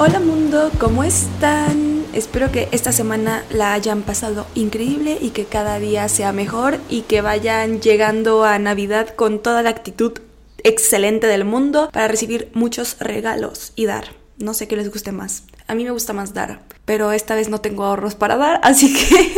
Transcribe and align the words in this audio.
Hola 0.00 0.20
mundo, 0.20 0.70
¿cómo 0.78 1.02
están? 1.02 2.04
Espero 2.12 2.52
que 2.52 2.68
esta 2.70 2.92
semana 2.92 3.42
la 3.50 3.72
hayan 3.72 4.02
pasado 4.02 4.46
increíble 4.54 5.18
y 5.20 5.30
que 5.30 5.44
cada 5.44 5.80
día 5.80 6.08
sea 6.08 6.32
mejor 6.32 6.78
y 6.88 7.00
que 7.00 7.20
vayan 7.20 7.80
llegando 7.80 8.44
a 8.44 8.60
Navidad 8.60 9.08
con 9.08 9.40
toda 9.40 9.60
la 9.64 9.70
actitud 9.70 10.12
excelente 10.62 11.26
del 11.26 11.44
mundo 11.44 11.90
para 11.92 12.06
recibir 12.06 12.48
muchos 12.54 12.96
regalos 13.00 13.72
y 13.74 13.86
dar. 13.86 14.04
No 14.38 14.54
sé 14.54 14.68
qué 14.68 14.76
les 14.76 14.88
guste 14.88 15.10
más. 15.10 15.42
A 15.66 15.74
mí 15.74 15.82
me 15.82 15.90
gusta 15.90 16.12
más 16.12 16.32
dar, 16.32 16.60
pero 16.84 17.10
esta 17.10 17.34
vez 17.34 17.48
no 17.48 17.60
tengo 17.60 17.82
ahorros 17.82 18.14
para 18.14 18.36
dar, 18.36 18.60
así 18.62 18.94
que 18.94 19.32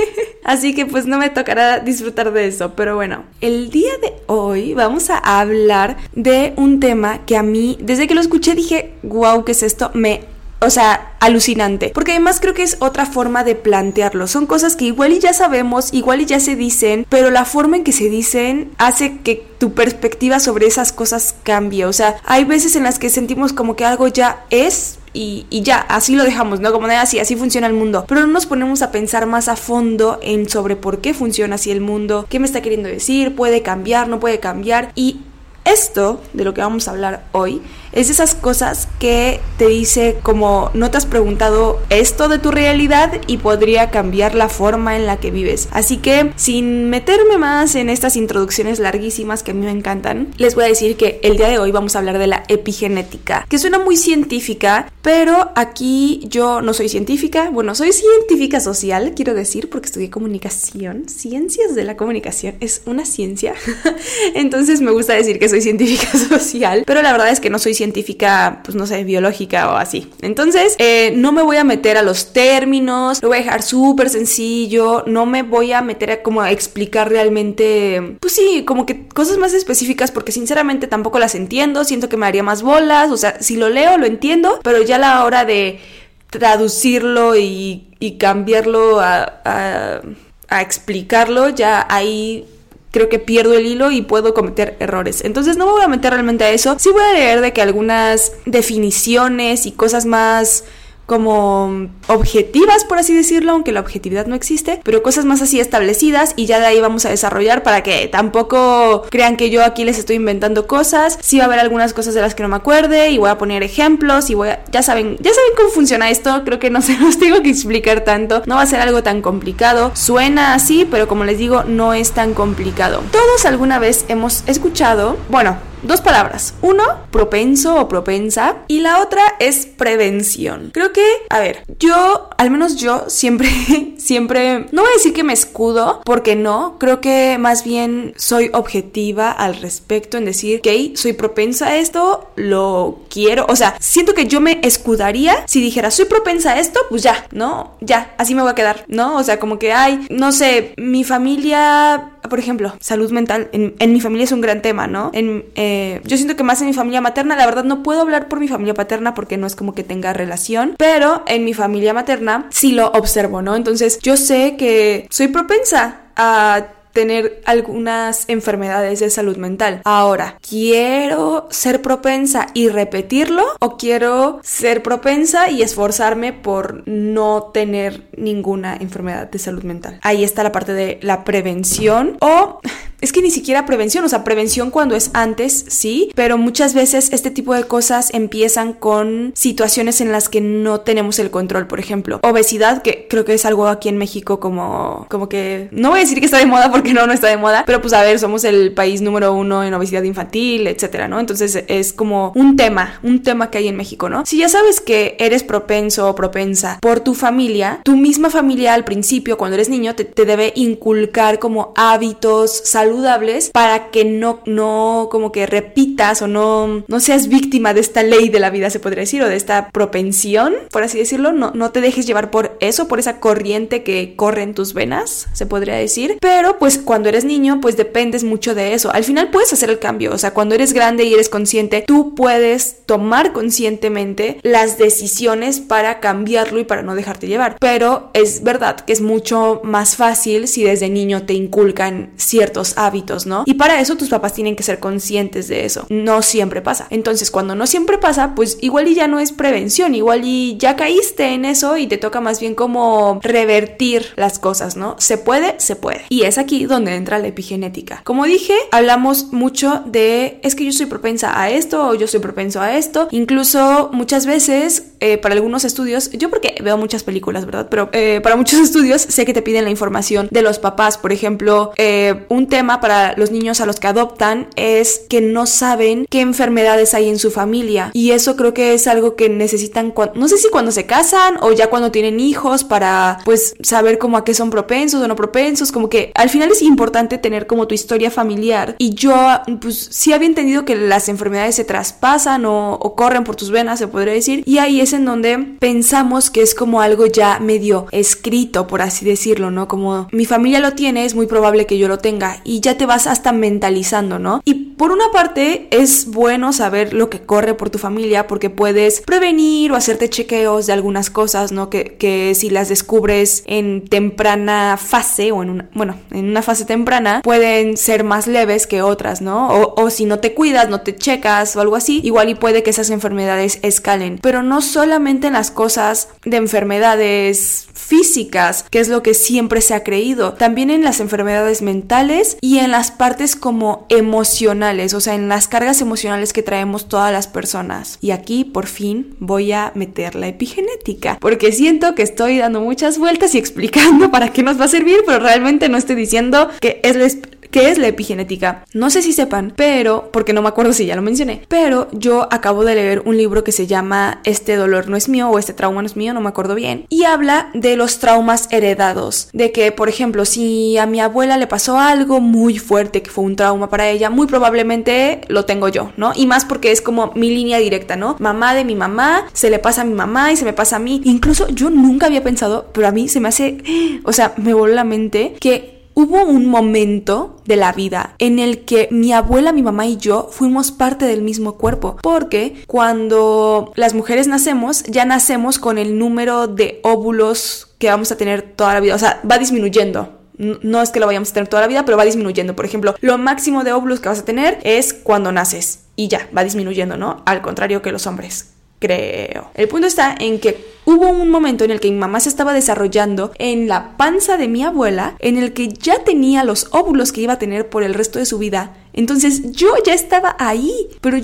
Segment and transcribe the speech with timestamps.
[0.45, 4.75] así que pues no me tocará disfrutar de eso, pero bueno, el día de hoy
[4.75, 9.47] vamos a hablar de un tema que a mí desde que lo escuché dije, "Wow,
[9.47, 10.29] ¿qué es esto?" Me
[10.61, 11.91] o sea, alucinante.
[11.95, 14.27] Porque además creo que es otra forma de plantearlo.
[14.27, 17.77] Son cosas que igual y ya sabemos, igual y ya se dicen, pero la forma
[17.77, 21.87] en que se dicen hace que tu perspectiva sobre esas cosas cambie.
[21.87, 25.63] O sea, hay veces en las que sentimos como que algo ya es, y, y,
[25.63, 26.71] ya, así lo dejamos, ¿no?
[26.73, 28.05] Como de así, así funciona el mundo.
[28.07, 31.73] Pero no nos ponemos a pensar más a fondo en sobre por qué funciona así
[31.73, 34.93] el mundo, qué me está queriendo decir, puede cambiar, no puede cambiar.
[34.95, 35.21] Y
[35.65, 37.61] esto, de lo que vamos a hablar hoy,
[37.93, 43.21] es esas cosas que te dice como no te has preguntado esto de tu realidad
[43.27, 45.69] y podría cambiar la forma en la que vives.
[45.73, 50.55] Así que sin meterme más en estas introducciones larguísimas que a mí me encantan, les
[50.55, 53.59] voy a decir que el día de hoy vamos a hablar de la epigenética, que
[53.59, 59.69] suena muy científica, pero aquí yo no soy científica, bueno, soy científica social, quiero decir,
[59.71, 63.55] porque estudié comunicación, ciencias de la comunicación, es una ciencia,
[64.35, 67.75] entonces me gusta decir que soy científica social, pero la verdad es que no soy
[67.81, 70.11] científica, pues no sé, biológica o así.
[70.21, 74.11] Entonces, eh, no me voy a meter a los términos, lo voy a dejar súper
[74.11, 79.09] sencillo, no me voy a meter a como a explicar realmente, pues sí, como que
[79.09, 83.17] cosas más específicas porque sinceramente tampoco las entiendo, siento que me haría más bolas, o
[83.17, 85.81] sea, si lo leo lo entiendo, pero ya a la hora de
[86.29, 90.03] traducirlo y, y cambiarlo a, a,
[90.49, 92.45] a explicarlo, ya ahí
[92.91, 95.25] creo que pierdo el hilo y puedo cometer errores.
[95.25, 96.77] Entonces no me voy a meter realmente a eso.
[96.79, 100.65] Sí voy a leer de que algunas definiciones y cosas más
[101.11, 106.35] como objetivas, por así decirlo, aunque la objetividad no existe, pero cosas más así establecidas
[106.37, 109.99] y ya de ahí vamos a desarrollar para que tampoco crean que yo aquí les
[109.99, 111.19] estoy inventando cosas.
[111.21, 113.39] Sí va a haber algunas cosas de las que no me acuerde y voy a
[113.39, 114.65] poner ejemplos y voy a...
[114.71, 118.05] Ya saben, ya saben cómo funciona esto, creo que no se los tengo que explicar
[118.05, 119.91] tanto, no va a ser algo tan complicado.
[119.95, 123.03] Suena así, pero como les digo, no es tan complicado.
[123.11, 126.55] Todos alguna vez hemos escuchado, bueno, dos palabras.
[126.63, 128.57] Uno, propenso o propensa.
[128.69, 130.71] Y la otra es prevención.
[130.73, 133.49] Creo que, a ver, yo, al menos yo, siempre,
[133.99, 136.77] siempre, no voy a decir que me escudo, porque no.
[136.79, 142.31] Creo que más bien soy objetiva al respecto en decir, ok, soy propensa a esto,
[142.37, 143.47] lo quiero.
[143.49, 147.27] O sea, siento que yo me escudaría si dijera, soy propensa a esto, pues ya,
[147.33, 147.77] ¿no?
[147.81, 149.17] Ya, así me voy a quedar, ¿no?
[149.17, 154.01] O sea, como que hay, no sé, mi familia, por ejemplo, salud mental, en, mi
[154.01, 155.11] familia es un gran tema, ¿no?
[155.13, 158.29] En, eh, yo siento que más en mi familia materna, la verdad no puedo hablar
[158.29, 161.93] por mi familia paterna porque no es como que tenga relación, pero en mi familia
[161.93, 163.55] materna sí lo observo, ¿no?
[163.55, 169.81] Entonces yo sé que soy propensa a tener algunas enfermedades de salud mental.
[169.85, 178.09] Ahora, ¿quiero ser propensa y repetirlo o quiero ser propensa y esforzarme por no tener
[178.17, 179.99] ninguna enfermedad de salud mental?
[180.03, 182.61] Ahí está la parte de la prevención o
[183.01, 187.11] es que ni siquiera prevención, o sea, prevención cuando es antes, sí, pero muchas veces
[187.13, 191.81] este tipo de cosas empiezan con situaciones en las que no tenemos el control, por
[191.81, 195.99] ejemplo, obesidad, que creo que es algo aquí en México como, como que, no voy
[195.99, 198.03] a decir que está de moda porque no, no está de moda, pero pues a
[198.03, 201.21] ver, somos el país número uno en obesidad infantil, etcétera, ¿no?
[201.21, 204.25] Entonces es como un tema, un tema que hay en México, ¿no?
[204.27, 208.85] Si ya sabes que eres propenso o propensa por tu familia, tu misma familia al
[208.85, 215.09] principio, cuando eres niño, te, debe inculcar como hábitos, salud saludables para que no, no
[215.11, 218.81] como que repitas o no, no seas víctima de esta ley de la vida, se
[218.81, 222.57] podría decir, o de esta propensión, por así decirlo, no, no te dejes llevar por
[222.61, 227.09] eso, por esa corriente que corre en tus venas, se podría decir, pero pues cuando
[227.09, 228.93] eres niño, pues dependes mucho de eso.
[228.93, 232.15] Al final puedes hacer el cambio, o sea, cuando eres grande y eres consciente, tú
[232.15, 237.57] puedes tomar conscientemente las decisiones para cambiarlo y para no dejarte llevar.
[237.61, 243.27] Pero es verdad que es mucho más fácil si desde niño te inculcan ciertos hábitos,
[243.27, 243.45] ¿no?
[243.47, 245.87] Y para eso tus papás tienen que ser conscientes de eso.
[245.89, 246.87] No siempre pasa.
[246.91, 250.77] Entonces, cuando no siempre pasa, pues igual y ya no es prevención, igual y ya
[250.77, 254.97] caíste en eso y te toca más bien como revertir las cosas, ¿no?
[254.99, 256.05] Se puede, se puede.
[256.09, 258.03] Y es aquí donde entra la epigenética.
[258.05, 262.21] Como dije, hablamos mucho de es que yo soy propensa a esto o yo soy
[262.21, 263.09] propenso a esto.
[263.11, 267.69] Incluso muchas veces eh, para algunos estudios, yo porque veo muchas películas, ¿verdad?
[267.71, 270.99] Pero eh, para muchos estudios sé que te piden la información de los papás.
[270.99, 275.47] Por ejemplo, eh, un tema para los niños a los que adoptan es que no
[275.47, 277.91] saben qué enfermedades hay en su familia.
[277.95, 281.53] Y eso creo que es algo que necesitan, no sé si cuando se casan o
[281.53, 285.73] ya cuando tienen hijos para pues saber como a qué son propensos o no propensos.
[285.73, 288.77] Como que al final es importante tener como tu historia familiar.
[288.79, 289.15] Y yo
[289.61, 293.79] pues sí había entendido que las enfermedades se traspasan o, o corren por tus venas,
[293.79, 294.43] se podría decir.
[294.47, 299.05] Y ahí es en donde pensamos que es como algo ya medio escrito, por así
[299.05, 299.69] decirlo, ¿no?
[299.69, 302.41] Como mi familia lo tiene, es muy probable que yo lo tenga.
[302.45, 304.43] Y ya te vas hasta mentalizando, ¿no?
[304.45, 309.03] Y por una parte es bueno saber lo que corre por tu familia porque puedes
[309.03, 311.69] prevenir o hacerte chequeos de algunas cosas, ¿no?
[311.69, 316.65] Que, que si las descubres en temprana fase o en una, bueno, en una fase
[316.65, 319.49] temprana pueden ser más leves que otras, ¿no?
[319.49, 322.63] O, o si no te cuidas, no te checas o algo así, igual y puede
[322.63, 324.19] que esas enfermedades escalen.
[324.23, 329.75] Pero no solamente en las cosas de enfermedades físicas, que es lo que siempre se
[329.75, 335.15] ha creído, también en las enfermedades mentales y en las partes como emocionales, o sea,
[335.15, 337.99] en las cargas emocionales que traemos todas las personas.
[338.01, 342.99] Y aquí por fin voy a meter la epigenética, porque siento que estoy dando muchas
[342.99, 346.81] vueltas y explicando para qué nos va a servir, pero realmente no estoy diciendo que
[346.83, 347.09] es la
[347.51, 348.65] ¿Qué es la epigenética?
[348.73, 352.29] No sé si sepan, pero, porque no me acuerdo si ya lo mencioné, pero yo
[352.31, 355.53] acabo de leer un libro que se llama Este dolor no es mío o Este
[355.53, 359.51] trauma no es mío, no me acuerdo bien, y habla de los traumas heredados, de
[359.53, 363.37] que, por ejemplo, si a mi abuela le pasó algo muy fuerte, que fue un
[363.37, 366.13] trauma para ella, muy probablemente lo tengo yo, ¿no?
[366.15, 368.17] Y más porque es como mi línea directa, ¿no?
[368.21, 370.79] Mamá de mi mamá, se le pasa a mi mamá y se me pasa a
[370.79, 371.01] mí.
[371.05, 373.59] Incluso yo nunca había pensado, pero a mí se me hace,
[374.05, 378.65] o sea, me voló la mente que Hubo un momento de la vida en el
[378.65, 383.93] que mi abuela, mi mamá y yo fuimos parte del mismo cuerpo, porque cuando las
[383.93, 388.81] mujeres nacemos, ya nacemos con el número de óvulos que vamos a tener toda la
[388.81, 390.09] vida, o sea, va disminuyendo,
[390.39, 392.57] no es que lo vayamos a tener toda la vida, pero va disminuyendo.
[392.57, 396.31] Por ejemplo, lo máximo de óvulos que vas a tener es cuando naces y ya,
[396.35, 397.23] va disminuyendo, ¿no?
[397.27, 398.50] Al contrario que los hombres
[398.81, 399.51] creo.
[399.55, 402.53] El punto está en que hubo un momento en el que mi mamá se estaba
[402.53, 407.21] desarrollando en la panza de mi abuela, en el que ya tenía los óvulos que
[407.21, 408.77] iba a tener por el resto de su vida.
[408.93, 411.19] Entonces yo ya estaba ahí, pero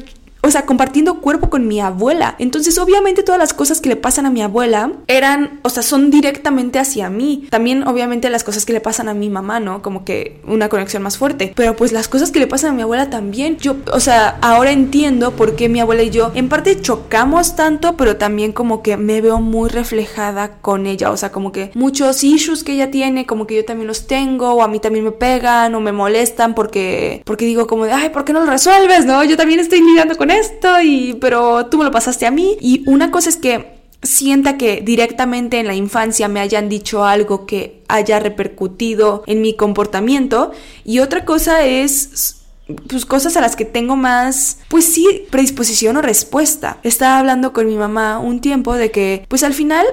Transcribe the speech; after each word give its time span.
o 0.46 0.50
sea, 0.50 0.66
compartiendo 0.66 1.20
cuerpo 1.20 1.50
con 1.50 1.66
mi 1.66 1.80
abuela. 1.80 2.36
Entonces, 2.38 2.78
obviamente 2.78 3.22
todas 3.22 3.38
las 3.38 3.52
cosas 3.52 3.80
que 3.80 3.88
le 3.88 3.96
pasan 3.96 4.26
a 4.26 4.30
mi 4.30 4.42
abuela 4.42 4.92
eran, 5.06 5.60
o 5.62 5.70
sea, 5.70 5.82
son 5.82 6.10
directamente 6.10 6.78
hacia 6.78 7.10
mí. 7.10 7.46
También, 7.50 7.86
obviamente, 7.86 8.30
las 8.30 8.44
cosas 8.44 8.64
que 8.64 8.72
le 8.72 8.80
pasan 8.80 9.08
a 9.08 9.14
mi 9.14 9.28
mamá, 9.28 9.60
¿no? 9.60 9.82
Como 9.82 10.04
que 10.04 10.40
una 10.46 10.68
conexión 10.68 11.02
más 11.02 11.18
fuerte. 11.18 11.52
Pero 11.54 11.76
pues 11.76 11.92
las 11.92 12.08
cosas 12.08 12.30
que 12.30 12.38
le 12.38 12.46
pasan 12.46 12.70
a 12.70 12.74
mi 12.74 12.82
abuela 12.82 13.10
también. 13.10 13.58
Yo, 13.58 13.76
o 13.92 14.00
sea, 14.00 14.38
ahora 14.40 14.72
entiendo 14.72 15.32
por 15.32 15.56
qué 15.56 15.68
mi 15.68 15.80
abuela 15.80 16.02
y 16.02 16.10
yo 16.10 16.30
en 16.34 16.48
parte 16.48 16.80
chocamos 16.80 17.56
tanto, 17.56 17.96
pero 17.96 18.16
también 18.16 18.52
como 18.52 18.82
que 18.82 18.96
me 18.96 19.20
veo 19.20 19.40
muy 19.40 19.68
reflejada 19.68 20.58
con 20.60 20.86
ella. 20.86 21.10
O 21.10 21.16
sea, 21.16 21.32
como 21.32 21.52
que 21.52 21.70
muchos 21.74 22.22
issues 22.22 22.64
que 22.64 22.72
ella 22.72 22.90
tiene, 22.90 23.26
como 23.26 23.46
que 23.46 23.56
yo 23.56 23.64
también 23.64 23.86
los 23.86 24.06
tengo, 24.06 24.52
o 24.52 24.62
a 24.62 24.68
mí 24.68 24.78
también 24.78 25.04
me 25.04 25.12
pegan, 25.12 25.74
o 25.74 25.80
me 25.80 25.92
molestan 25.92 26.54
porque, 26.54 27.22
porque 27.24 27.44
digo 27.46 27.66
como 27.66 27.84
de, 27.84 27.92
ay, 27.92 28.10
¿por 28.10 28.24
qué 28.24 28.32
no 28.32 28.40
lo 28.40 28.50
resuelves? 28.50 29.06
No, 29.06 29.24
yo 29.24 29.36
también 29.36 29.60
estoy 29.60 29.80
lidiando 29.80 30.16
con 30.16 30.30
esto 30.38 30.80
y 30.82 31.16
pero 31.20 31.66
tú 31.66 31.78
me 31.78 31.84
lo 31.84 31.90
pasaste 31.90 32.26
a 32.26 32.30
mí 32.30 32.56
y 32.60 32.88
una 32.88 33.10
cosa 33.10 33.28
es 33.28 33.36
que 33.36 33.76
sienta 34.02 34.56
que 34.56 34.82
directamente 34.82 35.58
en 35.58 35.66
la 35.66 35.74
infancia 35.74 36.28
me 36.28 36.40
hayan 36.40 36.68
dicho 36.68 37.04
algo 37.04 37.46
que 37.46 37.82
haya 37.88 38.18
repercutido 38.20 39.24
en 39.26 39.42
mi 39.42 39.54
comportamiento 39.54 40.52
y 40.84 41.00
otra 41.00 41.24
cosa 41.24 41.64
es 41.64 42.36
pues 42.88 43.06
cosas 43.06 43.36
a 43.36 43.40
las 43.40 43.54
que 43.54 43.64
tengo 43.64 43.96
más, 43.96 44.58
pues 44.68 44.84
sí, 44.86 45.26
predisposición 45.30 45.96
o 45.96 46.02
respuesta. 46.02 46.78
Estaba 46.82 47.18
hablando 47.18 47.52
con 47.52 47.66
mi 47.66 47.76
mamá 47.76 48.18
un 48.18 48.40
tiempo 48.40 48.74
de 48.74 48.90
que, 48.90 49.24
pues 49.28 49.44
al 49.44 49.54
final, 49.54 49.86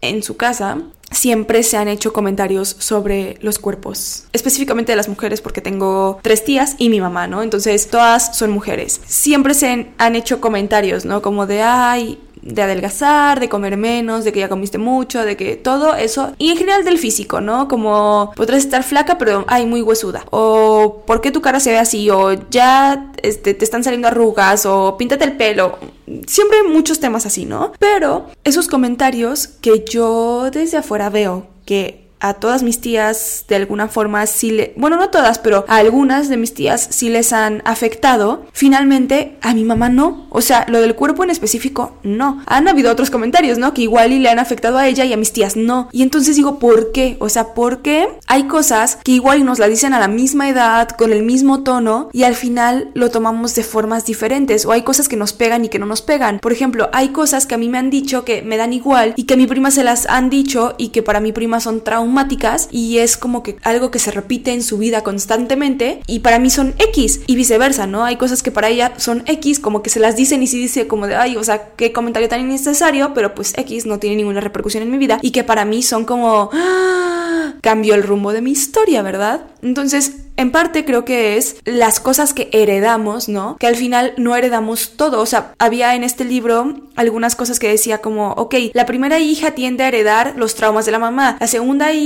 en 0.00 0.22
su 0.22 0.36
casa, 0.36 0.78
siempre 1.10 1.62
se 1.62 1.76
han 1.76 1.88
hecho 1.88 2.12
comentarios 2.12 2.76
sobre 2.78 3.38
los 3.42 3.58
cuerpos, 3.58 4.24
específicamente 4.32 4.92
de 4.92 4.96
las 4.96 5.08
mujeres 5.08 5.40
porque 5.40 5.60
tengo 5.60 6.18
tres 6.22 6.44
tías 6.44 6.76
y 6.78 6.88
mi 6.88 7.00
mamá, 7.00 7.26
¿no? 7.26 7.42
Entonces 7.42 7.88
todas 7.88 8.36
son 8.36 8.50
mujeres. 8.50 9.00
Siempre 9.06 9.54
se 9.54 9.88
han 9.98 10.16
hecho 10.16 10.40
comentarios, 10.40 11.04
¿no? 11.04 11.22
Como 11.22 11.46
de, 11.46 11.62
ay, 11.62 12.18
de 12.42 12.62
adelgazar, 12.62 13.40
de 13.40 13.48
comer 13.48 13.76
menos, 13.76 14.24
de 14.24 14.32
que 14.32 14.40
ya 14.40 14.48
comiste 14.48 14.78
mucho, 14.78 15.24
de 15.24 15.36
que 15.36 15.56
todo 15.56 15.94
eso. 15.94 16.32
Y 16.38 16.50
en 16.50 16.56
general 16.56 16.84
del 16.84 16.98
físico, 16.98 17.40
¿no? 17.40 17.68
Como 17.68 18.32
podrás 18.36 18.58
estar 18.58 18.82
flaca, 18.82 19.18
pero 19.18 19.44
ay, 19.48 19.66
muy 19.66 19.82
huesuda. 19.82 20.24
O 20.30 21.02
por 21.06 21.20
qué 21.20 21.30
tu 21.30 21.40
cara 21.40 21.60
se 21.60 21.70
ve 21.70 21.78
así, 21.78 22.10
o 22.10 22.32
ya 22.50 23.12
este, 23.22 23.54
te 23.54 23.64
están 23.64 23.84
saliendo 23.84 24.08
arrugas, 24.08 24.66
o 24.66 24.96
píntate 24.96 25.24
el 25.24 25.36
pelo. 25.36 25.78
Siempre 26.26 26.62
muchos 26.62 27.00
temas 27.00 27.26
así, 27.26 27.44
¿no? 27.44 27.72
Pero 27.78 28.26
esos 28.44 28.68
comentarios 28.68 29.48
que 29.48 29.84
yo 29.88 30.50
desde 30.50 30.78
afuera 30.78 31.10
veo 31.10 31.46
que 31.64 32.09
a 32.20 32.34
todas 32.34 32.62
mis 32.62 32.80
tías 32.80 33.44
de 33.48 33.56
alguna 33.56 33.88
forma 33.88 34.26
sí 34.26 34.50
le, 34.50 34.74
bueno, 34.76 34.96
no 34.96 35.08
todas, 35.08 35.38
pero 35.38 35.64
a 35.68 35.76
algunas 35.76 36.28
de 36.28 36.36
mis 36.36 36.54
tías 36.54 36.86
sí 36.90 37.08
les 37.08 37.32
han 37.32 37.62
afectado. 37.64 38.46
Finalmente, 38.52 39.38
a 39.40 39.54
mi 39.54 39.64
mamá 39.64 39.88
no. 39.88 40.26
O 40.28 40.42
sea, 40.42 40.66
lo 40.68 40.80
del 40.80 40.94
cuerpo 40.94 41.24
en 41.24 41.30
específico, 41.30 41.96
no. 42.02 42.42
Han 42.46 42.68
habido 42.68 42.92
otros 42.92 43.10
comentarios, 43.10 43.58
¿no? 43.58 43.74
Que 43.74 43.82
igual 43.82 44.12
y 44.12 44.18
le 44.18 44.28
han 44.28 44.38
afectado 44.38 44.78
a 44.78 44.86
ella 44.86 45.04
y 45.04 45.12
a 45.12 45.16
mis 45.16 45.32
tías 45.32 45.56
no. 45.56 45.88
Y 45.92 46.02
entonces 46.02 46.36
digo, 46.36 46.58
¿por 46.58 46.92
qué? 46.92 47.16
O 47.20 47.28
sea, 47.28 47.54
¿por 47.54 47.82
qué 47.82 48.08
hay 48.26 48.44
cosas 48.44 48.98
que 49.02 49.12
igual 49.12 49.40
y 49.40 49.44
nos 49.44 49.58
la 49.58 49.68
dicen 49.68 49.94
a 49.94 50.00
la 50.00 50.08
misma 50.08 50.48
edad, 50.48 50.88
con 50.90 51.12
el 51.12 51.22
mismo 51.22 51.62
tono, 51.62 52.10
y 52.12 52.24
al 52.24 52.34
final 52.34 52.90
lo 52.94 53.10
tomamos 53.10 53.54
de 53.54 53.62
formas 53.62 54.04
diferentes? 54.04 54.66
O 54.66 54.72
hay 54.72 54.82
cosas 54.82 55.08
que 55.08 55.16
nos 55.16 55.32
pegan 55.32 55.64
y 55.64 55.68
que 55.68 55.78
no 55.78 55.86
nos 55.86 56.02
pegan. 56.02 56.38
Por 56.40 56.52
ejemplo, 56.52 56.90
hay 56.92 57.08
cosas 57.08 57.46
que 57.46 57.54
a 57.54 57.58
mí 57.58 57.68
me 57.68 57.78
han 57.78 57.90
dicho 57.90 58.24
que 58.24 58.42
me 58.42 58.58
dan 58.58 58.72
igual 58.72 59.14
y 59.16 59.24
que 59.24 59.34
a 59.34 59.36
mi 59.38 59.46
prima 59.46 59.70
se 59.70 59.84
las 59.84 60.06
han 60.06 60.28
dicho 60.28 60.74
y 60.76 60.88
que 60.88 61.02
para 61.02 61.20
mi 61.20 61.32
prima 61.32 61.60
son 61.60 61.82
traumas 61.82 62.09
y 62.70 62.98
es 62.98 63.16
como 63.16 63.42
que 63.42 63.56
algo 63.62 63.90
que 63.90 63.98
se 63.98 64.10
repite 64.10 64.52
en 64.52 64.62
su 64.62 64.78
vida 64.78 65.02
constantemente 65.02 66.02
y 66.06 66.20
para 66.20 66.38
mí 66.38 66.50
son 66.50 66.74
X 66.78 67.20
y 67.26 67.36
viceversa, 67.36 67.86
¿no? 67.86 68.04
Hay 68.04 68.16
cosas 68.16 68.42
que 68.42 68.50
para 68.50 68.68
ella 68.68 68.92
son 68.96 69.22
X, 69.26 69.60
como 69.60 69.82
que 69.82 69.90
se 69.90 70.00
las 70.00 70.16
dicen 70.16 70.42
y 70.42 70.46
se 70.46 70.56
dice 70.56 70.86
como 70.86 71.06
de, 71.06 71.16
ay, 71.16 71.36
o 71.36 71.44
sea, 71.44 71.70
qué 71.76 71.92
comentario 71.92 72.28
tan 72.28 72.40
innecesario, 72.40 73.12
pero 73.14 73.34
pues 73.34 73.52
X 73.56 73.86
no 73.86 73.98
tiene 73.98 74.16
ninguna 74.16 74.40
repercusión 74.40 74.82
en 74.82 74.90
mi 74.90 74.98
vida 74.98 75.18
y 75.22 75.30
que 75.30 75.44
para 75.44 75.64
mí 75.64 75.82
son 75.82 76.04
como... 76.04 76.50
¡ah! 76.52 77.00
cambió 77.60 77.94
el 77.94 78.02
rumbo 78.02 78.32
de 78.32 78.42
mi 78.42 78.52
historia, 78.52 79.02
¿verdad? 79.02 79.42
Entonces, 79.62 80.26
en 80.36 80.52
parte 80.52 80.84
creo 80.84 81.04
que 81.04 81.36
es 81.36 81.56
las 81.64 82.00
cosas 82.00 82.32
que 82.32 82.48
heredamos, 82.52 83.28
¿no? 83.28 83.56
Que 83.58 83.66
al 83.66 83.76
final 83.76 84.14
no 84.16 84.34
heredamos 84.34 84.92
todo. 84.96 85.20
O 85.20 85.26
sea, 85.26 85.54
había 85.58 85.94
en 85.94 86.04
este 86.04 86.24
libro 86.24 86.74
algunas 86.96 87.36
cosas 87.36 87.58
que 87.58 87.68
decía 87.68 87.98
como, 87.98 88.32
ok, 88.32 88.54
la 88.72 88.86
primera 88.86 89.18
hija 89.18 89.52
tiende 89.52 89.84
a 89.84 89.88
heredar 89.88 90.34
los 90.36 90.54
traumas 90.54 90.86
de 90.86 90.92
la 90.92 90.98
mamá. 90.98 91.36
La 91.40 91.46
segunda 91.46 91.92
hija 91.92 91.99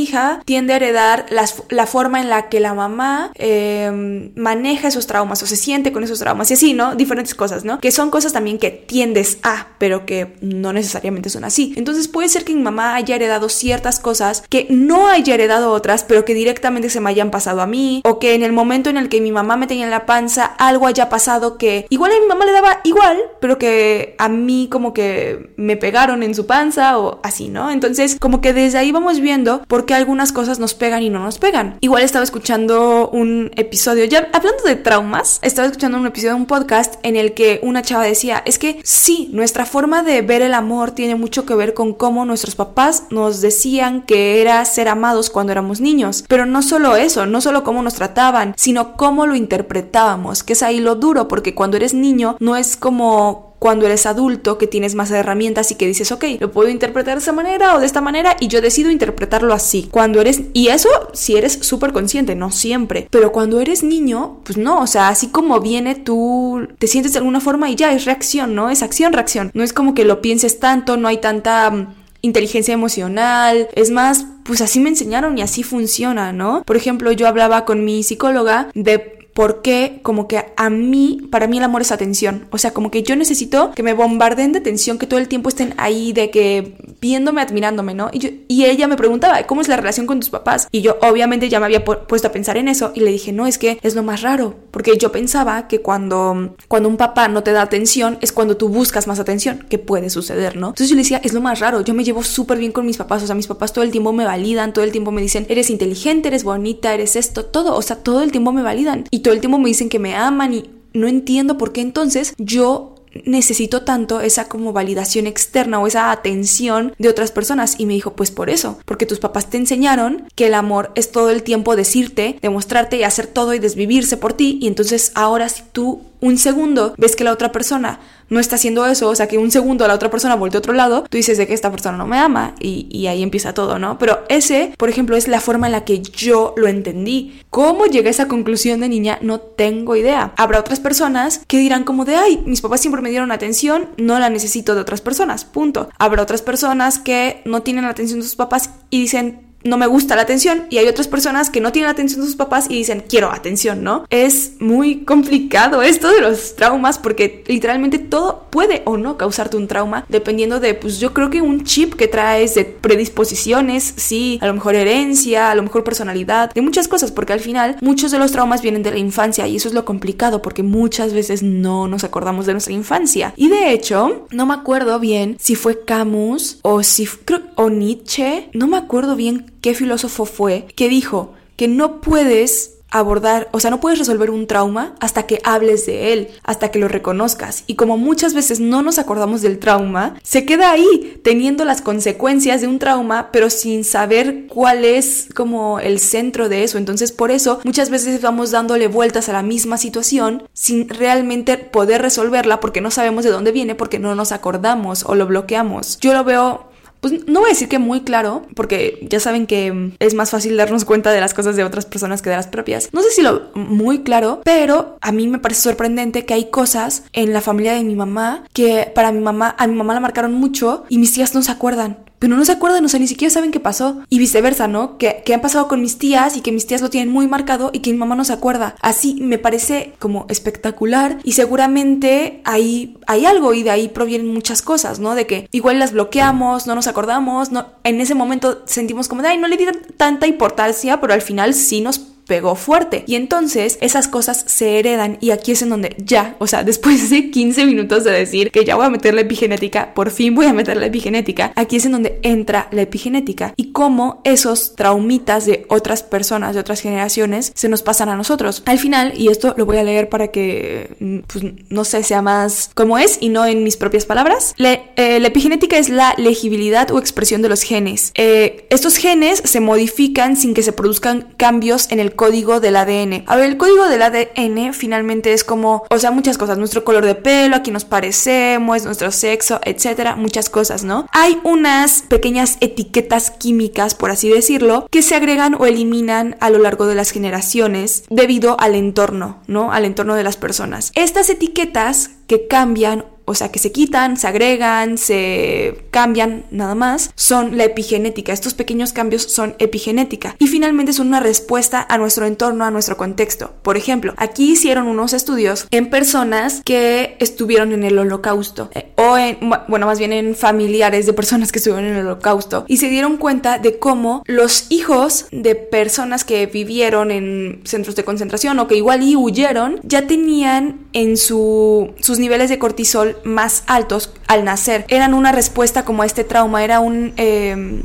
tiende 0.45 0.73
a 0.73 0.77
heredar 0.77 1.27
la 1.69 1.87
forma 1.87 2.21
en 2.21 2.29
la 2.29 2.49
que 2.49 2.61
la 2.61 2.75
mamá 2.75 3.31
em, 3.35 4.33
maneja 4.37 4.89
esos 4.89 5.07
traumas 5.07 5.43
o 5.43 5.47
se 5.47 5.57
siente 5.57 5.93
con 5.93 6.05
esos 6.05 6.19
traumas. 6.19 6.51
Y 6.51 6.55
así, 6.55 6.75
¿no? 6.75 6.95
Diferentes 6.95 7.35
cosas, 7.35 7.65
¿no? 7.65 7.81
Que 7.81 7.91
son 7.91 8.11
cosas 8.11 8.33
también 8.33 8.59
que 8.59 8.71
tiendes 8.71 9.39
a, 9.43 9.69
pero 9.79 10.07
que 10.07 10.37
no 10.41 10.73
necesariamente 10.73 11.31
son 11.31 11.45
así. 11.45 11.75
Entonces 11.77 12.09
puede 12.09 12.29
ser 12.29 12.45
que 12.45 12.55
mi 12.55 12.63
mamá 12.63 12.95
haya 12.95 13.17
heredado 13.17 13.49
ciertas 13.49 14.01
cosas 14.01 14.45
que 14.49 14.67
no 14.71 15.09
haya 15.09 15.35
heredado 15.35 15.73
otras, 15.73 16.05
pero 16.05 16.25
que 16.25 16.35
directamente 16.35 16.91
se 16.91 17.01
me 17.01 17.11
hayan 17.11 17.31
pasado 17.31 17.61
a 17.61 17.67
mí 17.67 18.01
o 18.05 18.19
que 18.19 18.35
en 18.35 18.43
el 18.43 18.53
momento 18.53 18.91
en 18.91 18.97
el 18.97 19.09
que 19.09 19.21
mi 19.21 19.33
mamá 19.33 19.57
me 19.57 19.67
tenía 19.67 19.85
en 19.85 19.91
la 19.91 20.07
panza 20.07 20.45
algo 20.45 20.87
haya 20.87 21.09
pasado 21.09 21.59
que 21.59 21.87
igual 21.91 22.13
a 22.13 22.21
mi 22.21 22.27
mamá 22.27 22.45
le 22.45 22.53
daba 22.53 22.81
igual, 22.85 23.19
pero 23.41 23.59
que 23.59 24.15
a 24.19 24.29
mí 24.29 24.69
como 24.71 24.93
que 24.93 25.53
me 25.57 25.77
pegaron 25.77 26.23
en 26.23 26.35
su 26.35 26.47
panza 26.47 26.99
o 26.99 27.21
así, 27.23 27.49
¿no? 27.49 27.71
Entonces 27.71 28.17
como 28.21 28.41
que 28.41 28.53
desde 28.53 28.79
ahí 28.79 28.93
vamos 28.93 29.21
viendo 29.21 29.63
por 29.69 29.84
algunas 29.93 30.33
cosas 30.33 30.59
nos 30.59 30.73
pegan 30.73 31.03
y 31.03 31.11
no 31.11 31.19
nos 31.19 31.39
pegan. 31.39 31.77
Igual 31.81 32.03
estaba 32.03 32.25
escuchando 32.25 33.11
un 33.11 33.51
episodio, 33.57 34.05
ya 34.05 34.29
hablando 34.33 34.65
de 34.65 34.77
traumas, 34.77 35.41
estaba 35.43 35.67
escuchando 35.67 35.99
un 35.99 36.07
episodio 36.07 36.31
de 36.31 36.41
un 36.41 36.47
podcast 36.47 36.95
en 37.03 37.17
el 37.17 37.35
que 37.35 37.61
una 37.63 37.83
chava 37.83 38.05
decía, 38.05 38.43
es 38.47 38.59
que 38.59 38.81
sí, 38.85 39.29
nuestra 39.33 39.67
forma 39.67 40.03
de 40.03 40.23
ver 40.23 40.41
el 40.41 40.55
amor 40.55 40.93
tiene 40.93 41.17
mucho 41.17 41.45
que 41.45 41.55
ver 41.55 41.75
con 41.75 41.93
cómo 41.93 42.25
nuestros 42.25 42.55
papás 42.55 43.05
nos 43.11 43.41
decían 43.41 44.03
que 44.03 44.41
era 44.41 44.65
ser 44.65 44.89
amados 44.89 45.29
cuando 45.29 45.53
éramos 45.53 45.81
niños, 45.81 46.25
pero 46.29 46.47
no 46.47 46.63
solo 46.63 46.97
eso, 46.97 47.27
no 47.27 47.41
solo 47.41 47.65
cómo 47.65 47.83
nos 47.83 47.95
trataban, 47.95 48.55
sino 48.57 48.97
cómo 48.97 49.27
lo 49.27 49.35
interpretábamos, 49.35 50.43
que 50.43 50.55
es 50.55 50.63
ahí 50.63 50.81
lo 50.81 50.95
duro, 50.95 51.29
porque 51.29 51.55
cuando 51.55 51.77
eres 51.77 51.93
niño 51.95 52.37
no 52.41 52.57
es 52.57 52.77
como 52.77 53.54
cuando 53.65 53.87
eres 53.87 54.05
adulto 54.05 54.59
que 54.59 54.67
tienes 54.67 54.95
más 54.95 55.11
herramientas 55.11 55.71
y 55.71 55.77
que 55.77 55.87
dices, 55.87 56.13
ok, 56.13 56.23
lo 56.39 56.53
puedo 56.53 56.69
interpretar 56.69 57.15
de 57.15 57.23
esa 57.23 57.33
manera 57.33 57.75
o 57.75 57.81
de 57.81 57.87
esta 57.87 58.03
manera 58.03 58.37
y 58.39 58.49
yo 58.49 58.61
decido 58.61 58.91
interpretarlo 58.91 59.55
así. 59.55 59.89
Cuando 59.91 60.21
eres, 60.21 60.43
y 60.53 60.69
eso 60.69 60.91
si 61.15 61.35
eres 61.37 61.61
súper 61.63 61.95
consciente, 61.95 62.35
no 62.35 62.51
siempre, 62.51 63.09
pero 63.11 63.33
cuando 63.33 63.63
eres 63.63 63.83
niño, 63.83 64.41
pues 64.45 64.59
no, 64.59 64.83
o 64.83 64.87
sea, 64.87 65.09
así 65.09 65.29
como 65.29 65.61
viene 65.61 65.95
tú 65.95 66.69
te 66.79 66.89
sientes 66.89 67.15
de 67.15 67.21
alguna 67.21 67.41
forma 67.41 67.71
y 67.71 67.75
ya 67.75 67.95
es 67.95 68.05
reacción, 68.05 68.55
¿no? 68.55 68.69
Es 68.69 68.83
acción, 68.83 69.15
reacción. 69.15 69.51
No 69.55 69.63
es 69.63 69.73
como 69.73 69.95
que 69.95 70.05
lo 70.05 70.21
pienses 70.21 70.61
tanto, 70.61 70.99
no 70.99 71.09
hay 71.09 71.17
tanta 71.17 71.71
mm, 71.71 71.95
inteligencia 72.21 72.75
emocional, 72.75 73.69
es 73.75 73.91
más, 73.91 74.27
pues 74.45 74.61
así 74.61 74.79
me 74.79 74.91
enseñaron 74.91 75.39
y 75.39 75.41
así 75.41 75.63
funciona, 75.63 76.35
¿no? 76.35 76.65
Por 76.65 76.77
ejemplo, 76.77 77.13
yo 77.13 77.29
hablaba 77.29 77.65
con 77.65 77.83
mi 77.83 78.03
psicóloga 78.03 78.69
de 78.75 79.14
porque 79.35 79.99
como 80.03 80.29
que 80.29 80.43
a 80.57 80.71
mí, 80.71 81.29
para 81.31 81.47
mí 81.47 81.59
el 81.59 81.65
amor 81.65 81.83
es 81.83 81.93
atención. 81.93 82.47
O 82.51 82.59
sea, 82.59 82.73
como 82.73 82.91
que 82.91 83.03
yo 83.03 83.17
necesito 83.17 83.73
que 83.75 83.83
me 83.83 83.93
bombarden 83.93 84.53
de 84.53 84.61
atención, 84.61 84.99
que 84.99 85.07
todo 85.07 85.19
el 85.21 85.29
tiempo 85.29 85.49
estén 85.49 85.75
ahí, 85.77 86.13
de 86.13 86.31
que 86.31 86.77
viéndome, 87.01 87.43
admirándome, 87.43 87.95
¿no? 87.95 88.11
Y, 88.13 88.21
yo, 88.21 88.31
y 88.49 88.65
ella 88.65 88.89
me 88.89 88.97
preguntaba, 88.97 89.43
¿cómo 89.43 89.61
es 89.61 89.69
la 89.69 89.77
relación 89.77 90.07
con 90.07 90.21
tus 90.21 90.31
papás? 90.31 90.69
Y 90.71 90.81
yo 90.81 90.97
obviamente 91.03 91.49
ya 91.49 91.59
me 91.59 91.67
había 91.67 91.85
puesto 91.85 92.29
a 92.29 92.33
pensar 92.33 92.57
en 92.57 92.69
eso 92.69 92.93
y 92.95 93.01
le 93.01 93.11
dije, 93.11 93.33
no, 93.33 93.47
es 93.47 93.59
que 93.59 93.79
es 93.83 93.95
lo 93.95 94.03
más 94.03 94.23
raro, 94.23 94.55
porque 94.71 94.97
yo 94.97 95.11
pensaba 95.11 95.67
que 95.67 95.81
cuando, 95.81 96.55
cuando 96.69 96.89
un 96.89 96.97
papá 96.97 97.29
no 97.29 97.43
te 97.43 97.53
da 97.53 97.63
atención 97.63 98.19
es 98.21 98.33
cuando 98.33 98.57
tú 98.57 98.69
buscas 98.69 99.07
más 99.07 99.19
atención, 99.19 99.67
que 99.69 99.79
puede 99.79 100.11
suceder, 100.11 100.57
¿no? 100.57 100.69
Entonces 100.69 100.89
yo 100.89 100.95
le 100.95 101.03
decía, 101.03 101.21
es 101.25 101.33
lo 101.33 101.41
más 101.41 101.59
raro, 101.59 101.81
yo 101.81 101.93
me 101.93 102.05
llevo 102.05 102.23
súper 102.23 102.59
bien 102.59 102.73
con 102.73 102.87
mis 102.87 102.97
papás, 102.97 103.23
o 103.23 103.27
sea, 103.27 103.35
mis 103.35 103.49
papás 103.49 103.73
todo 103.73 103.85
el 103.85 103.91
tiempo 103.91 104.13
me 104.13 104.25
validan, 104.25 104.73
todo 104.73 104.85
el 104.85 104.93
tiempo 104.93 105.11
me 105.11 105.21
dicen, 105.21 105.47
eres 105.49 105.71
inteligente, 105.71 106.29
eres 106.29 106.45
bonita, 106.45 106.95
eres 106.95 107.17
esto, 107.17 107.45
todo, 107.45 107.75
o 107.75 107.83
sea, 107.83 107.97
todo 107.97 108.23
el 108.23 108.31
tiempo 108.31 108.53
me 108.53 108.63
validan. 108.63 109.05
Todo 109.25 109.35
el 109.35 109.41
tiempo 109.41 109.59
me 109.59 109.69
dicen 109.69 109.89
que 109.89 109.99
me 109.99 110.15
aman 110.15 110.55
y 110.55 110.71
no 110.93 111.09
entiendo 111.09 111.59
por 111.59 111.73
qué 111.73 111.81
entonces 111.81 112.35
yo 112.39 112.95
necesito 113.25 113.83
tanto 113.83 114.21
esa 114.21 114.49
como 114.49 114.73
validación 114.73 115.27
externa 115.27 115.79
o 115.79 115.87
esa 115.87 116.11
atención 116.11 116.95
de 116.99 117.09
otras 117.09 117.33
personas. 117.33 117.77
Y 117.79 117.87
me 117.87 117.95
dijo 117.95 118.15
pues 118.15 118.31
por 118.31 118.51
eso 118.51 118.79
porque 118.85 119.07
tus 119.07 119.21
papás 119.21 119.51
te 119.51 119.57
enseñaron 119.57 120.27
que 120.35 120.47
el 120.47 120.55
amor 120.55 120.93
es 120.95 121.11
todo 121.11 121.31
el 121.31 121.43
tiempo 121.43 121.77
decirte 121.77 122.39
demostrarte 122.43 122.97
y 122.97 123.05
hacer 123.05 123.27
todo 123.27 123.55
y 123.55 123.59
desvivirse 123.59 124.17
por 124.17 124.33
ti. 124.33 124.59
Y 124.61 124.67
entonces 124.67 125.13
ahora 125.15 125.49
si 125.49 125.63
tú 125.73 126.03
un 126.25 126.39
segundo 126.39 126.95
ves 126.97 127.17
que 127.17 127.25
la 127.25 127.33
otra 127.33 127.53
persona 127.53 128.01
no 128.31 128.41
está 128.41 128.57
haciendo 128.57 128.87
eso, 128.87 129.11
o 129.11 129.15
sea 129.15 129.29
que 129.29 129.37
un 129.37 129.51
segundo 129.51 129.87
la 129.87 129.93
otra 129.93 130.11
persona 130.11 130.35
vuelve 130.37 130.57
a 130.57 130.61
otro 130.61 130.73
lado, 130.73 131.03
tú 131.03 131.19
dices 131.19 131.37
de 131.37 131.47
que 131.47 131.53
esta 131.53 131.71
persona 131.71 131.99
no 131.99 132.07
me 132.07 132.19
ama 132.19 132.55
y, 132.59 133.07
ahí 133.07 133.23
empieza 133.23 133.53
todo, 133.53 133.79
¿no? 133.79 133.99
Pero 133.99 134.25
ese, 134.31 134.73
por 134.79 134.89
ejemplo, 134.89 135.15
es 135.15 135.29
la 135.29 135.41
forma 135.41 135.67
en 135.67 135.73
la 135.73 135.85
que 135.85 136.01
yo 136.01 136.55
lo 136.57 136.69
entendí. 136.69 137.43
¿Cómo 137.51 137.85
llegué 137.85 138.09
a 138.09 138.13
esa 138.13 138.29
conclusión 138.29 138.81
de 138.81 138.89
niña? 138.89 139.19
No 139.21 139.41
tengo 139.41 139.95
idea. 139.95 140.33
Habrá 140.39 140.61
otras 140.61 140.81
personas 140.81 141.43
que 141.47 141.59
dirán 141.59 141.85
como 141.85 142.07
de, 142.07 142.17
ay, 142.17 142.43
mis 142.47 142.63
papás 142.63 142.81
siempre 142.81 143.03
me 143.03 143.11
dieron 143.11 143.31
atención, 143.31 143.91
no 143.99 144.19
la 144.19 144.31
necesito 144.31 144.75
de 144.75 144.81
otras 144.81 145.03
personas, 145.03 145.45
punto. 145.45 145.91
Habrá 145.99 146.23
otras 146.23 146.41
personas 146.41 146.99
que 146.99 147.43
no 147.45 147.63
tienen 147.63 147.85
la 147.85 147.91
atención 147.91 148.21
de 148.21 148.25
sus 148.25 148.37
papás 148.37 148.71
y 148.89 149.03
dicen, 149.03 149.54
no 149.65 149.77
me 149.77 149.87
gusta 149.87 150.17
la 150.17 150.23
atención 150.23 150.67
y 150.71 150.79
hay 150.79 150.87
otras 150.87 151.09
personas 151.09 151.51
que 151.51 151.61
no 151.61 151.73
tienen 151.73 151.91
atención 151.91 152.21
de 152.21 152.27
sus 152.27 152.37
papás 152.37 152.67
y 152.69 152.75
dicen 152.75 153.05
quiero 153.09 153.33
atención, 153.33 153.83
¿no? 153.83 154.05
Es 154.11 154.53
muy 154.61 155.05
complicado 155.05 155.83
esto 155.83 156.13
de 156.13 156.21
los 156.21 156.55
traumas 156.57 156.99
porque 156.99 157.43
literalmente 157.47 157.99
todo 157.99 158.47
puede 158.51 158.83
o 158.85 158.97
no 158.97 159.17
causarte 159.17 159.57
un 159.57 159.67
trauma 159.67 160.05
dependiendo 160.09 160.61
de, 160.61 160.75
pues 160.75 161.01
yo 161.01 161.13
creo 161.13 161.31
que 161.31 161.43
un 161.43 161.65
chip 161.65 161.95
que 161.95 162.09
traes 162.09 162.55
de 162.55 162.65
predisposiciones, 162.65 163.95
sí, 163.97 164.39
a 164.43 164.47
lo 164.47 164.55
mejor 164.55 164.75
herencia, 164.75 165.51
a 165.51 165.55
lo 165.55 165.63
mejor 165.63 165.83
personalidad, 165.83 166.53
de 166.53 166.61
muchas 166.61 166.89
cosas 166.89 167.11
porque 167.11 167.33
al 167.33 167.41
final 167.41 167.77
muchos 167.81 168.11
de 168.11 168.19
los 168.19 168.33
traumas 168.33 168.63
vienen 168.63 168.83
de 168.83 168.91
la 168.91 168.99
infancia 168.99 169.47
y 169.47 169.57
eso 169.57 169.69
es 169.69 169.75
lo 169.75 169.85
complicado 169.85 170.43
porque 170.43 170.63
muchas 170.63 171.13
veces 171.13 171.43
no 171.43 171.89
nos 171.89 172.05
acordamos 172.05 172.47
de 172.47 172.53
nuestra 172.53 172.73
infancia. 172.73 173.33
Y 173.37 173.49
de 173.49 173.73
hecho, 173.73 174.27
no 174.31 174.47
me 174.47 174.55
acuerdo 174.55 175.01
bien 175.01 175.37
si 175.41 175.55
fue 175.55 175.85
Camus 175.85 176.59
o 176.63 176.83
si 176.83 177.09
o 177.57 177.71
Nietzsche, 177.71 178.49
no 178.53 178.67
me 178.67 178.77
acuerdo 178.77 179.17
bien 179.17 179.54
qué 179.65 179.73
filósofo 179.73 180.27
fue 180.27 180.67
que 180.77 180.91
dijo 180.91 181.33
que 181.57 181.69
no 181.69 182.03
puedes 182.03 182.73
abordar, 182.91 183.49
o 183.51 183.61
sea, 183.61 183.71
no 183.71 183.81
puedes 183.81 183.99
resolver 183.99 184.29
un 184.29 184.47
trauma 184.47 184.95
hasta 185.01 185.23
que 185.23 185.41
hables 185.43 185.87
de 185.87 186.13
él, 186.13 186.29
hasta 186.43 186.71
que 186.71 186.79
lo 186.79 186.87
reconozcas. 186.87 187.65
Y 187.67 187.75
como 187.75 187.97
muchas 187.97 188.35
veces 188.35 188.61
no 188.61 188.83
nos 188.83 188.99
acordamos 188.99 189.41
del 189.41 189.59
trauma, 189.59 190.17
se 190.23 190.45
queda 190.45 190.71
ahí 190.71 191.19
teniendo 191.25 191.65
las 191.65 191.81
consecuencias 191.81 192.61
de 192.61 192.67
un 192.67 192.79
trauma, 192.79 193.31
pero 193.33 193.49
sin 193.49 193.85
saber 193.85 194.49
cuál 194.49 194.85
es 194.85 195.29
como 195.35 195.81
el 195.81 195.99
centro 195.99 196.51
de 196.51 196.63
eso. 196.63 196.77
Entonces, 196.77 197.11
por 197.11 197.31
eso 197.31 197.61
muchas 197.65 197.89
veces 197.89 198.21
vamos 198.21 198.51
dándole 198.51 198.87
vueltas 198.87 199.31
a 199.31 199.33
la 199.33 199.43
misma 199.43 199.79
situación 199.79 200.43
sin 200.53 200.91
realmente 200.91 201.57
poder 201.57 202.03
resolverla 202.03 202.61
porque 202.61 202.83
no 202.83 202.91
sabemos 202.91 203.25
de 203.25 203.31
dónde 203.31 203.51
viene, 203.51 203.75
porque 203.75 203.99
no 203.99 204.15
nos 204.15 204.31
acordamos 204.31 205.05
o 205.07 205.15
lo 205.15 205.27
bloqueamos. 205.27 205.99
Yo 206.01 206.13
lo 206.13 206.23
veo 206.23 206.74
pues 207.05 207.29
no 207.29 207.41
voy 207.41 207.51
a 207.51 207.53
decir 207.53 207.69
que 207.69 207.79
muy 207.79 208.01
claro, 208.01 208.47
porque 208.55 209.07
ya 209.11 209.21
saben 209.21 209.47
que 209.47 209.93
es 209.99 210.15
más 210.15 210.31
fácil 210.31 210.57
darnos 210.57 210.87
cuenta 210.87 211.13
de 211.13 211.21
las 211.21 211.35
cosas 211.35 211.55
de 211.55 211.63
otras 211.63 211.85
personas 211.85 212.23
que 212.23 212.31
de 212.31 212.37
las 212.37 212.47
propias. 212.47 212.89
No 212.95 213.03
sé 213.03 213.11
si 213.11 213.21
lo 213.21 213.51
muy 213.55 214.05
claro, 214.05 214.41
pero 214.43 214.97
a 215.03 215.13
mí 215.13 215.29
me 215.29 215.39
parece 215.39 215.61
sorprendente 215.61 216.25
que 216.25 216.33
hay 216.33 216.47
cosas 216.47 217.03
en 217.13 217.35
la 217.35 217.43
familia 217.43 217.75
de 217.75 217.85
mi 217.85 217.95
mamá 217.95 218.45
que 218.55 218.91
para 218.95 219.13
mi 219.13 219.21
mamá, 219.21 219.55
a 219.59 219.67
mi 219.67 219.75
mamá 219.75 219.93
la 219.93 220.01
marcaron 220.01 220.33
mucho 220.33 220.85
y 220.89 220.97
mis 220.97 221.13
tías 221.13 221.35
no 221.35 221.43
se 221.43 221.53
acuerdan 221.53 221.99
pero 222.29 222.39
no 222.39 222.45
se 222.45 222.53
acuerdan, 222.53 222.85
o 222.85 222.89
sea, 222.89 222.99
ni 222.99 223.07
siquiera 223.07 223.33
saben 223.33 223.53
qué 223.53 223.61
pasó. 223.61 224.03
Y 224.09 224.19
viceversa, 224.19 224.67
¿no? 224.67 224.99
Que, 224.99 225.23
que 225.25 225.35
han 225.35 225.41
pasado 225.41 225.69
con 225.69 225.81
mis 225.81 225.99
tías 225.99 226.37
y 226.37 226.41
que 226.41 226.53
mis 226.53 226.67
tías 226.67 226.81
lo 226.81 226.91
tienen 226.91 227.13
muy 227.13 227.29
marcado 227.29 227.71
y 227.73 227.81
que 227.81 227.93
mi 227.93 227.99
mamá 227.99 228.17
no 228.17 228.25
se 228.25 228.33
acuerda. 228.33 228.77
Así 228.81 229.19
me 229.21 229.39
parece 229.39 229.93
como 229.99 230.27
espectacular 230.29 231.19
y 231.23 231.33
seguramente 231.33 232.41
ahí 232.45 232.97
hay 233.07 233.27
algo 233.27 233.55
y 233.55 233.63
de 233.63 233.71
ahí 233.71 233.89
provienen 233.89 234.33
muchas 234.33 234.63
cosas, 234.63 234.99
¿no? 234.99 235.15
De 235.15 235.27
que 235.27 235.49
igual 235.53 235.79
las 235.79 235.93
bloqueamos, 235.93 236.67
no 236.67 236.75
nos 236.75 236.87
acordamos, 236.87 237.53
no, 237.53 237.67
en 237.85 238.01
ese 238.01 238.15
momento 238.15 238.63
sentimos 238.67 239.07
como 239.07 239.23
de, 239.23 239.29
ay, 239.29 239.39
no 239.39 239.47
le 239.47 239.57
di 239.57 239.67
tanta 239.97 240.27
importancia, 240.27 241.01
pero 241.01 241.13
al 241.13 241.23
final 241.23 241.55
sí 241.55 241.81
nos 241.81 242.14
pegó 242.27 242.55
fuerte. 242.55 243.05
Y 243.07 243.17
entonces 243.17 243.79
esas 243.81 244.09
cosas 244.09 244.45
se 244.47 244.79
heredan 244.79 245.19
y 245.21 245.31
aquí 245.31 245.53
es 245.53 245.63
en 245.63 245.71
donde 245.71 245.97
ya, 245.99 246.37
o 246.39 246.47
sea, 246.47 246.65
después 246.65 247.11
de 247.11 247.31
15 247.31 247.67
minutos 247.67 248.05
de 248.05 248.13
decir 248.13 248.51
que 248.51 248.65
ya 248.65 248.77
voy 248.77 248.87
a 248.87 248.91
meter 248.91 249.15
la 249.15 249.23
epigenética, 249.23 249.95
por 249.95 250.11
fin 250.11 250.35
voy 250.35 250.47
a 250.47 250.53
meter 250.53 250.77
la 250.77 250.87
epigenética, 250.87 251.53
aquí 251.57 251.77
es 251.77 251.87
en 251.87 251.93
donde 251.93 252.19
entra 252.23 252.69
la 252.71 252.83
epigenética 252.83 253.55
y 253.57 253.73
cómo 253.73 254.21
esos 254.25 254.75
traumitas 254.75 255.47
de 255.47 255.67
otras 255.69 256.03
personas, 256.03 256.55
de 256.55 256.61
otras 256.61 256.81
generaciones, 256.81 257.53
se 257.55 257.69
nos 257.69 257.83
pasan 257.83 258.09
a 258.09 258.17
nosotros. 258.17 258.63
Al 258.67 258.79
final, 258.79 259.13
y 259.17 259.29
esto 259.29 259.55
lo 259.57 259.67
voy 259.67 259.77
a 259.77 259.85
leer 259.85 260.09
para 260.09 260.29
que, 260.29 260.97
mm, 261.01 261.19
pues, 261.27 261.45
no 261.69 261.85
sé, 261.85 262.03
sea 262.03 262.23
más 262.23 262.71
como 262.75 262.99
es 262.99 263.19
y 263.21 263.29
no 263.29 263.47
en 263.47 263.65
mis 263.65 263.77
propias 263.77 264.07
palabras, 264.07 264.55
eh, 264.59 265.19
la 265.21 265.29
epigenética 265.29 265.79
es 265.79 265.89
la 265.89 266.15
legibilidad 266.17 266.91
o 266.91 266.99
expresión 266.99 267.43
de 267.43 267.49
los 267.49 267.63
genes. 267.63 268.13
Eh, 268.15 268.67
estos 268.71 268.97
genes 268.97 269.43
se 269.45 269.61
modifican 269.61 270.37
sin 270.37 270.55
que 270.55 270.63
se 270.63 270.73
produzcan 270.73 271.35
cambios 271.37 271.91
en 271.91 272.01
el 272.01 272.14
código 272.15 272.61
del 272.61 272.77
ADN. 272.77 273.25
A 273.27 273.37
ver, 273.37 273.47
el 273.47 273.57
código 273.57 273.89
del 273.89 274.03
ADN 274.03 274.73
finalmente 274.73 275.33
es 275.33 275.45
como, 275.45 275.85
o 275.91 275.99
sea, 275.99 276.11
muchas 276.11 276.39
cosas, 276.39 276.59
nuestro 276.59 276.85
color 276.85 277.05
de 277.05 277.15
pelo, 277.15 277.57
aquí 277.57 277.71
nos 277.71 277.85
parecemos, 277.85 278.85
nuestro 278.85 279.11
sexo, 279.11 279.61
etcétera, 279.65 280.17
muchas 280.17 280.51
cosas, 280.51 280.85
¿no? 280.85 281.07
Hay 281.13 281.39
unas 281.45 282.03
pequeñas 282.03 282.57
etiquetas 282.61 283.31
químicas, 283.31 283.95
por 283.95 284.11
así 284.11 284.29
decirlo, 284.29 284.87
que 284.91 285.03
se 285.03 285.15
agregan 285.15 285.57
o 285.59 285.67
eliminan 285.67 286.37
a 286.41 286.51
lo 286.51 286.59
largo 286.59 286.87
de 286.87 286.95
las 286.95 287.11
generaciones 287.11 288.05
debido 288.11 288.59
al 288.61 288.75
entorno, 288.75 289.39
¿no? 289.47 289.73
Al 289.73 289.85
entorno 289.85 290.15
de 290.15 290.25
las 290.25 290.37
personas. 290.37 290.93
Estas 290.95 291.31
etiquetas 291.31 292.11
que 292.27 292.47
cambian 292.47 293.05
o 293.25 293.35
sea, 293.35 293.51
que 293.51 293.59
se 293.59 293.73
quitan, 293.73 294.17
se 294.17 294.27
agregan, 294.27 294.99
se 294.99 295.87
cambian, 295.91 296.45
nada 296.51 296.75
más, 296.75 297.11
son 297.15 297.57
la 297.57 297.65
epigenética. 297.65 298.33
Estos 298.33 298.55
pequeños 298.55 298.93
cambios 298.93 299.23
son 299.23 299.55
epigenética 299.59 300.37
y 300.39 300.47
finalmente 300.47 300.93
son 300.93 301.09
una 301.09 301.21
respuesta 301.21 301.85
a 301.89 301.99
nuestro 301.99 302.27
entorno, 302.27 302.65
a 302.65 302.71
nuestro 302.71 302.97
contexto. 302.97 303.53
Por 303.63 303.77
ejemplo, 303.77 304.15
aquí 304.17 304.53
hicieron 304.53 304.89
unos 304.89 305.13
estudios 305.13 305.67
en 305.71 305.91
personas 305.91 306.63
que 306.65 307.17
estuvieron 307.21 307.73
en 307.73 307.85
el 307.85 307.99
holocausto 307.99 308.71
eh, 308.75 308.93
o 308.97 309.17
en, 309.17 309.39
bueno, 309.69 309.87
más 309.87 309.99
bien 309.99 310.13
en 310.13 310.35
familiares 310.35 311.07
de 311.07 311.13
personas 311.13 311.53
que 311.53 311.59
estuvieron 311.59 311.87
en 311.87 311.97
el 311.97 312.07
holocausto 312.07 312.65
y 312.69 312.77
se 312.79 312.89
dieron 312.89 313.17
cuenta 313.17 313.59
de 313.59 313.79
cómo 313.79 314.23
los 314.27 314.67
hijos 314.71 315.27
de 315.31 315.55
personas 315.55 316.25
que 316.25 316.47
vivieron 316.47 317.11
en 317.11 317.61
centros 317.65 317.97
de 317.97 318.05
concentración 318.05 318.59
o 318.59 318.67
que 318.67 318.77
igual 318.77 319.03
y 319.03 319.17
huyeron 319.17 319.81
ya 319.83 320.07
tenían 320.07 320.87
en 320.93 321.17
su, 321.17 321.93
sus 322.01 322.19
niveles 322.19 322.49
de 322.51 322.59
cortisol 322.59 323.14
más 323.25 323.63
altos 323.67 324.13
al 324.27 324.45
nacer. 324.45 324.85
Eran 324.89 325.15
una 325.15 325.33
respuesta 325.33 325.85
como 325.85 326.03
a 326.03 326.07
este 326.07 326.25
trauma, 326.25 326.65
era 326.65 326.81
un... 326.81 327.13
Em, 327.17 327.83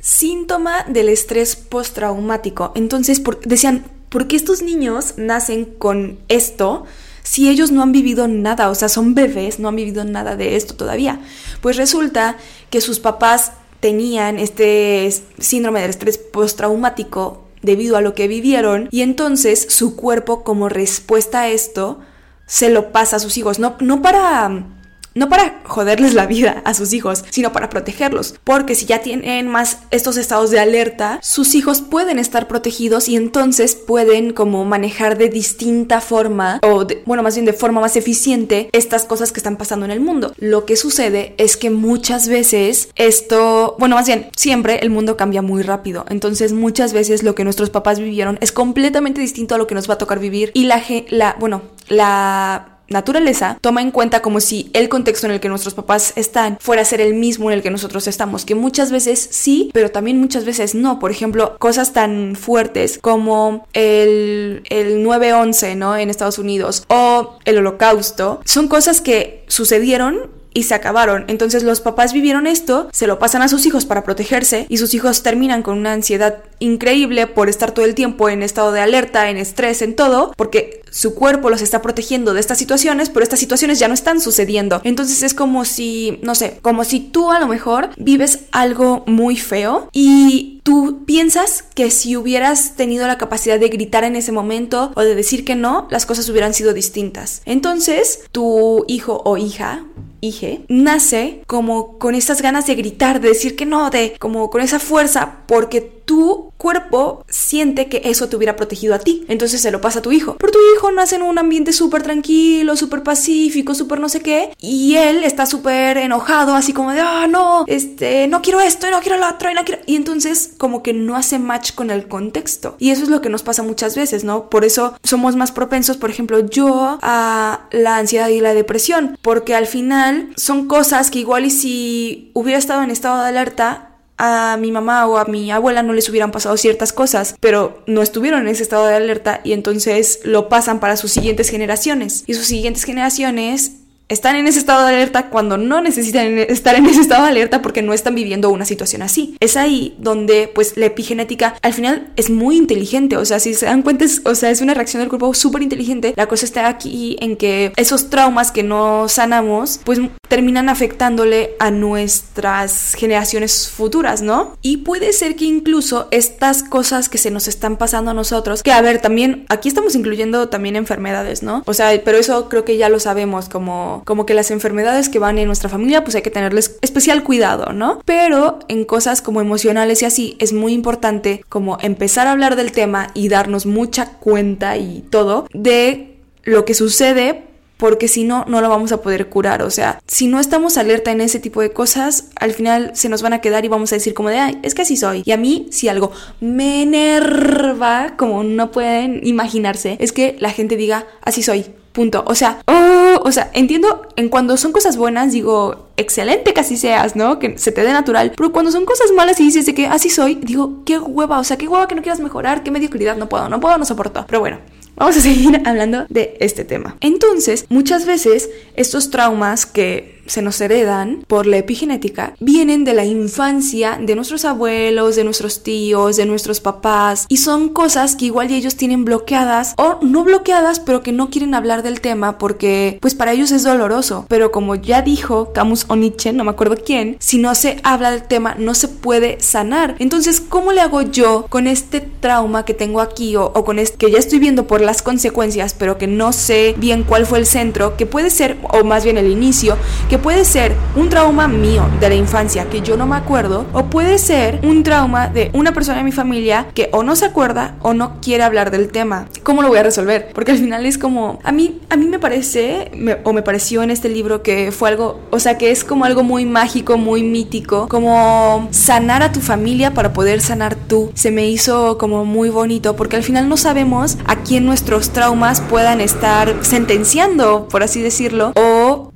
síntoma 0.00 0.84
del 0.88 1.08
estrés 1.08 1.56
postraumático. 1.56 2.72
Entonces 2.74 3.22
decían, 3.44 3.84
¿por 4.08 4.26
qué 4.26 4.36
estos 4.36 4.62
niños 4.62 5.14
nacen 5.16 5.64
con 5.64 6.18
esto 6.28 6.84
si 7.22 7.48
ellos 7.48 7.70
no 7.70 7.82
han 7.82 7.92
vivido 7.92 8.26
nada? 8.26 8.70
O 8.70 8.74
sea, 8.74 8.88
son 8.88 9.14
bebés, 9.14 9.58
no 9.58 9.68
han 9.68 9.76
vivido 9.76 10.04
nada 10.04 10.36
de 10.36 10.56
esto 10.56 10.74
todavía. 10.74 11.20
Pues 11.60 11.76
resulta 11.76 12.36
que 12.70 12.80
sus 12.80 12.98
papás 12.98 13.52
tenían 13.80 14.38
este 14.38 15.10
síndrome 15.38 15.80
del 15.80 15.90
estrés 15.90 16.18
postraumático 16.18 17.44
debido 17.62 17.96
a 17.96 18.00
lo 18.00 18.14
que 18.14 18.28
vivieron 18.28 18.88
y 18.90 19.02
entonces 19.02 19.66
su 19.68 19.96
cuerpo 19.96 20.44
como 20.44 20.68
respuesta 20.70 21.42
a 21.42 21.48
esto 21.48 22.00
se 22.50 22.68
lo 22.68 22.90
pasa 22.90 23.14
a 23.14 23.20
sus 23.20 23.36
hijos, 23.38 23.60
no, 23.60 23.76
no 23.78 24.02
para 24.02 24.50
no 25.20 25.28
para 25.28 25.60
joderles 25.64 26.14
la 26.14 26.24
vida 26.24 26.62
a 26.64 26.72
sus 26.72 26.94
hijos, 26.94 27.26
sino 27.28 27.52
para 27.52 27.68
protegerlos. 27.68 28.36
Porque 28.42 28.74
si 28.74 28.86
ya 28.86 29.00
tienen 29.00 29.48
más 29.48 29.80
estos 29.90 30.16
estados 30.16 30.50
de 30.50 30.58
alerta, 30.58 31.18
sus 31.22 31.54
hijos 31.54 31.82
pueden 31.82 32.18
estar 32.18 32.48
protegidos 32.48 33.06
y 33.06 33.16
entonces 33.16 33.74
pueden 33.74 34.32
como 34.32 34.64
manejar 34.64 35.18
de 35.18 35.28
distinta 35.28 36.00
forma, 36.00 36.58
o 36.62 36.86
bueno, 37.04 37.22
más 37.22 37.34
bien 37.34 37.44
de 37.44 37.52
forma 37.52 37.82
más 37.82 37.96
eficiente, 37.96 38.70
estas 38.72 39.04
cosas 39.04 39.30
que 39.30 39.40
están 39.40 39.58
pasando 39.58 39.84
en 39.84 39.90
el 39.90 40.00
mundo. 40.00 40.32
Lo 40.38 40.64
que 40.64 40.76
sucede 40.76 41.34
es 41.36 41.58
que 41.58 41.68
muchas 41.68 42.26
veces 42.26 42.88
esto, 42.94 43.76
bueno, 43.78 43.96
más 43.96 44.06
bien, 44.06 44.30
siempre 44.34 44.78
el 44.78 44.88
mundo 44.88 45.18
cambia 45.18 45.42
muy 45.42 45.62
rápido. 45.62 46.06
Entonces 46.08 46.54
muchas 46.54 46.94
veces 46.94 47.22
lo 47.22 47.34
que 47.34 47.44
nuestros 47.44 47.68
papás 47.68 48.00
vivieron 48.00 48.38
es 48.40 48.52
completamente 48.52 49.20
distinto 49.20 49.54
a 49.54 49.58
lo 49.58 49.66
que 49.66 49.74
nos 49.74 49.86
va 49.86 49.94
a 49.94 49.98
tocar 49.98 50.18
vivir 50.18 50.50
y 50.54 50.64
la, 50.64 50.82
la 51.10 51.36
bueno, 51.38 51.60
la 51.88 52.79
naturaleza 52.90 53.58
toma 53.60 53.82
en 53.82 53.90
cuenta 53.90 54.20
como 54.20 54.40
si 54.40 54.70
el 54.74 54.88
contexto 54.88 55.26
en 55.26 55.32
el 55.32 55.40
que 55.40 55.48
nuestros 55.48 55.74
papás 55.74 56.12
están 56.16 56.58
fuera 56.60 56.82
a 56.82 56.84
ser 56.84 57.00
el 57.00 57.14
mismo 57.14 57.50
en 57.50 57.56
el 57.56 57.62
que 57.62 57.70
nosotros 57.70 58.06
estamos, 58.06 58.44
que 58.44 58.54
muchas 58.54 58.90
veces 58.90 59.28
sí, 59.30 59.70
pero 59.72 59.90
también 59.90 60.20
muchas 60.20 60.44
veces 60.44 60.74
no. 60.74 60.98
Por 60.98 61.10
ejemplo, 61.10 61.56
cosas 61.58 61.92
tan 61.92 62.36
fuertes 62.36 62.98
como 63.00 63.66
el, 63.72 64.62
el 64.68 65.04
9-11, 65.04 65.76
¿no? 65.76 65.96
En 65.96 66.10
Estados 66.10 66.38
Unidos 66.38 66.84
o 66.88 67.38
el 67.44 67.58
holocausto, 67.58 68.40
son 68.44 68.68
cosas 68.68 69.00
que 69.00 69.44
sucedieron 69.46 70.39
y 70.52 70.64
se 70.64 70.74
acabaron. 70.74 71.24
Entonces 71.28 71.62
los 71.62 71.80
papás 71.80 72.12
vivieron 72.12 72.46
esto, 72.46 72.88
se 72.92 73.06
lo 73.06 73.18
pasan 73.18 73.42
a 73.42 73.48
sus 73.48 73.66
hijos 73.66 73.84
para 73.84 74.04
protegerse 74.04 74.66
y 74.68 74.78
sus 74.78 74.94
hijos 74.94 75.22
terminan 75.22 75.62
con 75.62 75.78
una 75.78 75.92
ansiedad 75.92 76.38
increíble 76.58 77.26
por 77.26 77.48
estar 77.48 77.72
todo 77.72 77.84
el 77.84 77.94
tiempo 77.94 78.28
en 78.28 78.42
estado 78.42 78.72
de 78.72 78.80
alerta, 78.80 79.30
en 79.30 79.36
estrés, 79.36 79.82
en 79.82 79.94
todo, 79.94 80.32
porque 80.36 80.82
su 80.90 81.14
cuerpo 81.14 81.50
los 81.50 81.62
está 81.62 81.82
protegiendo 81.82 82.34
de 82.34 82.40
estas 82.40 82.58
situaciones, 82.58 83.10
pero 83.10 83.22
estas 83.22 83.40
situaciones 83.40 83.78
ya 83.78 83.88
no 83.88 83.94
están 83.94 84.20
sucediendo. 84.20 84.80
Entonces 84.84 85.22
es 85.22 85.34
como 85.34 85.64
si, 85.64 86.18
no 86.22 86.34
sé, 86.34 86.58
como 86.62 86.84
si 86.84 87.00
tú 87.00 87.30
a 87.30 87.40
lo 87.40 87.46
mejor 87.46 87.90
vives 87.96 88.40
algo 88.52 89.04
muy 89.06 89.36
feo 89.36 89.88
y 89.92 90.59
tú 90.62 91.04
piensas 91.06 91.64
que 91.74 91.90
si 91.90 92.16
hubieras 92.16 92.76
tenido 92.76 93.06
la 93.06 93.18
capacidad 93.18 93.58
de 93.58 93.68
gritar 93.68 94.04
en 94.04 94.16
ese 94.16 94.32
momento 94.32 94.92
o 94.94 95.02
de 95.02 95.14
decir 95.14 95.44
que 95.44 95.54
no, 95.54 95.88
las 95.90 96.06
cosas 96.06 96.28
hubieran 96.28 96.54
sido 96.54 96.72
distintas. 96.72 97.42
Entonces, 97.44 98.24
tu 98.32 98.84
hijo 98.88 99.22
o 99.24 99.36
hija 99.36 99.84
hije, 100.20 100.64
nace 100.68 101.42
como 101.46 101.98
con 101.98 102.14
estas 102.14 102.42
ganas 102.42 102.66
de 102.66 102.74
gritar, 102.74 103.20
de 103.20 103.28
decir 103.28 103.56
que 103.56 103.66
no, 103.66 103.90
de 103.90 104.16
como 104.18 104.50
con 104.50 104.60
esa 104.60 104.78
fuerza, 104.78 105.38
porque 105.46 105.99
tu 106.10 106.52
cuerpo 106.56 107.24
siente 107.28 107.88
que 107.88 108.02
eso 108.04 108.28
te 108.28 108.34
hubiera 108.34 108.56
protegido 108.56 108.96
a 108.96 108.98
ti. 108.98 109.24
Entonces 109.28 109.60
se 109.60 109.70
lo 109.70 109.80
pasa 109.80 110.00
a 110.00 110.02
tu 110.02 110.10
hijo. 110.10 110.34
Pero 110.40 110.50
tu 110.50 110.58
hijo 110.74 110.90
nace 110.90 111.14
en 111.14 111.22
un 111.22 111.38
ambiente 111.38 111.72
súper 111.72 112.02
tranquilo, 112.02 112.74
súper 112.74 113.04
pacífico, 113.04 113.76
súper 113.76 114.00
no 114.00 114.08
sé 114.08 114.20
qué, 114.20 114.50
y 114.58 114.96
él 114.96 115.22
está 115.22 115.46
súper 115.46 115.98
enojado, 115.98 116.56
así 116.56 116.72
como 116.72 116.90
de, 116.90 116.98
ah, 116.98 117.28
no, 117.28 117.64
este, 117.68 118.26
no 118.26 118.42
quiero 118.42 118.60
esto, 118.60 118.90
no 118.90 118.98
quiero 118.98 119.18
lo 119.18 119.28
otro, 119.28 119.52
y 119.52 119.54
no 119.54 119.64
quiero. 119.64 119.82
Y 119.86 119.94
entonces 119.94 120.50
como 120.58 120.82
que 120.82 120.92
no 120.92 121.14
hace 121.14 121.38
match 121.38 121.74
con 121.76 121.92
el 121.92 122.08
contexto. 122.08 122.74
Y 122.80 122.90
eso 122.90 123.04
es 123.04 123.08
lo 123.08 123.20
que 123.20 123.28
nos 123.28 123.44
pasa 123.44 123.62
muchas 123.62 123.94
veces, 123.94 124.24
¿no? 124.24 124.50
Por 124.50 124.64
eso 124.64 124.94
somos 125.04 125.36
más 125.36 125.52
propensos, 125.52 125.96
por 125.96 126.10
ejemplo, 126.10 126.40
yo 126.40 126.98
a 127.02 127.68
la 127.70 127.98
ansiedad 127.98 128.26
y 128.30 128.40
la 128.40 128.52
depresión, 128.52 129.16
porque 129.22 129.54
al 129.54 129.68
final 129.68 130.32
son 130.36 130.66
cosas 130.66 131.12
que 131.12 131.20
igual 131.20 131.44
y 131.44 131.50
si 131.50 132.32
hubiera 132.34 132.58
estado 132.58 132.82
en 132.82 132.90
estado 132.90 133.22
de 133.22 133.28
alerta, 133.28 133.89
a 134.20 134.58
mi 134.58 134.70
mamá 134.70 135.06
o 135.06 135.16
a 135.16 135.24
mi 135.24 135.50
abuela 135.50 135.82
no 135.82 135.94
les 135.94 136.08
hubieran 136.10 136.30
pasado 136.30 136.58
ciertas 136.58 136.92
cosas, 136.92 137.36
pero 137.40 137.82
no 137.86 138.02
estuvieron 138.02 138.42
en 138.42 138.48
ese 138.48 138.62
estado 138.62 138.86
de 138.86 138.94
alerta 138.94 139.40
y 139.44 139.54
entonces 139.54 140.20
lo 140.24 140.50
pasan 140.50 140.78
para 140.78 140.98
sus 140.98 141.10
siguientes 141.10 141.48
generaciones. 141.48 142.24
Y 142.26 142.34
sus 142.34 142.46
siguientes 142.46 142.84
generaciones 142.84 143.79
están 144.10 144.36
en 144.36 144.46
ese 144.46 144.58
estado 144.58 144.86
de 144.86 144.94
alerta 144.94 145.30
cuando 145.30 145.56
no 145.56 145.80
necesitan 145.80 146.38
estar 146.38 146.74
en 146.74 146.84
ese 146.86 147.00
estado 147.00 147.24
de 147.24 147.30
alerta 147.30 147.62
porque 147.62 147.80
no 147.80 147.94
están 147.94 148.14
viviendo 148.14 148.50
una 148.50 148.66
situación 148.66 149.02
así. 149.02 149.36
Es 149.40 149.56
ahí 149.56 149.94
donde 149.98 150.50
pues 150.52 150.76
la 150.76 150.86
epigenética 150.86 151.54
al 151.62 151.72
final 151.72 152.12
es 152.16 152.28
muy 152.28 152.56
inteligente, 152.56 153.16
o 153.16 153.24
sea, 153.24 153.40
si 153.40 153.54
se 153.54 153.66
dan 153.66 153.82
cuenta, 153.82 154.04
es, 154.04 154.20
o 154.24 154.34
sea, 154.34 154.50
es 154.50 154.60
una 154.60 154.74
reacción 154.74 155.00
del 155.00 155.08
cuerpo 155.08 155.32
súper 155.32 155.62
inteligente. 155.62 156.12
La 156.16 156.26
cosa 156.26 156.44
está 156.44 156.68
aquí 156.68 157.16
en 157.20 157.36
que 157.36 157.72
esos 157.76 158.10
traumas 158.10 158.50
que 158.50 158.62
no 158.62 159.08
sanamos 159.08 159.80
pues 159.84 160.00
terminan 160.28 160.68
afectándole 160.68 161.54
a 161.58 161.70
nuestras 161.70 162.94
generaciones 162.94 163.68
futuras, 163.68 164.22
¿no? 164.22 164.56
Y 164.62 164.78
puede 164.78 165.12
ser 165.12 165.36
que 165.36 165.44
incluso 165.44 166.08
estas 166.10 166.62
cosas 166.62 167.08
que 167.08 167.18
se 167.18 167.30
nos 167.30 167.48
están 167.48 167.76
pasando 167.76 168.10
a 168.10 168.14
nosotros, 168.14 168.62
que 168.62 168.72
a 168.72 168.80
ver, 168.80 169.00
también 169.00 169.44
aquí 169.48 169.68
estamos 169.68 169.94
incluyendo 169.94 170.48
también 170.48 170.76
enfermedades, 170.76 171.42
¿no? 171.42 171.62
O 171.66 171.74
sea, 171.74 171.90
pero 172.04 172.18
eso 172.18 172.48
creo 172.48 172.64
que 172.64 172.76
ya 172.76 172.88
lo 172.88 173.00
sabemos 173.00 173.48
como 173.48 173.99
como, 174.04 174.26
que 174.26 174.34
las 174.34 174.50
enfermedades 174.50 175.08
que 175.08 175.18
van 175.18 175.38
en 175.38 175.46
nuestra 175.46 175.68
familia, 175.68 176.04
pues 176.04 176.14
hay 176.14 176.22
que 176.22 176.30
tenerles 176.30 176.78
especial 176.82 177.22
cuidado, 177.22 177.72
¿no? 177.72 178.00
Pero 178.04 178.58
en 178.68 178.84
cosas 178.84 179.22
como 179.22 179.40
emocionales 179.40 180.02
y 180.02 180.04
así, 180.04 180.36
es 180.38 180.52
muy 180.52 180.72
importante 180.72 181.44
como 181.48 181.78
empezar 181.80 182.26
a 182.26 182.32
hablar 182.32 182.56
del 182.56 182.72
tema 182.72 183.08
y 183.14 183.28
darnos 183.28 183.66
mucha 183.66 184.12
cuenta 184.18 184.76
y 184.76 185.04
todo 185.10 185.46
de 185.52 186.18
lo 186.44 186.64
que 186.64 186.74
sucede 186.74 187.44
porque 187.80 188.08
si 188.08 188.24
no, 188.24 188.44
no 188.46 188.60
lo 188.60 188.68
vamos 188.68 188.92
a 188.92 189.00
poder 189.00 189.28
curar. 189.28 189.62
O 189.62 189.70
sea, 189.70 190.00
si 190.06 190.26
no 190.26 190.38
estamos 190.38 190.76
alerta 190.76 191.10
en 191.10 191.22
ese 191.22 191.40
tipo 191.40 191.62
de 191.62 191.72
cosas, 191.72 192.26
al 192.36 192.52
final 192.52 192.92
se 192.94 193.08
nos 193.08 193.22
van 193.22 193.32
a 193.32 193.40
quedar 193.40 193.64
y 193.64 193.68
vamos 193.68 193.90
a 193.92 193.96
decir 193.96 194.12
como 194.12 194.28
de, 194.28 194.38
ay, 194.38 194.58
es 194.62 194.74
que 194.74 194.82
así 194.82 194.96
soy. 194.96 195.22
Y 195.24 195.32
a 195.32 195.38
mí, 195.38 195.66
si 195.72 195.88
algo 195.88 196.12
me 196.40 196.82
enerva, 196.82 198.14
como 198.18 198.44
no 198.44 198.70
pueden 198.70 199.26
imaginarse, 199.26 199.96
es 199.98 200.12
que 200.12 200.36
la 200.38 200.50
gente 200.50 200.76
diga, 200.76 201.06
así 201.22 201.42
soy. 201.42 201.66
O 202.26 202.34
sea, 202.34 202.62
oh, 202.66 203.20
o 203.22 203.32
sea, 203.32 203.50
entiendo 203.52 204.02
en 204.16 204.28
cuando 204.28 204.56
son 204.56 204.72
cosas 204.72 204.96
buenas, 204.96 205.32
digo, 205.32 205.88
excelente 205.96 206.54
que 206.54 206.60
así 206.60 206.76
seas, 206.76 207.14
¿no? 207.16 207.38
Que 207.38 207.58
se 207.58 207.72
te 207.72 207.82
dé 207.82 207.92
natural. 207.92 208.32
Pero 208.36 208.52
cuando 208.52 208.70
son 208.70 208.84
cosas 208.86 209.12
malas 209.12 209.38
y 209.40 209.44
dices 209.44 209.66
de 209.66 209.74
que 209.74 209.86
así 209.86 210.08
soy, 210.08 210.36
digo, 210.36 210.82
qué 210.84 210.98
hueva, 210.98 211.38
o 211.38 211.44
sea, 211.44 211.58
qué 211.58 211.68
hueva 211.68 211.88
que 211.88 211.94
no 211.94 212.02
quieras 212.02 212.20
mejorar, 212.20 212.62
qué 212.62 212.70
mediocridad, 212.70 213.16
no 213.16 213.28
puedo, 213.28 213.48
no 213.48 213.60
puedo, 213.60 213.76
no 213.76 213.84
soporto. 213.84 214.24
Pero 214.26 214.40
bueno, 214.40 214.60
vamos 214.96 215.16
a 215.16 215.20
seguir 215.20 215.60
hablando 215.64 216.06
de 216.08 216.36
este 216.40 216.64
tema. 216.64 216.96
Entonces, 217.00 217.66
muchas 217.68 218.06
veces 218.06 218.48
estos 218.74 219.10
traumas 219.10 219.66
que 219.66 220.19
se 220.30 220.42
nos 220.42 220.60
heredan 220.60 221.24
por 221.26 221.46
la 221.46 221.58
epigenética 221.58 222.34
vienen 222.40 222.84
de 222.84 222.94
la 222.94 223.04
infancia 223.04 223.98
de 224.00 224.14
nuestros 224.14 224.44
abuelos, 224.44 225.16
de 225.16 225.24
nuestros 225.24 225.62
tíos, 225.62 226.16
de 226.16 226.26
nuestros 226.26 226.60
papás 226.60 227.26
y 227.28 227.38
son 227.38 227.68
cosas 227.68 228.16
que 228.16 228.26
igual 228.26 228.50
ellos 228.50 228.76
tienen 228.76 229.04
bloqueadas 229.04 229.74
o 229.76 229.98
no 230.02 230.24
bloqueadas 230.24 230.80
pero 230.80 231.02
que 231.02 231.12
no 231.12 231.30
quieren 231.30 231.54
hablar 231.54 231.82
del 231.82 232.00
tema 232.00 232.38
porque 232.38 232.98
pues 233.00 233.14
para 233.14 233.32
ellos 233.32 233.50
es 233.50 233.62
doloroso. 233.62 234.26
Pero 234.28 234.50
como 234.50 234.74
ya 234.74 235.02
dijo 235.02 235.52
Camus 235.52 235.86
o 235.88 235.96
no 235.96 236.44
me 236.44 236.50
acuerdo 236.50 236.76
quién, 236.84 237.16
si 237.20 237.38
no 237.38 237.54
se 237.54 237.80
habla 237.82 238.10
del 238.10 238.22
tema 238.22 238.54
no 238.58 238.74
se 238.74 238.88
puede 238.88 239.40
sanar. 239.40 239.96
Entonces, 239.98 240.40
¿cómo 240.40 240.72
le 240.72 240.80
hago 240.80 241.02
yo 241.02 241.46
con 241.48 241.66
este 241.66 242.00
trauma 242.00 242.64
que 242.64 242.74
tengo 242.74 243.00
aquí 243.00 243.36
o, 243.36 243.46
o 243.46 243.64
con 243.64 243.78
este 243.78 243.98
que 243.98 244.10
ya 244.10 244.18
estoy 244.18 244.38
viendo 244.38 244.66
por 244.66 244.80
las 244.80 245.02
consecuencias 245.02 245.74
pero 245.74 245.98
que 245.98 246.06
no 246.06 246.32
sé 246.32 246.74
bien 246.76 247.02
cuál 247.02 247.26
fue 247.26 247.38
el 247.38 247.46
centro, 247.46 247.96
que 247.96 248.06
puede 248.06 248.30
ser, 248.30 248.56
o 248.62 248.84
más 248.84 249.04
bien 249.04 249.18
el 249.18 249.30
inicio, 249.30 249.76
que 250.08 250.18
puede 250.22 250.44
ser 250.44 250.74
un 250.96 251.08
trauma 251.08 251.48
mío 251.48 251.86
de 252.00 252.08
la 252.08 252.14
infancia 252.14 252.66
que 252.68 252.82
yo 252.82 252.96
no 252.96 253.06
me 253.06 253.16
acuerdo, 253.16 253.66
o 253.72 253.84
puede 253.86 254.18
ser 254.18 254.60
un 254.62 254.82
trauma 254.82 255.28
de 255.28 255.50
una 255.54 255.72
persona 255.72 255.98
de 255.98 256.04
mi 256.04 256.12
familia 256.12 256.66
que 256.74 256.90
o 256.92 257.02
no 257.02 257.16
se 257.16 257.26
acuerda 257.26 257.76
o 257.80 257.94
no 257.94 258.20
quiere 258.20 258.44
hablar 258.44 258.70
del 258.70 258.88
tema. 258.88 259.26
¿Cómo 259.42 259.62
lo 259.62 259.68
voy 259.68 259.78
a 259.78 259.82
resolver? 259.82 260.30
Porque 260.34 260.52
al 260.52 260.58
final 260.58 260.86
es 260.86 260.98
como, 260.98 261.38
a 261.42 261.52
mí, 261.52 261.80
a 261.88 261.96
mí 261.96 262.06
me 262.06 262.18
parece, 262.18 262.90
o 263.24 263.32
me 263.32 263.42
pareció 263.42 263.82
en 263.82 263.90
este 263.90 264.08
libro 264.08 264.42
que 264.42 264.72
fue 264.72 264.90
algo, 264.90 265.20
o 265.30 265.38
sea, 265.38 265.58
que 265.58 265.70
es 265.70 265.84
como 265.84 266.04
algo 266.04 266.22
muy 266.22 266.44
mágico, 266.44 266.98
muy 266.98 267.22
mítico, 267.22 267.88
como 267.88 268.68
sanar 268.70 269.22
a 269.22 269.32
tu 269.32 269.40
familia 269.40 269.94
para 269.94 270.12
poder 270.12 270.40
sanar 270.40 270.74
tú. 270.74 271.10
Se 271.14 271.30
me 271.30 271.48
hizo 271.48 271.98
como 271.98 272.24
muy 272.24 272.50
bonito 272.50 272.96
porque 272.96 273.16
al 273.16 273.22
final 273.22 273.48
no 273.48 273.56
sabemos 273.56 274.18
a 274.26 274.36
quién 274.36 274.66
nuestros 274.66 275.10
traumas 275.10 275.60
puedan 275.60 276.00
estar 276.00 276.54
sentenciando, 276.62 277.68
por 277.68 277.82
así 277.82 278.02
decirlo, 278.02 278.52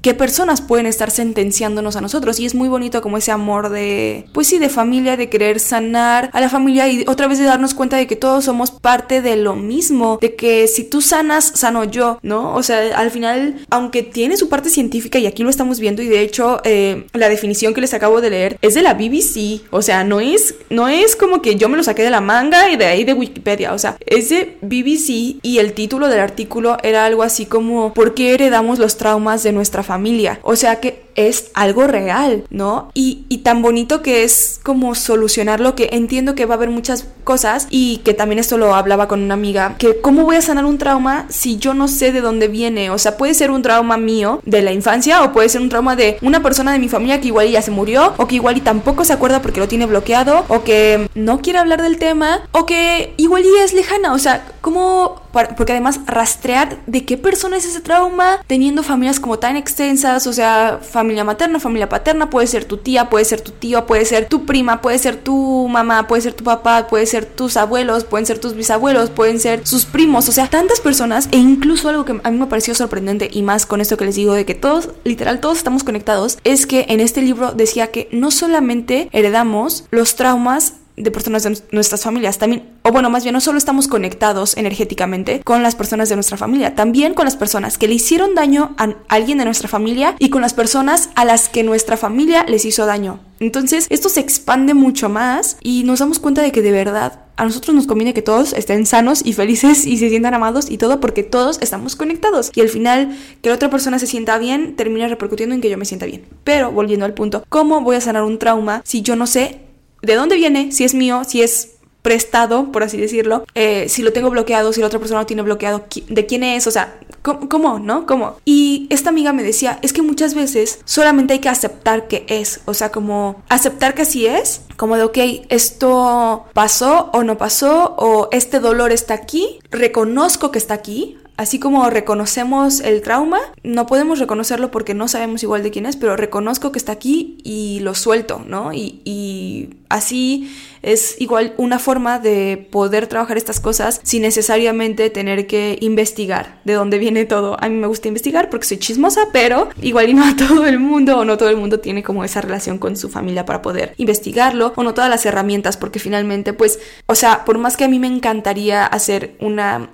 qué 0.04 0.12
personas 0.12 0.60
pueden 0.60 0.84
estar 0.84 1.10
sentenciándonos 1.10 1.96
a 1.96 2.02
nosotros. 2.02 2.38
Y 2.38 2.44
es 2.44 2.54
muy 2.54 2.68
bonito 2.68 3.00
como 3.00 3.16
ese 3.16 3.32
amor 3.32 3.70
de, 3.70 4.26
pues 4.32 4.46
sí, 4.46 4.58
de 4.58 4.68
familia, 4.68 5.16
de 5.16 5.30
querer 5.30 5.58
sanar 5.58 6.28
a 6.34 6.42
la 6.42 6.50
familia 6.50 6.86
y 6.88 7.06
otra 7.08 7.26
vez 7.26 7.38
de 7.38 7.46
darnos 7.46 7.72
cuenta 7.72 7.96
de 7.96 8.06
que 8.06 8.14
todos 8.14 8.44
somos 8.44 8.70
parte 8.70 9.22
de 9.22 9.36
lo 9.36 9.56
mismo, 9.56 10.18
de 10.20 10.34
que 10.34 10.68
si 10.68 10.84
tú 10.84 11.00
sanas, 11.00 11.52
sano 11.54 11.84
yo, 11.84 12.18
¿no? 12.20 12.54
O 12.54 12.62
sea, 12.62 12.98
al 12.98 13.10
final, 13.10 13.64
aunque 13.70 14.02
tiene 14.02 14.36
su 14.36 14.50
parte 14.50 14.68
científica 14.68 15.18
y 15.18 15.24
aquí 15.24 15.42
lo 15.42 15.48
estamos 15.48 15.80
viendo 15.80 16.02
y 16.02 16.08
de 16.08 16.20
hecho 16.20 16.60
eh, 16.64 17.06
la 17.14 17.30
definición 17.30 17.72
que 17.72 17.80
les 17.80 17.94
acabo 17.94 18.20
de 18.20 18.28
leer 18.28 18.58
es 18.60 18.74
de 18.74 18.82
la 18.82 18.92
BBC, 18.92 19.62
o 19.70 19.80
sea, 19.80 20.04
no 20.04 20.20
es, 20.20 20.54
no 20.68 20.88
es 20.88 21.16
como 21.16 21.40
que 21.40 21.56
yo 21.56 21.70
me 21.70 21.78
lo 21.78 21.82
saqué 21.82 22.02
de 22.02 22.10
la 22.10 22.20
manga 22.20 22.68
y 22.68 22.76
de 22.76 22.84
ahí 22.84 23.04
de 23.04 23.14
Wikipedia, 23.14 23.72
o 23.72 23.78
sea, 23.78 23.96
es 24.04 24.28
de 24.28 24.58
BBC 24.60 25.38
y 25.40 25.58
el 25.60 25.72
título 25.72 26.08
del 26.08 26.20
artículo 26.20 26.76
era 26.82 27.06
algo 27.06 27.22
así 27.22 27.46
como 27.46 27.94
¿por 27.94 28.12
qué 28.12 28.34
heredamos 28.34 28.78
los 28.78 28.98
traumas 28.98 29.42
de 29.42 29.52
nuestra 29.52 29.82
familia? 29.82 29.93
O 30.42 30.56
sea 30.56 30.80
que 30.80 31.03
es 31.14 31.50
algo 31.54 31.86
real, 31.86 32.44
¿no? 32.50 32.90
Y, 32.94 33.24
y, 33.28 33.38
tan 33.38 33.62
bonito 33.62 34.02
que 34.02 34.24
es 34.24 34.60
como 34.62 34.94
solucionarlo, 34.94 35.74
que 35.74 35.90
entiendo 35.92 36.34
que 36.34 36.46
va 36.46 36.54
a 36.54 36.56
haber 36.56 36.70
muchas 36.70 37.06
cosas 37.24 37.66
y 37.70 37.98
que 37.98 38.14
también 38.14 38.38
esto 38.38 38.58
lo 38.58 38.74
hablaba 38.74 39.08
con 39.08 39.22
una 39.22 39.34
amiga, 39.34 39.76
que 39.78 40.00
cómo 40.00 40.24
voy 40.24 40.36
a 40.36 40.42
sanar 40.42 40.64
un 40.64 40.78
trauma 40.78 41.26
si 41.28 41.58
yo 41.58 41.74
no 41.74 41.88
sé 41.88 42.12
de 42.12 42.20
dónde 42.20 42.48
viene, 42.48 42.90
o 42.90 42.98
sea, 42.98 43.16
puede 43.16 43.34
ser 43.34 43.50
un 43.50 43.62
trauma 43.62 43.96
mío 43.96 44.40
de 44.44 44.62
la 44.62 44.72
infancia 44.72 45.22
o 45.22 45.32
puede 45.32 45.48
ser 45.48 45.60
un 45.60 45.68
trauma 45.68 45.96
de 45.96 46.18
una 46.22 46.42
persona 46.42 46.72
de 46.72 46.78
mi 46.78 46.88
familia 46.88 47.20
que 47.20 47.28
igual 47.28 47.48
ya 47.48 47.62
se 47.62 47.70
murió 47.70 48.14
o 48.16 48.26
que 48.26 48.36
igual 48.36 48.56
y 48.56 48.60
tampoco 48.60 49.04
se 49.04 49.12
acuerda 49.12 49.42
porque 49.42 49.60
lo 49.60 49.68
tiene 49.68 49.86
bloqueado 49.86 50.44
o 50.48 50.64
que 50.64 51.08
no 51.14 51.40
quiere 51.40 51.58
hablar 51.58 51.82
del 51.82 51.98
tema 51.98 52.40
o 52.52 52.66
que 52.66 53.14
igual 53.16 53.44
y 53.44 53.62
es 53.62 53.72
lejana, 53.72 54.12
o 54.12 54.18
sea, 54.18 54.46
cómo 54.60 55.24
porque 55.34 55.72
además 55.72 56.00
rastrear 56.06 56.78
de 56.86 57.04
qué 57.04 57.16
persona 57.16 57.56
es 57.56 57.64
ese 57.64 57.80
trauma 57.80 58.40
teniendo 58.46 58.82
familias 58.82 59.18
como 59.18 59.38
tan 59.38 59.56
extensas, 59.56 60.26
o 60.28 60.32
sea, 60.32 60.78
familia 61.04 61.22
materna, 61.22 61.60
familia 61.60 61.88
paterna, 61.90 62.30
puede 62.30 62.46
ser 62.46 62.64
tu 62.64 62.78
tía, 62.78 63.10
puede 63.10 63.26
ser 63.26 63.42
tu 63.42 63.52
tío, 63.52 63.84
puede 63.84 64.06
ser 64.06 64.26
tu 64.26 64.46
prima, 64.46 64.80
puede 64.80 64.98
ser 64.98 65.16
tu 65.16 65.68
mamá, 65.68 66.06
puede 66.06 66.22
ser 66.22 66.32
tu 66.32 66.44
papá, 66.44 66.86
puede 66.88 67.04
ser 67.04 67.26
tus 67.26 67.58
abuelos, 67.58 68.04
pueden 68.04 68.24
ser 68.24 68.38
tus 68.38 68.54
bisabuelos, 68.54 69.10
pueden 69.10 69.38
ser 69.38 69.66
sus 69.66 69.84
primos, 69.84 70.30
o 70.30 70.32
sea, 70.32 70.48
tantas 70.48 70.80
personas 70.80 71.28
e 71.30 71.36
incluso 71.36 71.90
algo 71.90 72.06
que 72.06 72.18
a 72.22 72.30
mí 72.30 72.38
me 72.38 72.46
pareció 72.46 72.74
sorprendente 72.74 73.28
y 73.30 73.42
más 73.42 73.66
con 73.66 73.82
esto 73.82 73.98
que 73.98 74.06
les 74.06 74.14
digo 74.14 74.32
de 74.32 74.46
que 74.46 74.54
todos, 74.54 74.88
literal, 75.04 75.40
todos 75.40 75.58
estamos 75.58 75.84
conectados, 75.84 76.38
es 76.42 76.66
que 76.66 76.86
en 76.88 77.00
este 77.00 77.20
libro 77.20 77.52
decía 77.52 77.88
que 77.88 78.08
no 78.10 78.30
solamente 78.30 79.10
heredamos 79.12 79.84
los 79.90 80.16
traumas 80.16 80.72
de 80.96 81.10
personas 81.10 81.42
de 81.42 81.58
nuestras 81.72 82.02
familias. 82.02 82.38
También, 82.38 82.70
o 82.82 82.92
bueno, 82.92 83.10
más 83.10 83.24
bien 83.24 83.32
no 83.32 83.40
solo 83.40 83.58
estamos 83.58 83.88
conectados 83.88 84.56
energéticamente 84.56 85.40
con 85.42 85.62
las 85.62 85.74
personas 85.74 86.08
de 86.08 86.16
nuestra 86.16 86.36
familia, 86.36 86.74
también 86.74 87.14
con 87.14 87.24
las 87.24 87.36
personas 87.36 87.78
que 87.78 87.88
le 87.88 87.94
hicieron 87.94 88.34
daño 88.34 88.74
a 88.78 88.94
alguien 89.08 89.38
de 89.38 89.44
nuestra 89.44 89.68
familia 89.68 90.16
y 90.18 90.30
con 90.30 90.42
las 90.42 90.54
personas 90.54 91.10
a 91.14 91.24
las 91.24 91.48
que 91.48 91.62
nuestra 91.62 91.96
familia 91.96 92.44
les 92.48 92.64
hizo 92.64 92.86
daño. 92.86 93.20
Entonces, 93.40 93.86
esto 93.90 94.08
se 94.08 94.20
expande 94.20 94.74
mucho 94.74 95.08
más 95.08 95.56
y 95.62 95.82
nos 95.84 95.98
damos 95.98 96.18
cuenta 96.18 96.40
de 96.42 96.52
que 96.52 96.62
de 96.62 96.70
verdad 96.70 97.20
a 97.36 97.44
nosotros 97.44 97.74
nos 97.74 97.86
conviene 97.86 98.14
que 98.14 98.22
todos 98.22 98.52
estén 98.52 98.86
sanos 98.86 99.22
y 99.24 99.32
felices 99.32 99.86
y 99.86 99.98
se 99.98 100.08
sientan 100.08 100.34
amados 100.34 100.70
y 100.70 100.78
todo 100.78 101.00
porque 101.00 101.24
todos 101.24 101.58
estamos 101.60 101.96
conectados. 101.96 102.52
Y 102.54 102.60
al 102.60 102.68
final, 102.68 103.18
que 103.42 103.48
la 103.48 103.56
otra 103.56 103.70
persona 103.70 103.98
se 103.98 104.06
sienta 104.06 104.38
bien 104.38 104.76
termina 104.76 105.08
repercutiendo 105.08 105.54
en 105.54 105.60
que 105.60 105.68
yo 105.68 105.76
me 105.76 105.84
sienta 105.84 106.06
bien. 106.06 106.24
Pero 106.44 106.70
volviendo 106.70 107.04
al 107.04 107.14
punto, 107.14 107.44
¿cómo 107.48 107.80
voy 107.80 107.96
a 107.96 108.00
sanar 108.00 108.22
un 108.22 108.38
trauma 108.38 108.82
si 108.84 109.02
yo 109.02 109.16
no 109.16 109.26
sé 109.26 109.63
de 110.04 110.14
dónde 110.14 110.36
viene, 110.36 110.72
si 110.72 110.84
es 110.84 110.94
mío, 110.94 111.22
si 111.26 111.42
es 111.42 111.74
prestado, 112.04 112.70
por 112.70 112.82
así 112.82 112.98
decirlo, 112.98 113.46
eh, 113.54 113.86
si 113.88 114.02
lo 114.02 114.12
tengo 114.12 114.28
bloqueado, 114.28 114.74
si 114.74 114.80
la 114.82 114.88
otra 114.88 114.98
persona 114.98 115.20
lo 115.20 115.26
tiene 115.26 115.40
bloqueado, 115.40 115.86
de 116.06 116.26
quién 116.26 116.44
es, 116.44 116.66
o 116.66 116.70
sea, 116.70 116.98
¿cómo, 117.22 117.78
no? 117.78 118.04
¿Cómo? 118.04 118.36
Y 118.44 118.86
esta 118.90 119.08
amiga 119.08 119.32
me 119.32 119.42
decía, 119.42 119.78
es 119.80 119.94
que 119.94 120.02
muchas 120.02 120.34
veces 120.34 120.80
solamente 120.84 121.32
hay 121.32 121.38
que 121.38 121.48
aceptar 121.48 122.06
que 122.06 122.26
es, 122.28 122.60
o 122.66 122.74
sea, 122.74 122.92
como 122.92 123.42
aceptar 123.48 123.94
que 123.94 124.02
así 124.02 124.26
es, 124.26 124.60
como 124.76 124.98
de, 124.98 125.04
ok, 125.04 125.18
esto 125.48 126.44
pasó 126.52 127.08
o 127.14 127.24
no 127.24 127.38
pasó, 127.38 127.94
o 127.96 128.28
este 128.32 128.60
dolor 128.60 128.92
está 128.92 129.14
aquí, 129.14 129.58
reconozco 129.70 130.50
que 130.50 130.58
está 130.58 130.74
aquí, 130.74 131.16
Así 131.36 131.58
como 131.58 131.90
reconocemos 131.90 132.78
el 132.80 133.02
trauma, 133.02 133.40
no 133.64 133.86
podemos 133.86 134.20
reconocerlo 134.20 134.70
porque 134.70 134.94
no 134.94 135.08
sabemos 135.08 135.42
igual 135.42 135.64
de 135.64 135.72
quién 135.72 135.84
es, 135.84 135.96
pero 135.96 136.16
reconozco 136.16 136.70
que 136.70 136.78
está 136.78 136.92
aquí 136.92 137.38
y 137.42 137.80
lo 137.80 137.94
suelto, 137.94 138.44
¿no? 138.46 138.72
Y, 138.72 139.70
así 139.88 140.52
es 140.82 141.20
igual 141.20 141.54
una 141.56 141.78
forma 141.78 142.18
de 142.18 142.68
poder 142.70 143.06
trabajar 143.06 143.36
estas 143.36 143.60
cosas 143.60 144.00
sin 144.02 144.22
necesariamente 144.22 145.08
tener 145.08 145.46
que 145.46 145.78
investigar 145.80 146.60
de 146.64 146.72
dónde 146.72 146.98
viene 146.98 147.24
todo. 147.26 147.56
A 147.60 147.68
mí 147.68 147.76
me 147.76 147.86
gusta 147.86 148.08
investigar 148.08 148.50
porque 148.50 148.66
soy 148.66 148.78
chismosa, 148.78 149.28
pero 149.32 149.68
igual 149.82 150.08
y 150.08 150.14
no 150.14 150.24
a 150.24 150.34
todo 150.48 150.66
el 150.66 150.80
mundo 150.80 151.18
o 151.18 151.24
no 151.24 151.38
todo 151.38 151.48
el 151.48 151.56
mundo 151.56 151.80
tiene 151.80 152.02
como 152.02 152.24
esa 152.24 152.40
relación 152.40 152.78
con 152.78 152.96
su 152.96 153.08
familia 153.08 153.46
para 153.46 153.62
poder 153.62 153.94
investigarlo 153.98 154.72
o 154.76 154.82
no 154.82 154.94
todas 154.94 155.10
las 155.10 155.24
herramientas 155.26 155.76
porque 155.76 156.00
finalmente 156.00 156.52
pues, 156.52 156.80
o 157.06 157.14
sea, 157.14 157.44
por 157.44 157.58
más 157.58 157.76
que 157.76 157.84
a 157.84 157.88
mí 157.88 157.98
me 157.98 158.08
encantaría 158.08 158.84
hacer 158.84 159.36
una 159.40 159.90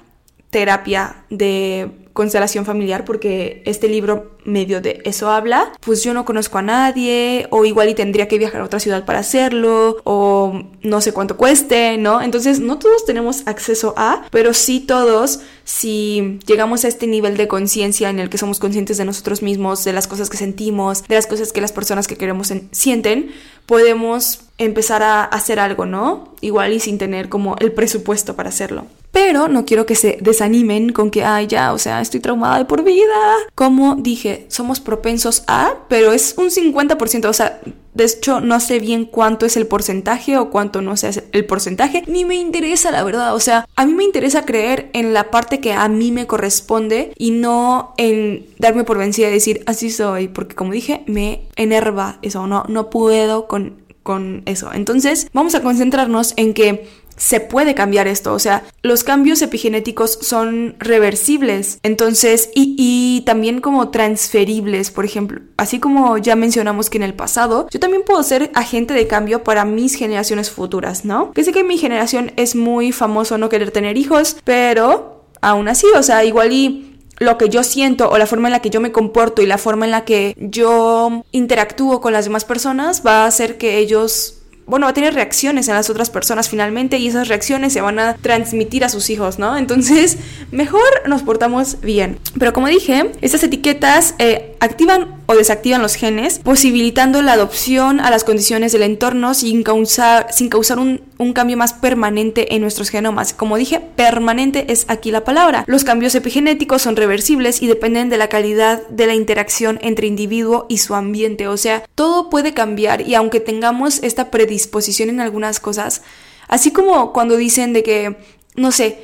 terapia 0.51 1.25
de 1.31 1.91
constelación 2.13 2.67
familiar 2.67 3.05
porque 3.05 3.63
este 3.65 3.89
libro 3.89 4.37
medio 4.45 4.81
de 4.81 5.01
eso 5.05 5.31
habla, 5.31 5.73
pues 5.81 6.03
yo 6.03 6.13
no 6.13 6.25
conozco 6.25 6.59
a 6.59 6.63
nadie 6.63 7.47
o 7.51 7.65
igual 7.65 7.89
y 7.89 7.95
tendría 7.95 8.27
que 8.27 8.39
viajar 8.39 8.61
a 8.61 8.65
otra 8.65 8.81
ciudad 8.81 9.05
para 9.05 9.21
hacerlo 9.21 9.99
o 10.05 10.63
no 10.83 11.01
sé 11.01 11.13
cuánto 11.13 11.37
cueste, 11.37 11.99
¿no? 11.99 12.21
Entonces 12.21 12.59
no 12.61 12.79
todos 12.79 13.05
tenemos 13.05 13.47
acceso 13.47 13.95
a, 13.97 14.27
pero 14.31 14.55
sí 14.55 14.81
todos 14.81 15.41
si 15.65 16.41
llegamos 16.47 16.85
a 16.85 16.89
este 16.89 17.07
nivel 17.07 17.37
de 17.37 17.49
conciencia 17.49 18.11
en 18.11 18.19
el 18.19 18.29
que 18.29 18.39
somos 18.39 18.59
conscientes 18.59 18.99
de 18.99 19.05
nosotros 19.05 19.41
mismos, 19.41 19.85
de 19.85 19.93
las 19.93 20.09
cosas 20.09 20.29
que 20.31 20.37
sentimos, 20.37 21.07
de 21.07 21.15
las 21.15 21.27
cosas 21.27 21.53
que 21.53 21.61
las 21.61 21.73
personas 21.73 22.09
que 22.09 22.17
queremos 22.17 22.53
sienten, 22.73 23.31
podemos 23.67 24.41
empezar 24.61 25.03
a 25.03 25.25
hacer 25.25 25.59
algo, 25.59 25.87
¿no? 25.87 26.35
Igual 26.41 26.73
y 26.73 26.81
sin 26.81 26.99
tener 26.99 27.29
como 27.29 27.57
el 27.59 27.73
presupuesto 27.73 28.37
para 28.37 28.51
hacerlo. 28.51 28.85
Pero 29.11 29.49
no 29.49 29.65
quiero 29.65 29.87
que 29.87 29.97
se 29.97 30.19
desanimen 30.21 30.93
con 30.93 31.11
que, 31.11 31.25
ay, 31.25 31.49
ya, 31.49 31.73
o 31.73 31.79
sea, 31.79 32.01
estoy 32.01 32.21
traumada 32.21 32.59
de 32.59 32.65
por 32.67 32.85
vida. 32.85 33.35
Como 33.55 33.97
dije, 33.97 34.47
somos 34.49 34.79
propensos 34.79 35.43
a, 35.49 35.75
pero 35.89 36.13
es 36.13 36.35
un 36.37 36.51
50%, 36.51 37.25
o 37.25 37.33
sea, 37.33 37.61
de 37.93 38.05
hecho, 38.05 38.41
no 38.41 38.61
sé 38.61 38.79
bien 38.79 39.05
cuánto 39.05 39.47
es 39.47 39.57
el 39.57 39.67
porcentaje 39.67 40.37
o 40.37 40.51
cuánto 40.51 40.81
no 40.81 40.97
sé 40.97 41.25
el 41.33 41.45
porcentaje. 41.45 42.05
Ni 42.07 42.25
me 42.25 42.37
interesa, 42.37 42.93
la 42.93 43.03
verdad. 43.03 43.35
O 43.35 43.41
sea, 43.41 43.67
a 43.75 43.85
mí 43.85 43.95
me 43.95 44.05
interesa 44.05 44.45
creer 44.45 44.91
en 44.93 45.13
la 45.13 45.31
parte 45.31 45.61
que 45.61 45.73
a 45.73 45.89
mí 45.89 46.13
me 46.13 46.29
corresponde 46.29 47.13
y 47.17 47.33
no 47.33 47.95
en 47.97 48.47
darme 48.59 48.85
por 48.85 48.97
vencida 48.97 49.29
y 49.29 49.33
decir 49.33 49.65
así 49.67 49.91
soy. 49.91 50.29
Porque 50.29 50.55
como 50.55 50.73
dije, 50.73 51.03
me 51.07 51.49
enerva 51.57 52.19
eso. 52.23 52.47
No, 52.47 52.65
no 52.69 52.91
puedo 52.91 53.49
con, 53.49 53.81
con 54.11 54.43
eso. 54.47 54.73
Entonces, 54.75 55.29
vamos 55.33 55.55
a 55.55 55.63
concentrarnos 55.63 56.35
en 56.37 56.53
que 56.53 56.89
se 57.17 57.39
puede 57.39 57.77
cambiar 57.77 58.09
esto, 58.09 58.35
o 58.35 58.41
sea, 58.41 58.65
los 58.83 59.05
cambios 59.05 59.41
epigenéticos 59.41 60.19
son 60.21 60.75
reversibles, 60.81 61.79
entonces, 61.85 62.51
y, 62.57 63.23
también 63.25 63.61
como 63.61 63.91
transferibles, 63.91 64.91
por 64.91 65.05
ejemplo, 65.05 65.43
así 65.57 65.79
como 65.79 66.19
ya 66.19 66.35
mencionamos 66.35 66.91
que 66.91 66.97
en 66.97 67.05
el 67.05 67.15
pasado, 67.15 67.69
yo 67.71 67.79
también 67.79 68.03
puedo 68.05 68.21
ser 68.25 68.51
agente 68.55 68.95
de 68.95 69.07
cambio 69.07 69.45
para 69.45 69.65
mis 69.65 69.95
generaciones 69.95 70.51
futuras, 70.51 71.05
¿no? 71.05 71.31
Que 71.33 71.45
sé 71.45 71.53
que 71.53 71.63
mi 71.63 71.79
generación 71.79 72.33
es 72.35 72.57
muy 72.57 72.91
famoso 72.91 73.39
no 73.39 73.49
querer 73.49 73.71
tener 73.71 73.97
hijos, 73.97 74.39
pero 74.43 75.27
aún 75.41 75.69
así, 75.69 75.87
o 75.95 76.03
sea, 76.03 76.25
igual 76.25 76.53
y 76.53 76.90
lo 77.21 77.37
que 77.37 77.51
yo 77.51 77.63
siento 77.63 78.11
o 78.11 78.19
la 78.19 78.27
forma 78.27 78.49
en 78.49 78.53
la 78.53 78.61
que 78.61 78.71
yo 78.71 78.81
me 78.81 78.93
comporto 78.93 79.43
y 79.43 79.47
la 79.47 79.59
forma 79.59 79.85
en 79.85 79.91
la 79.93 80.05
que 80.05 80.35
yo 80.39 81.23
interactúo 81.33 82.01
con 82.01 82.15
las 82.15 82.25
demás 82.25 82.45
personas 82.45 83.03
va 83.07 83.25
a 83.25 83.27
hacer 83.27 83.59
que 83.59 83.79
ellos 83.79 84.39
bueno, 84.71 84.87
va 84.87 84.91
a 84.91 84.95
tener 84.95 85.15
reacciones 85.15 85.67
en 85.67 85.75
las 85.75 85.91
otras 85.91 86.11
personas 86.11 86.49
finalmente 86.49 86.97
y 86.97 87.09
esas 87.09 87.27
reacciones 87.27 87.73
se 87.73 87.81
van 87.81 87.99
a 87.99 88.15
transmitir 88.15 88.85
a 88.85 88.89
sus 88.89 89.11
hijos, 89.11 89.41
¿no? 89.41 89.59
Entonces, 89.59 90.17
mejor 90.53 90.81
nos 91.07 91.23
portamos 91.23 91.81
bien. 91.81 92.21
Pero 92.39 92.53
como 92.53 92.69
dije, 92.69 93.11
estas 93.21 93.43
etiquetas 93.43 94.15
eh, 94.21 94.50
activan 94.61 95.21
o 95.27 95.35
desactivan 95.35 95.83
los 95.83 95.95
genes, 95.95 96.39
posibilitando 96.39 97.23
la 97.23 97.33
adopción 97.33 98.01
a 98.01 98.11
las 98.11 98.25
condiciones 98.25 98.73
del 98.73 98.83
entorno 98.83 99.35
sin 99.35 99.63
causar, 99.63 100.33
sin 100.33 100.49
causar 100.49 100.79
un, 100.79 101.03
un 101.19 101.33
cambio 101.33 101.57
más 101.57 101.73
permanente 101.73 102.55
en 102.55 102.63
nuestros 102.63 102.91
genomas. 102.91 103.33
Como 103.33 103.57
dije, 103.57 103.81
permanente 103.81 104.73
es 104.73 104.85
aquí 104.89 105.11
la 105.11 105.25
palabra. 105.25 105.65
Los 105.67 105.85
cambios 105.85 106.15
epigenéticos 106.15 106.83
son 106.83 106.97
reversibles 106.97 107.63
y 107.63 107.67
dependen 107.67 108.09
de 108.09 108.19
la 108.19 108.29
calidad 108.29 108.87
de 108.89 109.07
la 109.07 109.15
interacción 109.15 109.79
entre 109.83 110.07
individuo 110.07 110.67
y 110.69 110.79
su 110.79 110.95
ambiente. 110.95 111.49
O 111.49 111.57
sea, 111.57 111.85
todo 111.95 112.31
puede 112.31 112.55
cambiar 112.55 113.01
y 113.01 113.15
aunque 113.15 113.41
tengamos 113.41 114.03
esta 114.03 114.31
predisposición, 114.31 114.61
disposición 114.61 115.09
en 115.09 115.21
algunas 115.21 115.59
cosas, 115.59 116.03
así 116.47 116.71
como 116.71 117.13
cuando 117.13 117.37
dicen 117.37 117.73
de 117.73 117.83
que, 117.83 118.17
no 118.55 118.71
sé, 118.71 118.99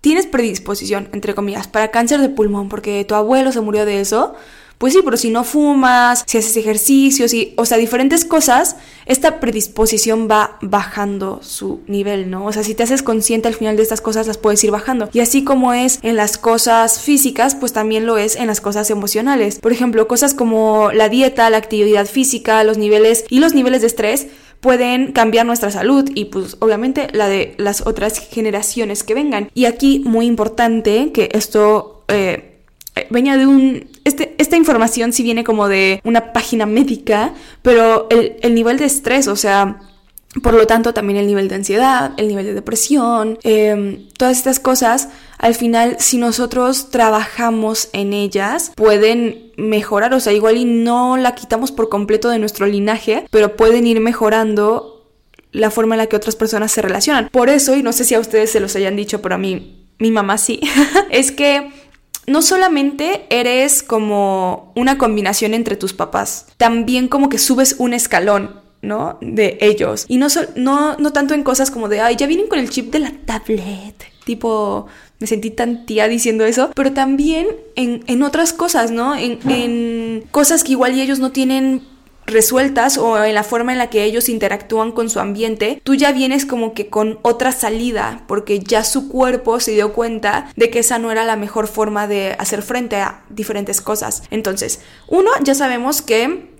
tienes 0.00 0.26
predisposición, 0.26 1.08
entre 1.12 1.34
comillas, 1.34 1.66
para 1.68 1.90
cáncer 1.90 2.20
de 2.20 2.28
pulmón 2.28 2.68
porque 2.68 3.04
tu 3.04 3.14
abuelo 3.14 3.52
se 3.52 3.60
murió 3.60 3.86
de 3.86 4.00
eso, 4.00 4.34
pues 4.78 4.92
sí, 4.92 5.00
pero 5.04 5.16
si 5.16 5.30
no 5.30 5.44
fumas, 5.44 6.24
si 6.26 6.38
haces 6.38 6.56
ejercicios, 6.56 7.34
y, 7.34 7.52
o 7.56 7.66
sea, 7.66 7.78
diferentes 7.78 8.24
cosas, 8.24 8.76
esta 9.06 9.40
predisposición 9.40 10.28
va 10.30 10.56
bajando 10.60 11.40
su 11.42 11.80
nivel, 11.88 12.30
¿no? 12.30 12.46
O 12.46 12.52
sea, 12.52 12.62
si 12.62 12.74
te 12.74 12.84
haces 12.84 13.02
consciente 13.02 13.48
al 13.48 13.54
final 13.54 13.76
de 13.76 13.82
estas 13.82 14.00
cosas, 14.00 14.28
las 14.28 14.38
puedes 14.38 14.62
ir 14.62 14.70
bajando. 14.70 15.08
Y 15.12 15.20
así 15.20 15.42
como 15.42 15.72
es 15.72 15.98
en 16.02 16.16
las 16.16 16.38
cosas 16.38 17.00
físicas, 17.00 17.56
pues 17.56 17.72
también 17.72 18.06
lo 18.06 18.18
es 18.18 18.36
en 18.36 18.46
las 18.46 18.60
cosas 18.60 18.90
emocionales. 18.90 19.58
Por 19.58 19.72
ejemplo, 19.72 20.06
cosas 20.06 20.32
como 20.32 20.92
la 20.92 21.08
dieta, 21.08 21.50
la 21.50 21.56
actividad 21.56 22.06
física, 22.06 22.62
los 22.62 22.78
niveles 22.78 23.24
y 23.28 23.40
los 23.40 23.54
niveles 23.54 23.80
de 23.80 23.88
estrés 23.88 24.28
pueden 24.60 25.12
cambiar 25.12 25.46
nuestra 25.46 25.70
salud 25.70 26.10
y 26.14 26.26
pues 26.26 26.56
obviamente 26.60 27.08
la 27.12 27.28
de 27.28 27.54
las 27.58 27.86
otras 27.86 28.18
generaciones 28.18 29.02
que 29.02 29.14
vengan. 29.14 29.50
Y 29.54 29.66
aquí 29.66 30.02
muy 30.04 30.26
importante 30.26 31.12
que 31.12 31.28
esto 31.32 32.04
eh, 32.08 32.57
venga 33.10 33.36
de 33.36 33.46
un... 33.46 33.88
Este, 34.04 34.34
esta 34.38 34.56
información 34.56 35.12
sí 35.12 35.22
viene 35.22 35.44
como 35.44 35.68
de 35.68 36.00
una 36.04 36.32
página 36.32 36.66
médica, 36.66 37.34
pero 37.62 38.06
el, 38.10 38.36
el 38.42 38.54
nivel 38.54 38.78
de 38.78 38.86
estrés, 38.86 39.28
o 39.28 39.36
sea, 39.36 39.80
por 40.42 40.54
lo 40.54 40.66
tanto, 40.66 40.92
también 40.92 41.18
el 41.18 41.26
nivel 41.26 41.48
de 41.48 41.56
ansiedad, 41.56 42.12
el 42.16 42.28
nivel 42.28 42.44
de 42.44 42.54
depresión, 42.54 43.38
em, 43.42 44.08
todas 44.16 44.36
estas 44.36 44.60
cosas, 44.60 45.08
al 45.38 45.54
final, 45.54 45.96
si 45.98 46.18
nosotros 46.18 46.90
trabajamos 46.90 47.88
en 47.92 48.12
ellas, 48.12 48.72
pueden 48.76 49.52
mejorar, 49.56 50.12
o 50.14 50.20
sea, 50.20 50.32
igual 50.32 50.56
y 50.56 50.64
no 50.64 51.16
la 51.16 51.34
quitamos 51.34 51.72
por 51.72 51.88
completo 51.88 52.28
de 52.28 52.38
nuestro 52.38 52.66
linaje, 52.66 53.26
pero 53.30 53.56
pueden 53.56 53.86
ir 53.86 54.00
mejorando 54.00 55.06
la 55.50 55.70
forma 55.70 55.94
en 55.94 56.00
la 56.00 56.06
que 56.06 56.16
otras 56.16 56.36
personas 56.36 56.72
se 56.72 56.82
relacionan. 56.82 57.30
Por 57.32 57.48
eso, 57.48 57.74
y 57.74 57.82
no 57.82 57.92
sé 57.92 58.04
si 58.04 58.14
a 58.14 58.20
ustedes 58.20 58.50
se 58.52 58.60
los 58.60 58.76
hayan 58.76 58.96
dicho, 58.96 59.22
pero 59.22 59.36
a 59.36 59.38
mí, 59.38 59.86
mi 59.98 60.10
mamá 60.10 60.36
sí, 60.36 60.60
es 61.10 61.32
que 61.32 61.72
no 62.28 62.42
solamente 62.42 63.26
eres 63.30 63.82
como 63.82 64.72
una 64.76 64.98
combinación 64.98 65.54
entre 65.54 65.76
tus 65.76 65.92
papás, 65.92 66.46
también 66.56 67.08
como 67.08 67.28
que 67.28 67.38
subes 67.38 67.76
un 67.78 67.94
escalón 67.94 68.68
¿no? 68.80 69.18
De 69.20 69.58
ellos. 69.60 70.04
Y 70.08 70.18
no, 70.18 70.28
no, 70.54 70.96
no 70.96 71.12
tanto 71.12 71.34
en 71.34 71.42
cosas 71.42 71.70
como 71.70 71.88
de, 71.88 72.00
ay, 72.00 72.16
ya 72.16 72.26
vienen 72.26 72.46
con 72.46 72.58
el 72.58 72.70
chip 72.70 72.92
de 72.92 73.00
la 73.00 73.12
tablet. 73.24 74.04
Tipo, 74.24 74.86
me 75.18 75.26
sentí 75.26 75.50
tan 75.50 75.86
tía 75.86 76.06
diciendo 76.06 76.44
eso, 76.44 76.70
pero 76.74 76.92
también 76.92 77.48
en, 77.74 78.22
otras 78.22 78.52
cosas, 78.52 78.90
¿no? 78.90 79.16
En, 79.16 79.38
en 79.50 80.24
cosas 80.30 80.62
que 80.64 80.72
igual 80.72 80.94
y 80.94 81.00
ellos 81.00 81.18
no 81.18 81.32
tienen 81.32 81.82
resueltas 82.28 82.98
o 82.98 83.22
en 83.24 83.34
la 83.34 83.42
forma 83.42 83.72
en 83.72 83.78
la 83.78 83.90
que 83.90 84.04
ellos 84.04 84.28
interactúan 84.28 84.92
con 84.92 85.10
su 85.10 85.20
ambiente, 85.20 85.80
tú 85.82 85.94
ya 85.94 86.12
vienes 86.12 86.46
como 86.46 86.74
que 86.74 86.88
con 86.88 87.18
otra 87.22 87.52
salida, 87.52 88.24
porque 88.28 88.60
ya 88.60 88.84
su 88.84 89.08
cuerpo 89.08 89.60
se 89.60 89.72
dio 89.72 89.92
cuenta 89.92 90.52
de 90.56 90.70
que 90.70 90.80
esa 90.80 90.98
no 90.98 91.10
era 91.10 91.24
la 91.24 91.36
mejor 91.36 91.66
forma 91.66 92.06
de 92.06 92.36
hacer 92.38 92.62
frente 92.62 92.96
a 92.96 93.24
diferentes 93.30 93.80
cosas. 93.80 94.22
Entonces, 94.30 94.80
uno, 95.08 95.30
ya 95.42 95.54
sabemos 95.54 96.02
que 96.02 96.57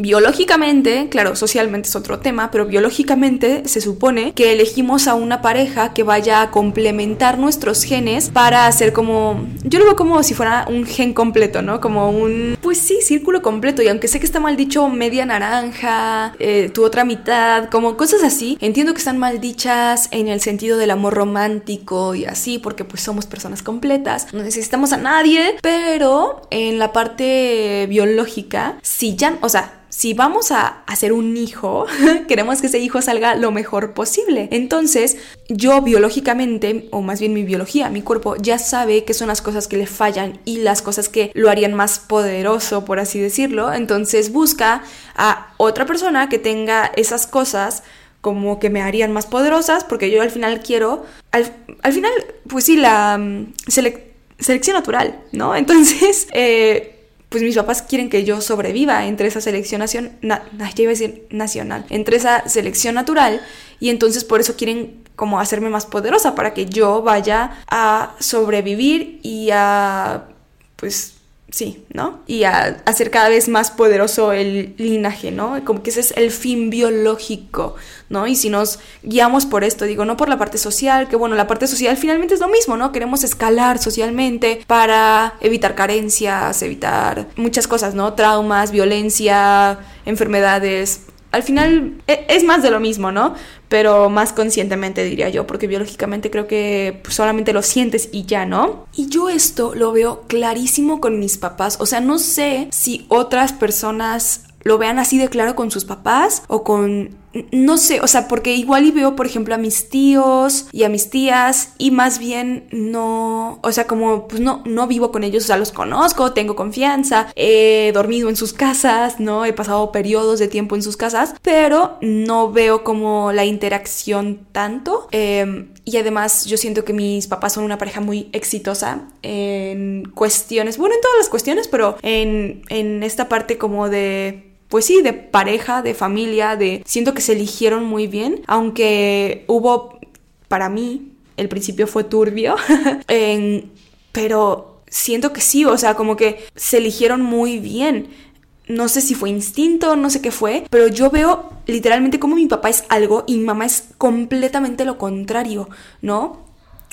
Biológicamente, 0.00 1.08
claro, 1.10 1.34
socialmente 1.34 1.88
es 1.88 1.96
otro 1.96 2.20
tema, 2.20 2.52
pero 2.52 2.66
biológicamente 2.66 3.66
se 3.66 3.80
supone 3.80 4.32
que 4.32 4.52
elegimos 4.52 5.08
a 5.08 5.14
una 5.14 5.42
pareja 5.42 5.92
que 5.92 6.04
vaya 6.04 6.40
a 6.40 6.52
complementar 6.52 7.36
nuestros 7.36 7.82
genes 7.82 8.30
para 8.30 8.68
hacer 8.68 8.92
como, 8.92 9.44
yo 9.64 9.80
lo 9.80 9.86
veo 9.86 9.96
como 9.96 10.22
si 10.22 10.34
fuera 10.34 10.66
un 10.68 10.86
gen 10.86 11.14
completo, 11.14 11.62
¿no? 11.62 11.80
Como 11.80 12.10
un, 12.10 12.56
pues 12.62 12.78
sí, 12.78 13.00
círculo 13.02 13.42
completo. 13.42 13.82
Y 13.82 13.88
aunque 13.88 14.06
sé 14.06 14.20
que 14.20 14.26
está 14.26 14.38
mal 14.38 14.56
dicho 14.56 14.88
media 14.88 15.26
naranja, 15.26 16.32
eh, 16.38 16.70
tu 16.72 16.84
otra 16.84 17.04
mitad, 17.04 17.68
como 17.68 17.96
cosas 17.96 18.22
así, 18.22 18.56
entiendo 18.60 18.92
que 18.92 18.98
están 18.98 19.18
mal 19.18 19.40
dichas 19.40 20.06
en 20.12 20.28
el 20.28 20.40
sentido 20.40 20.78
del 20.78 20.92
amor 20.92 21.14
romántico 21.14 22.14
y 22.14 22.24
así, 22.24 22.60
porque 22.60 22.84
pues 22.84 23.02
somos 23.02 23.26
personas 23.26 23.64
completas, 23.64 24.32
no 24.32 24.44
necesitamos 24.44 24.92
a 24.92 24.96
nadie, 24.96 25.56
pero 25.60 26.42
en 26.50 26.78
la 26.78 26.92
parte 26.92 27.86
biológica, 27.88 28.78
si 28.82 29.16
ya, 29.16 29.38
o 29.40 29.48
sea, 29.48 29.74
si 29.98 30.14
vamos 30.14 30.52
a 30.52 30.84
hacer 30.86 31.12
un 31.12 31.36
hijo, 31.36 31.84
queremos 32.28 32.60
que 32.60 32.68
ese 32.68 32.78
hijo 32.78 33.02
salga 33.02 33.34
lo 33.34 33.50
mejor 33.50 33.94
posible. 33.94 34.48
Entonces, 34.52 35.16
yo 35.48 35.82
biológicamente, 35.82 36.88
o 36.92 37.02
más 37.02 37.18
bien 37.18 37.32
mi 37.32 37.42
biología, 37.42 37.90
mi 37.90 38.02
cuerpo, 38.02 38.36
ya 38.36 38.60
sabe 38.60 39.02
qué 39.02 39.12
son 39.12 39.26
las 39.26 39.42
cosas 39.42 39.66
que 39.66 39.76
le 39.76 39.88
fallan 39.88 40.38
y 40.44 40.58
las 40.58 40.82
cosas 40.82 41.08
que 41.08 41.32
lo 41.34 41.50
harían 41.50 41.74
más 41.74 41.98
poderoso, 41.98 42.84
por 42.84 43.00
así 43.00 43.18
decirlo. 43.18 43.72
Entonces, 43.72 44.30
busca 44.30 44.84
a 45.16 45.52
otra 45.56 45.84
persona 45.84 46.28
que 46.28 46.38
tenga 46.38 46.92
esas 46.94 47.26
cosas 47.26 47.82
como 48.20 48.60
que 48.60 48.70
me 48.70 48.82
harían 48.82 49.12
más 49.12 49.26
poderosas, 49.26 49.82
porque 49.82 50.12
yo 50.12 50.22
al 50.22 50.30
final 50.30 50.60
quiero, 50.60 51.06
al, 51.32 51.44
final, 51.92 52.12
pues 52.46 52.66
sí, 52.66 52.76
la 52.76 53.18
mm, 53.18 53.52
selección 53.66 54.76
natural, 54.76 55.18
¿no? 55.32 55.56
Entonces, 55.62 56.28
eh, 56.32 56.97
pues 57.28 57.42
mis 57.42 57.56
papás 57.56 57.82
quieren 57.82 58.08
que 58.08 58.24
yo 58.24 58.40
sobreviva 58.40 59.06
entre 59.06 59.28
esa 59.28 59.40
selección 59.40 59.80
nacional, 59.80 61.84
entre 61.90 62.16
esa 62.16 62.48
selección 62.48 62.94
natural 62.94 63.42
y 63.80 63.90
entonces 63.90 64.24
por 64.24 64.40
eso 64.40 64.56
quieren 64.56 65.04
como 65.14 65.40
hacerme 65.40 65.68
más 65.68 65.84
poderosa 65.84 66.34
para 66.34 66.54
que 66.54 66.66
yo 66.66 67.02
vaya 67.02 67.58
a 67.68 68.14
sobrevivir 68.18 69.20
y 69.22 69.50
a 69.52 70.28
pues 70.76 71.17
Sí, 71.50 71.82
¿no? 71.94 72.20
Y 72.26 72.44
a 72.44 72.82
hacer 72.84 73.10
cada 73.10 73.30
vez 73.30 73.48
más 73.48 73.70
poderoso 73.70 74.32
el 74.32 74.74
linaje, 74.76 75.30
¿no? 75.30 75.64
Como 75.64 75.82
que 75.82 75.88
ese 75.88 76.00
es 76.00 76.12
el 76.14 76.30
fin 76.30 76.68
biológico, 76.68 77.74
¿no? 78.10 78.26
Y 78.26 78.36
si 78.36 78.50
nos 78.50 78.80
guiamos 79.02 79.46
por 79.46 79.64
esto, 79.64 79.86
digo, 79.86 80.04
no 80.04 80.18
por 80.18 80.28
la 80.28 80.36
parte 80.36 80.58
social, 80.58 81.08
que 81.08 81.16
bueno, 81.16 81.36
la 81.36 81.46
parte 81.46 81.66
social 81.66 81.96
finalmente 81.96 82.34
es 82.34 82.40
lo 82.40 82.48
mismo, 82.48 82.76
¿no? 82.76 82.92
Queremos 82.92 83.24
escalar 83.24 83.78
socialmente 83.78 84.60
para 84.66 85.36
evitar 85.40 85.74
carencias, 85.74 86.60
evitar 86.60 87.28
muchas 87.36 87.66
cosas, 87.66 87.94
¿no? 87.94 88.12
Traumas, 88.12 88.70
violencia, 88.70 89.78
enfermedades, 90.04 91.00
al 91.30 91.42
final 91.42 91.94
e, 92.06 92.26
es 92.28 92.44
más 92.44 92.62
de 92.62 92.70
lo 92.70 92.80
mismo, 92.80 93.12
¿no? 93.12 93.34
Pero 93.68 94.08
más 94.08 94.32
conscientemente 94.32 95.04
diría 95.04 95.28
yo, 95.28 95.46
porque 95.46 95.66
biológicamente 95.66 96.30
creo 96.30 96.46
que 96.46 97.02
solamente 97.08 97.52
lo 97.52 97.62
sientes 97.62 98.08
y 98.12 98.24
ya, 98.24 98.46
¿no? 98.46 98.86
Y 98.94 99.08
yo 99.08 99.28
esto 99.28 99.74
lo 99.74 99.92
veo 99.92 100.22
clarísimo 100.26 101.00
con 101.00 101.18
mis 101.18 101.38
papás, 101.38 101.76
o 101.80 101.86
sea, 101.86 102.00
no 102.00 102.18
sé 102.18 102.68
si 102.70 103.06
otras 103.08 103.52
personas 103.52 104.44
lo 104.62 104.78
vean 104.78 104.98
así 104.98 105.18
de 105.18 105.28
claro 105.28 105.54
con 105.54 105.70
sus 105.70 105.84
papás 105.84 106.42
o 106.48 106.64
con 106.64 107.16
no 107.52 107.76
sé, 107.76 108.00
o 108.00 108.06
sea, 108.06 108.26
porque 108.26 108.54
igual 108.54 108.86
y 108.86 108.90
veo, 108.90 109.14
por 109.14 109.26
ejemplo, 109.26 109.54
a 109.54 109.58
mis 109.58 109.90
tíos 109.90 110.66
y 110.72 110.84
a 110.84 110.88
mis 110.88 111.10
tías 111.10 111.74
y 111.78 111.90
más 111.90 112.18
bien 112.18 112.68
no, 112.70 113.58
o 113.62 113.72
sea, 113.72 113.86
como 113.86 114.28
pues 114.28 114.40
no, 114.40 114.62
no 114.64 114.86
vivo 114.86 115.12
con 115.12 115.24
ellos, 115.24 115.44
o 115.44 115.46
sea, 115.46 115.58
los 115.58 115.72
conozco, 115.72 116.32
tengo 116.32 116.56
confianza, 116.56 117.28
he 117.36 117.90
dormido 117.92 118.28
en 118.28 118.36
sus 118.36 118.52
casas, 118.52 119.20
¿no? 119.20 119.44
He 119.44 119.52
pasado 119.52 119.92
periodos 119.92 120.38
de 120.38 120.48
tiempo 120.48 120.74
en 120.74 120.82
sus 120.82 120.96
casas, 120.96 121.34
pero 121.42 121.98
no 122.00 122.50
veo 122.50 122.82
como 122.82 123.32
la 123.32 123.44
interacción 123.44 124.46
tanto. 124.52 125.08
Em, 125.10 125.68
y 125.84 125.96
además 125.96 126.46
yo 126.46 126.56
siento 126.56 126.84
que 126.84 126.92
mis 126.92 127.26
papás 127.26 127.54
son 127.54 127.64
una 127.64 127.78
pareja 127.78 128.00
muy 128.00 128.28
exitosa 128.32 129.08
en 129.22 130.10
cuestiones, 130.14 130.78
bueno, 130.78 130.94
en 130.94 131.00
todas 131.00 131.18
las 131.18 131.28
cuestiones, 131.28 131.68
pero 131.68 131.96
en, 132.02 132.62
en 132.68 133.02
esta 133.02 133.28
parte 133.28 133.58
como 133.58 133.88
de 133.88 134.48
pues 134.68 134.84
sí, 134.84 135.02
de 135.02 135.12
pareja, 135.12 135.82
de 135.82 135.94
familia, 135.94 136.56
de... 136.56 136.82
Siento 136.84 137.14
que 137.14 137.22
se 137.22 137.32
eligieron 137.32 137.84
muy 137.84 138.06
bien, 138.06 138.42
aunque 138.46 139.44
hubo, 139.46 139.98
para 140.48 140.68
mí, 140.68 141.12
el 141.36 141.48
principio 141.48 141.86
fue 141.86 142.04
turbio, 142.04 142.56
pero 144.12 144.82
siento 144.88 145.32
que 145.32 145.40
sí, 145.40 145.64
o 145.64 145.78
sea, 145.78 145.94
como 145.94 146.16
que 146.16 146.44
se 146.54 146.78
eligieron 146.78 147.22
muy 147.22 147.58
bien. 147.58 148.08
No 148.66 148.88
sé 148.88 149.00
si 149.00 149.14
fue 149.14 149.30
instinto, 149.30 149.96
no 149.96 150.10
sé 150.10 150.20
qué 150.20 150.30
fue, 150.30 150.64
pero 150.68 150.88
yo 150.88 151.10
veo 151.10 151.50
literalmente 151.66 152.18
como 152.18 152.36
mi 152.36 152.46
papá 152.46 152.68
es 152.68 152.84
algo 152.90 153.24
y 153.26 153.36
mi 153.36 153.44
mamá 153.44 153.64
es 153.64 153.84
completamente 153.96 154.84
lo 154.84 154.98
contrario, 154.98 155.68
¿no? 156.02 156.47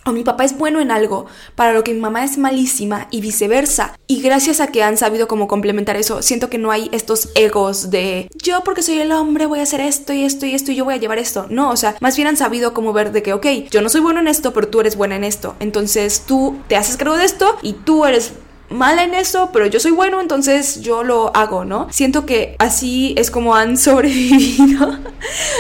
O 0.06 0.12
mi 0.12 0.24
papá 0.24 0.46
es 0.46 0.58
bueno 0.58 0.80
en 0.80 0.92
algo, 0.92 1.26
para 1.56 1.74
lo 1.74 1.84
que 1.84 1.94
mi 1.94 2.00
mamá 2.00 2.24
es 2.24 2.38
malísima 2.38 3.08
y 3.12 3.22
viceversa. 3.22 3.98
Y 4.08 4.22
gracias 4.22 4.62
a 4.62 4.68
que 4.68 4.84
han 4.84 4.98
sabido 4.98 5.28
cómo 5.28 5.48
complementar 5.48 5.96
eso, 5.96 6.22
siento 6.22 6.50
que 6.50 6.58
no 6.58 6.72
hay 6.72 6.90
estos 6.92 7.30
egos 7.36 7.90
de 7.90 8.30
yo 8.36 8.64
porque 8.64 8.84
soy 8.84 9.00
el 9.00 9.12
hombre 9.12 9.48
voy 9.48 9.60
a 9.60 9.64
hacer 9.64 9.82
esto 9.82 10.14
y 10.14 10.24
esto 10.24 10.46
y 10.46 10.54
esto 10.54 10.72
y 10.72 10.76
yo 10.76 10.86
voy 10.86 10.94
a 10.94 10.98
llevar 10.98 11.18
esto. 11.18 11.48
No, 11.50 11.72
o 11.72 11.76
sea, 11.76 11.96
más 12.00 12.16
bien 12.16 12.28
han 12.28 12.38
sabido 12.38 12.74
cómo 12.74 12.94
ver 12.94 13.12
de 13.12 13.24
que, 13.24 13.34
ok, 13.34 13.46
yo 13.72 13.82
no 13.82 13.90
soy 13.90 14.02
bueno 14.02 14.20
en 14.20 14.28
esto, 14.28 14.54
pero 14.54 14.68
tú 14.68 14.80
eres 14.80 14.96
buena 14.96 15.16
en 15.16 15.24
esto. 15.24 15.56
Entonces 15.60 16.24
tú 16.28 16.58
te 16.68 16.76
haces 16.76 16.98
cargo 16.98 17.18
de 17.18 17.26
esto 17.26 17.58
y 17.62 17.74
tú 17.74 18.06
eres 18.06 18.34
mala 18.76 19.04
en 19.04 19.14
eso, 19.14 19.50
pero 19.52 19.66
yo 19.66 19.80
soy 19.80 19.92
bueno, 19.92 20.22
entonces 20.22 20.82
yo 20.82 21.04
lo 21.04 21.36
hago, 21.36 21.66
¿no? 21.66 21.88
Siento 21.92 22.26
que 22.26 22.56
así 22.60 23.16
es 23.18 23.32
como 23.32 23.56
han 23.56 23.78
sobrevivido. 23.86 25.00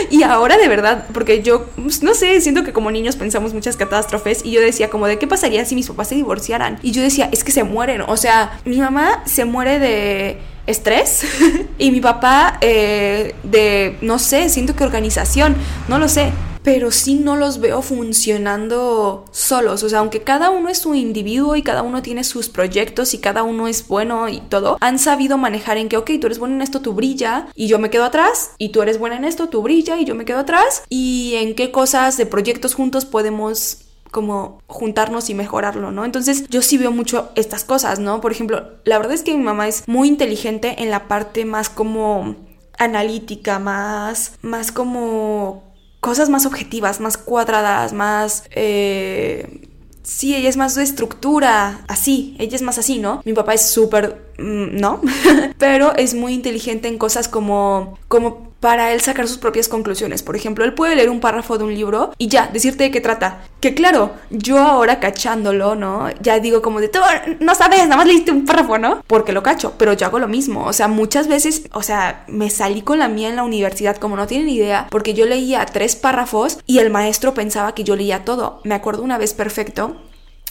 y 0.10 0.24
ahora 0.24 0.58
de 0.58 0.68
verdad, 0.68 1.06
porque 1.14 1.42
yo, 1.42 1.66
pues, 1.76 2.04
no 2.04 2.14
sé, 2.14 2.40
siento 2.42 2.64
que 2.64 2.74
como 2.74 2.92
niños 2.92 3.16
pensamos 3.16 3.54
muchas 3.54 3.78
catástrofes 3.78 4.46
y 4.46 4.52
yo 4.52 4.62
decía 4.62 4.90
como 4.90 5.08
de 5.08 5.18
qué 5.18 5.28
pasaría 5.28 5.66
si 5.66 5.76
mis 5.76 5.88
papás 5.88 6.10
se 6.10 6.16
divorciaran. 6.16 6.80
Y 6.84 6.92
yo 6.92 7.02
decía, 7.02 7.30
es 7.32 7.44
que 7.44 7.52
se 7.52 7.64
mueren. 7.64 8.02
O 8.02 8.18
sea, 8.18 8.60
mi 8.66 8.78
mamá 8.78 9.24
se 9.26 9.46
muere 9.46 9.80
de 9.80 10.40
estrés. 10.68 11.24
Y 11.78 11.92
mi 11.92 12.00
papá 12.00 12.58
eh, 12.62 13.36
de, 13.44 13.98
no 14.02 14.18
sé, 14.18 14.48
siento 14.48 14.76
que 14.76 14.86
organización, 14.86 15.56
no 15.90 16.00
lo 16.00 16.08
sé. 16.08 16.32
Pero 16.64 16.90
sí 16.90 17.16
no 17.16 17.36
los 17.36 17.60
veo 17.60 17.82
funcionando 17.82 19.26
solos. 19.32 19.84
O 19.84 19.90
sea, 19.90 20.00
aunque 20.00 20.22
cada 20.22 20.50
uno 20.50 20.70
es 20.70 20.86
un 20.86 20.96
individuo 20.96 21.56
y 21.56 21.62
cada 21.62 21.84
uno 21.84 22.02
tiene 22.02 22.24
sus 22.24 22.50
proyectos 22.50 23.14
y 23.14 23.20
cada 23.20 23.44
uno 23.44 23.68
es 23.68 23.88
bueno 23.88 24.30
y 24.30 24.40
todo, 24.40 24.78
han 24.82 24.98
sabido 24.98 25.38
manejar 25.38 25.78
en 25.78 25.90
que, 25.90 25.98
ok, 25.98 26.12
tú 26.20 26.28
eres 26.28 26.40
bueno 26.40 26.56
en 26.56 26.62
esto, 26.62 26.82
tú 26.82 26.94
brilla 26.94 27.48
y 27.54 27.68
yo 27.68 27.78
me 27.78 27.92
quedo 27.92 28.06
atrás, 28.06 28.52
y 28.58 28.70
tú 28.70 28.82
eres 28.82 28.98
buena 28.98 29.18
en 29.18 29.26
esto, 29.26 29.48
tú 29.48 29.62
brilla 29.62 30.00
y 30.00 30.06
yo 30.06 30.16
me 30.16 30.26
quedo 30.26 30.40
atrás, 30.40 30.84
y 30.90 31.36
en 31.36 31.54
qué 31.54 31.72
cosas 31.72 32.18
de 32.18 32.26
proyectos 32.26 32.74
juntos 32.74 33.06
podemos 33.06 33.85
como 34.16 34.62
juntarnos 34.68 35.30
y 35.30 35.34
mejorarlo, 35.34 35.92
¿no? 35.92 36.06
Entonces 36.06 36.48
yo 36.48 36.62
sí 36.62 36.78
veo 36.78 36.90
mucho 36.90 37.34
estas 37.36 37.66
cosas, 37.66 38.00
¿no? 38.00 38.22
Por 38.22 38.32
ejemplo, 38.32 38.70
la 38.86 38.98
verdad 38.98 39.12
es 39.12 39.24
que 39.24 39.36
mi 39.36 39.44
mamá 39.44 39.68
es 39.68 39.86
muy 39.90 40.08
inteligente 40.08 40.82
en 40.82 40.90
la 40.90 41.10
parte 41.10 41.44
más 41.44 41.68
como 41.68 42.38
analítica, 42.80 43.60
más, 43.60 44.38
más 44.42 44.72
como 44.72 45.66
cosas 46.00 46.30
más 46.30 46.46
objetivas, 46.46 47.02
más 47.02 47.18
cuadradas, 47.18 47.92
más... 47.92 48.46
Eh, 48.52 49.68
sí, 50.04 50.34
ella 50.34 50.48
es 50.48 50.56
más 50.56 50.76
de 50.76 50.84
estructura, 50.84 51.84
así, 51.90 52.38
ella 52.40 52.56
es 52.56 52.62
más 52.62 52.78
así, 52.78 53.00
¿no? 53.00 53.22
Mi 53.26 53.34
papá 53.34 53.54
es 53.54 53.70
súper, 53.70 54.32
mm, 54.38 54.80
¿no? 54.80 55.02
Pero 55.58 55.94
es 55.98 56.14
muy 56.14 56.34
inteligente 56.34 56.88
en 56.88 56.98
cosas 56.98 57.28
como, 57.28 58.00
como 58.08 58.55
para 58.66 58.94
él 58.94 59.00
sacar 59.00 59.28
sus 59.28 59.38
propias 59.38 59.68
conclusiones. 59.68 60.24
Por 60.24 60.36
ejemplo, 60.36 60.66
él 60.66 60.74
puede 60.74 60.96
leer 60.96 61.12
un 61.12 61.20
párrafo 61.20 61.60
de 61.60 61.66
un 61.66 61.76
libro 61.76 62.16
y 62.18 62.30
ya, 62.30 62.50
decirte 62.52 62.86
de 62.86 62.90
qué 62.90 63.00
trata. 63.00 63.44
Que 63.62 63.76
claro, 63.76 64.14
yo 64.32 64.58
ahora 64.58 65.00
cachándolo, 65.00 65.76
¿no? 65.76 66.10
Ya 66.20 66.40
digo 66.40 66.64
como 66.64 66.82
de, 66.82 66.88
tú 66.88 66.98
no 67.42 67.54
sabes, 67.54 67.84
nada 67.84 67.98
más 67.98 68.08
leíste 68.08 68.32
un 68.32 68.44
párrafo, 68.44 68.80
¿no? 68.80 69.04
Porque 69.06 69.34
lo 69.34 69.44
cacho, 69.44 69.76
pero 69.78 69.94
yo 69.94 70.08
hago 70.08 70.18
lo 70.18 70.28
mismo. 70.28 70.66
O 70.66 70.74
sea, 70.74 70.88
muchas 70.88 71.28
veces, 71.28 71.68
o 71.74 71.84
sea, 71.84 72.26
me 72.28 72.50
salí 72.50 72.82
con 72.82 72.98
la 72.98 73.08
mía 73.08 73.30
en 73.30 73.36
la 73.36 73.44
universidad, 73.44 73.98
como 73.98 74.16
no 74.16 74.26
tienen 74.26 74.50
idea, 74.50 74.88
porque 74.90 75.14
yo 75.14 75.28
leía 75.28 75.64
tres 75.68 75.96
párrafos 75.96 76.58
y 76.66 76.80
el 76.80 76.90
maestro 76.90 77.36
pensaba 77.36 77.76
que 77.76 77.84
yo 77.84 77.96
leía 77.96 78.26
todo. 78.26 78.62
Me 78.64 78.74
acuerdo 78.74 79.04
una 79.04 79.20
vez 79.20 79.36
perfecto 79.36 79.96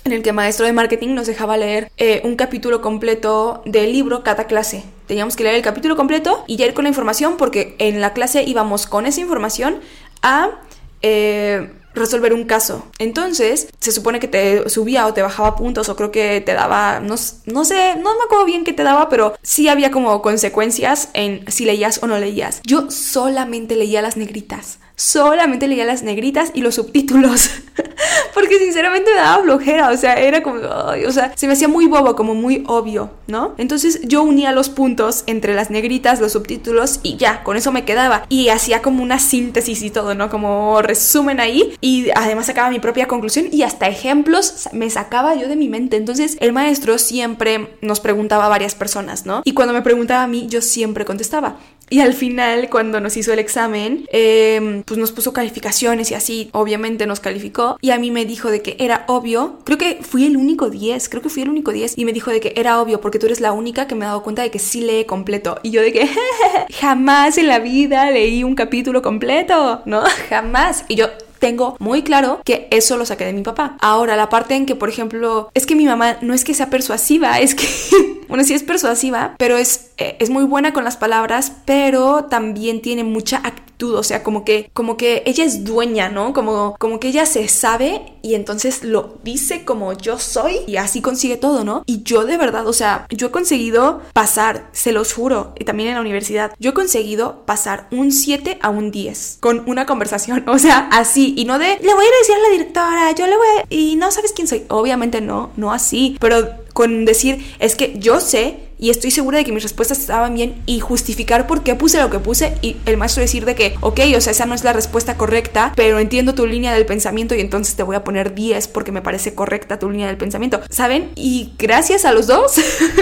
en 0.04 0.12
el 0.12 0.22
que 0.22 0.30
el 0.30 0.36
maestro 0.36 0.66
de 0.66 0.72
marketing 0.72 1.14
nos 1.14 1.26
dejaba 1.26 1.56
leer 1.56 1.90
eh, 1.96 2.20
un 2.24 2.36
capítulo 2.36 2.80
completo 2.80 3.62
del 3.64 3.92
libro 3.92 4.22
cada 4.22 4.44
clase. 4.44 4.84
Teníamos 5.06 5.36
que 5.36 5.44
leer 5.44 5.56
el 5.56 5.62
capítulo 5.62 5.96
completo 5.96 6.44
y 6.46 6.56
ya 6.56 6.66
ir 6.66 6.74
con 6.74 6.84
la 6.84 6.90
información 6.90 7.36
porque 7.36 7.74
en 7.78 8.00
la 8.00 8.12
clase 8.12 8.42
íbamos 8.44 8.86
con 8.86 9.06
esa 9.06 9.20
información 9.20 9.80
a... 10.22 10.50
Eh, 11.02 11.70
resolver 11.94 12.32
un 12.32 12.44
caso. 12.44 12.86
Entonces, 12.98 13.68
se 13.78 13.92
supone 13.92 14.20
que 14.20 14.28
te 14.28 14.68
subía 14.68 15.06
o 15.06 15.14
te 15.14 15.22
bajaba 15.22 15.56
puntos 15.56 15.88
o 15.88 15.96
creo 15.96 16.10
que 16.10 16.40
te 16.40 16.52
daba, 16.52 17.00
no, 17.00 17.14
no 17.46 17.64
sé, 17.64 17.94
no 17.96 18.16
me 18.16 18.24
acuerdo 18.24 18.44
bien 18.44 18.64
qué 18.64 18.72
te 18.72 18.82
daba, 18.82 19.08
pero 19.08 19.34
sí 19.42 19.68
había 19.68 19.90
como 19.90 20.20
consecuencias 20.20 21.08
en 21.14 21.50
si 21.50 21.64
leías 21.64 22.02
o 22.02 22.06
no 22.06 22.18
leías. 22.18 22.60
Yo 22.64 22.90
solamente 22.90 23.76
leía 23.76 24.02
las 24.02 24.16
negritas 24.16 24.78
solamente 24.96 25.68
leía 25.68 25.84
las 25.84 26.02
negritas 26.02 26.50
y 26.54 26.60
los 26.60 26.76
subtítulos. 26.76 27.50
Porque 28.34 28.58
sinceramente 28.58 29.10
me 29.10 29.20
daba 29.20 29.42
flojera, 29.42 29.90
o 29.90 29.96
sea, 29.96 30.14
era 30.14 30.42
como, 30.42 30.60
o 30.60 31.12
sea, 31.12 31.32
se 31.36 31.46
me 31.46 31.54
hacía 31.54 31.68
muy 31.68 31.86
bobo, 31.86 32.14
como 32.14 32.34
muy 32.34 32.64
obvio, 32.66 33.10
¿no? 33.26 33.54
Entonces 33.58 34.00
yo 34.02 34.22
unía 34.22 34.52
los 34.52 34.68
puntos 34.68 35.24
entre 35.26 35.54
las 35.54 35.70
negritas, 35.70 36.20
los 36.20 36.32
subtítulos 36.32 37.00
y 37.02 37.16
ya, 37.16 37.42
con 37.42 37.56
eso 37.56 37.72
me 37.72 37.84
quedaba. 37.84 38.26
Y 38.28 38.48
hacía 38.48 38.82
como 38.82 39.02
una 39.02 39.18
síntesis 39.18 39.82
y 39.82 39.90
todo, 39.90 40.14
¿no? 40.14 40.30
Como 40.30 40.82
resumen 40.82 41.40
ahí 41.40 41.76
y 41.80 42.08
además 42.14 42.46
sacaba 42.46 42.70
mi 42.70 42.80
propia 42.80 43.06
conclusión 43.06 43.46
y 43.50 43.62
hasta 43.62 43.88
ejemplos 43.88 44.68
me 44.72 44.90
sacaba 44.90 45.34
yo 45.34 45.48
de 45.48 45.56
mi 45.56 45.68
mente. 45.68 45.96
Entonces 45.96 46.36
el 46.40 46.52
maestro 46.52 46.98
siempre 46.98 47.76
nos 47.80 48.00
preguntaba 48.00 48.46
a 48.46 48.48
varias 48.48 48.74
personas, 48.74 49.26
¿no? 49.26 49.42
Y 49.44 49.52
cuando 49.54 49.74
me 49.74 49.82
preguntaba 49.82 50.24
a 50.24 50.28
mí, 50.28 50.46
yo 50.48 50.60
siempre 50.60 51.04
contestaba. 51.04 51.56
Y 51.94 52.00
al 52.00 52.12
final, 52.12 52.70
cuando 52.70 52.98
nos 52.98 53.16
hizo 53.16 53.32
el 53.32 53.38
examen, 53.38 54.04
em, 54.10 54.82
pues 54.82 54.98
nos 54.98 55.12
puso 55.12 55.32
calificaciones 55.32 56.10
y 56.10 56.14
así, 56.14 56.48
obviamente 56.50 57.06
nos 57.06 57.20
calificó. 57.20 57.78
Y 57.80 57.92
a 57.92 58.00
mí 58.00 58.10
me 58.10 58.24
dijo 58.24 58.50
de 58.50 58.62
que 58.62 58.76
era 58.80 59.04
obvio, 59.06 59.60
creo 59.62 59.78
que 59.78 60.00
fui 60.02 60.26
el 60.26 60.36
único 60.36 60.70
10, 60.70 61.08
creo 61.08 61.22
que 61.22 61.28
fui 61.28 61.44
el 61.44 61.50
único 61.50 61.70
10. 61.70 61.96
Y 61.96 62.04
me 62.04 62.12
dijo 62.12 62.32
de 62.32 62.40
que 62.40 62.52
era 62.56 62.82
obvio 62.82 63.00
porque 63.00 63.20
tú 63.20 63.26
eres 63.26 63.40
la 63.40 63.52
única 63.52 63.86
que 63.86 63.94
me 63.94 64.06
ha 64.06 64.08
dado 64.08 64.24
cuenta 64.24 64.42
de 64.42 64.50
que 64.50 64.58
sí 64.58 64.80
lee 64.80 65.04
completo. 65.04 65.60
Y 65.62 65.70
yo 65.70 65.82
de 65.82 65.92
que 65.92 66.10
jamás 66.80 67.38
en 67.38 67.46
la 67.46 67.60
vida 67.60 68.10
leí 68.10 68.42
un 68.42 68.56
capítulo 68.56 69.00
completo, 69.00 69.82
¿no? 69.84 70.02
Jamás. 70.28 70.84
Y 70.88 70.96
yo, 70.96 71.10
tengo 71.44 71.76
muy 71.78 72.02
claro 72.02 72.40
que 72.42 72.68
eso 72.70 72.96
lo 72.96 73.04
saqué 73.04 73.26
de 73.26 73.34
mi 73.34 73.42
papá. 73.42 73.76
Ahora, 73.82 74.16
la 74.16 74.30
parte 74.30 74.54
en 74.54 74.64
que, 74.64 74.76
por 74.76 74.88
ejemplo, 74.88 75.50
es 75.52 75.66
que 75.66 75.74
mi 75.74 75.84
mamá 75.84 76.16
no 76.22 76.32
es 76.32 76.42
que 76.42 76.54
sea 76.54 76.70
persuasiva, 76.70 77.38
es 77.38 77.54
que, 77.54 77.66
bueno, 78.28 78.44
sí 78.44 78.54
es 78.54 78.62
persuasiva, 78.62 79.34
pero 79.38 79.58
es, 79.58 79.90
eh, 79.96 80.16
es 80.18 80.30
muy 80.30 80.44
buena 80.44 80.72
con 80.72 80.84
las 80.84 80.96
palabras, 80.96 81.52
pero 81.64 82.24
también 82.24 82.82
tiene 82.82 83.04
mucha 83.04 83.38
actitud, 83.38 83.94
o 83.94 84.02
sea, 84.02 84.22
como 84.22 84.44
que, 84.44 84.70
como 84.72 84.96
que 84.96 85.22
ella 85.26 85.44
es 85.44 85.64
dueña, 85.64 86.08
¿no? 86.08 86.32
Como, 86.32 86.76
como 86.78 86.98
que 86.98 87.08
ella 87.08 87.26
se 87.26 87.46
sabe 87.48 88.02
y 88.22 88.34
entonces 88.34 88.82
lo 88.82 89.18
dice 89.22 89.64
como 89.64 89.92
yo 89.92 90.18
soy 90.18 90.60
y 90.66 90.76
así 90.76 91.00
consigue 91.00 91.36
todo, 91.36 91.64
¿no? 91.64 91.82
Y 91.86 92.02
yo 92.02 92.24
de 92.24 92.36
verdad, 92.36 92.66
o 92.66 92.72
sea, 92.72 93.06
yo 93.10 93.28
he 93.28 93.30
conseguido 93.30 94.02
pasar, 94.12 94.68
se 94.72 94.92
los 94.92 95.12
juro, 95.12 95.54
y 95.58 95.64
también 95.64 95.90
en 95.90 95.94
la 95.96 96.00
universidad, 96.00 96.52
yo 96.58 96.70
he 96.70 96.74
conseguido 96.74 97.44
pasar 97.46 97.86
un 97.92 98.10
7 98.10 98.58
a 98.62 98.70
un 98.70 98.90
10 98.90 99.38
con 99.40 99.62
una 99.66 99.86
conversación, 99.86 100.44
o 100.48 100.58
sea, 100.58 100.88
así 100.90 101.34
y 101.36 101.44
no 101.44 101.58
de, 101.58 101.78
le 101.80 101.94
voy 101.94 102.04
a 102.04 102.18
decir 102.18 102.34
a 102.34 102.48
la 102.48 102.50
directora, 102.50 103.12
yo 103.12 103.26
le 103.26 103.36
voy 103.36 103.46
a... 103.58 103.66
y 103.70 103.96
no 103.96 104.10
sabes 104.10 104.32
quién 104.32 104.48
soy. 104.48 104.64
Obviamente 104.68 105.20
no, 105.20 105.50
no 105.56 105.72
así, 105.72 106.16
pero 106.20 106.64
con 106.72 107.04
decir, 107.04 107.54
es 107.60 107.76
que 107.76 107.98
yo 107.98 108.20
sé 108.20 108.63
y 108.78 108.90
estoy 108.90 109.10
segura 109.10 109.38
de 109.38 109.44
que 109.44 109.52
mis 109.52 109.62
respuestas 109.62 109.98
estaban 109.98 110.34
bien 110.34 110.62
y 110.66 110.80
justificar 110.80 111.46
por 111.46 111.62
qué 111.62 111.74
puse 111.74 112.00
lo 112.00 112.10
que 112.10 112.18
puse 112.18 112.54
y 112.62 112.76
el 112.86 112.96
maestro 112.96 113.20
decir 113.22 113.44
de 113.44 113.54
que, 113.54 113.74
ok, 113.80 114.00
o 114.16 114.20
sea, 114.20 114.32
esa 114.32 114.46
no 114.46 114.54
es 114.54 114.64
la 114.64 114.72
respuesta 114.72 115.16
correcta, 115.16 115.72
pero 115.76 115.98
entiendo 115.98 116.34
tu 116.34 116.46
línea 116.46 116.72
del 116.72 116.86
pensamiento 116.86 117.34
y 117.34 117.40
entonces 117.40 117.76
te 117.76 117.82
voy 117.82 117.96
a 117.96 118.04
poner 118.04 118.34
10 118.34 118.68
porque 118.68 118.92
me 118.92 119.02
parece 119.02 119.34
correcta 119.34 119.78
tu 119.78 119.90
línea 119.90 120.06
del 120.06 120.16
pensamiento, 120.16 120.60
¿saben? 120.70 121.10
Y 121.14 121.52
gracias 121.58 122.04
a 122.04 122.12
los 122.12 122.26
dos 122.26 122.54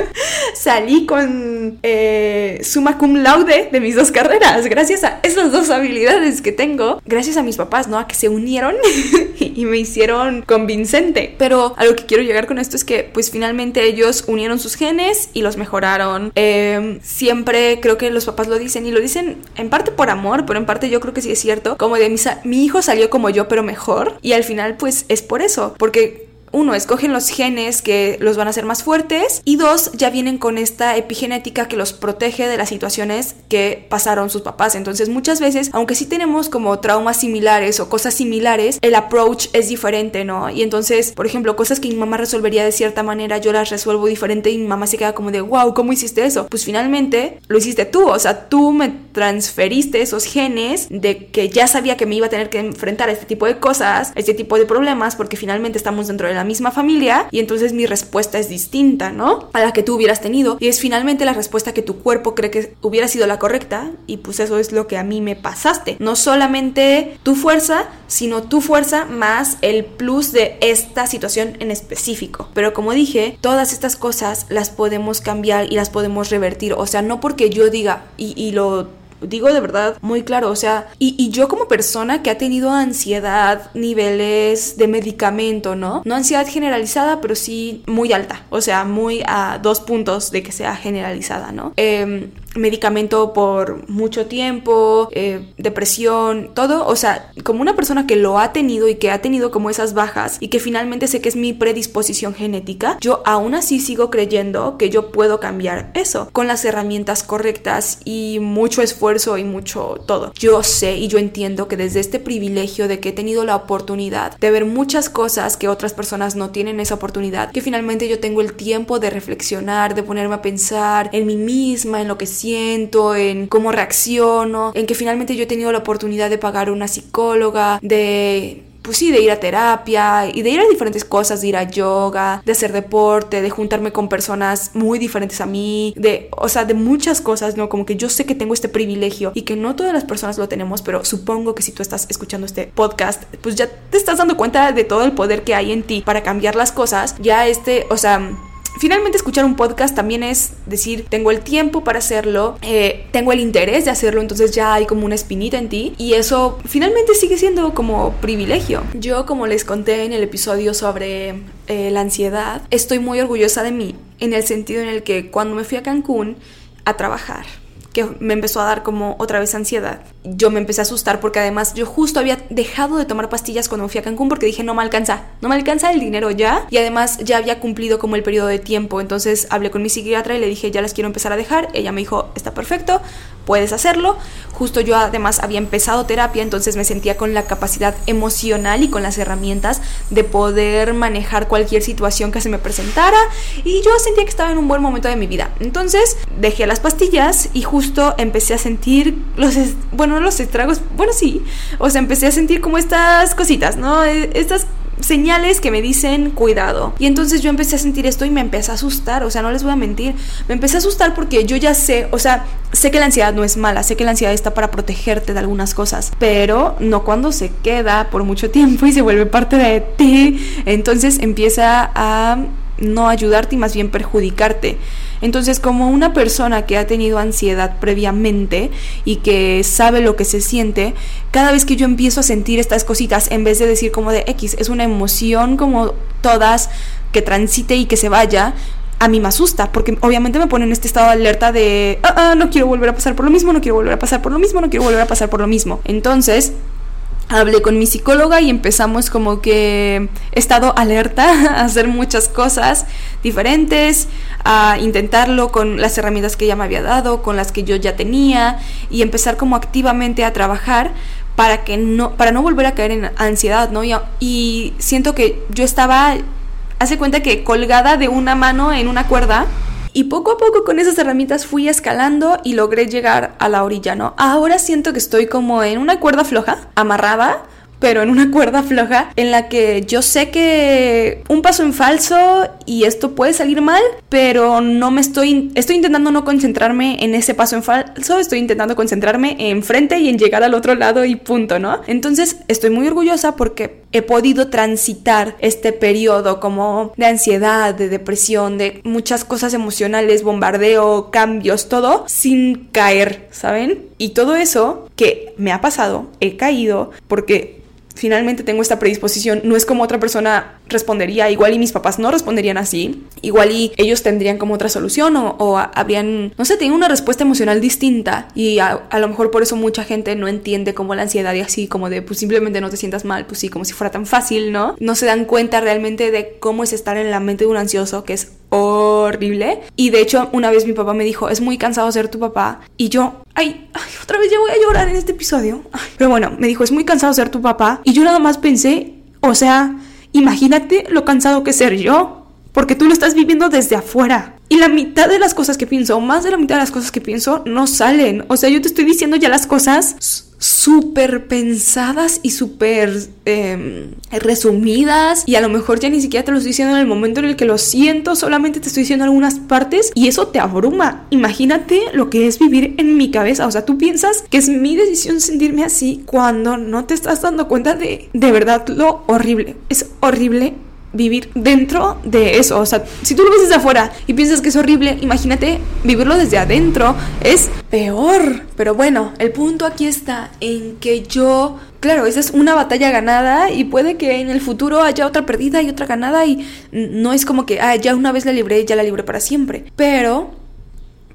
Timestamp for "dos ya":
29.56-30.10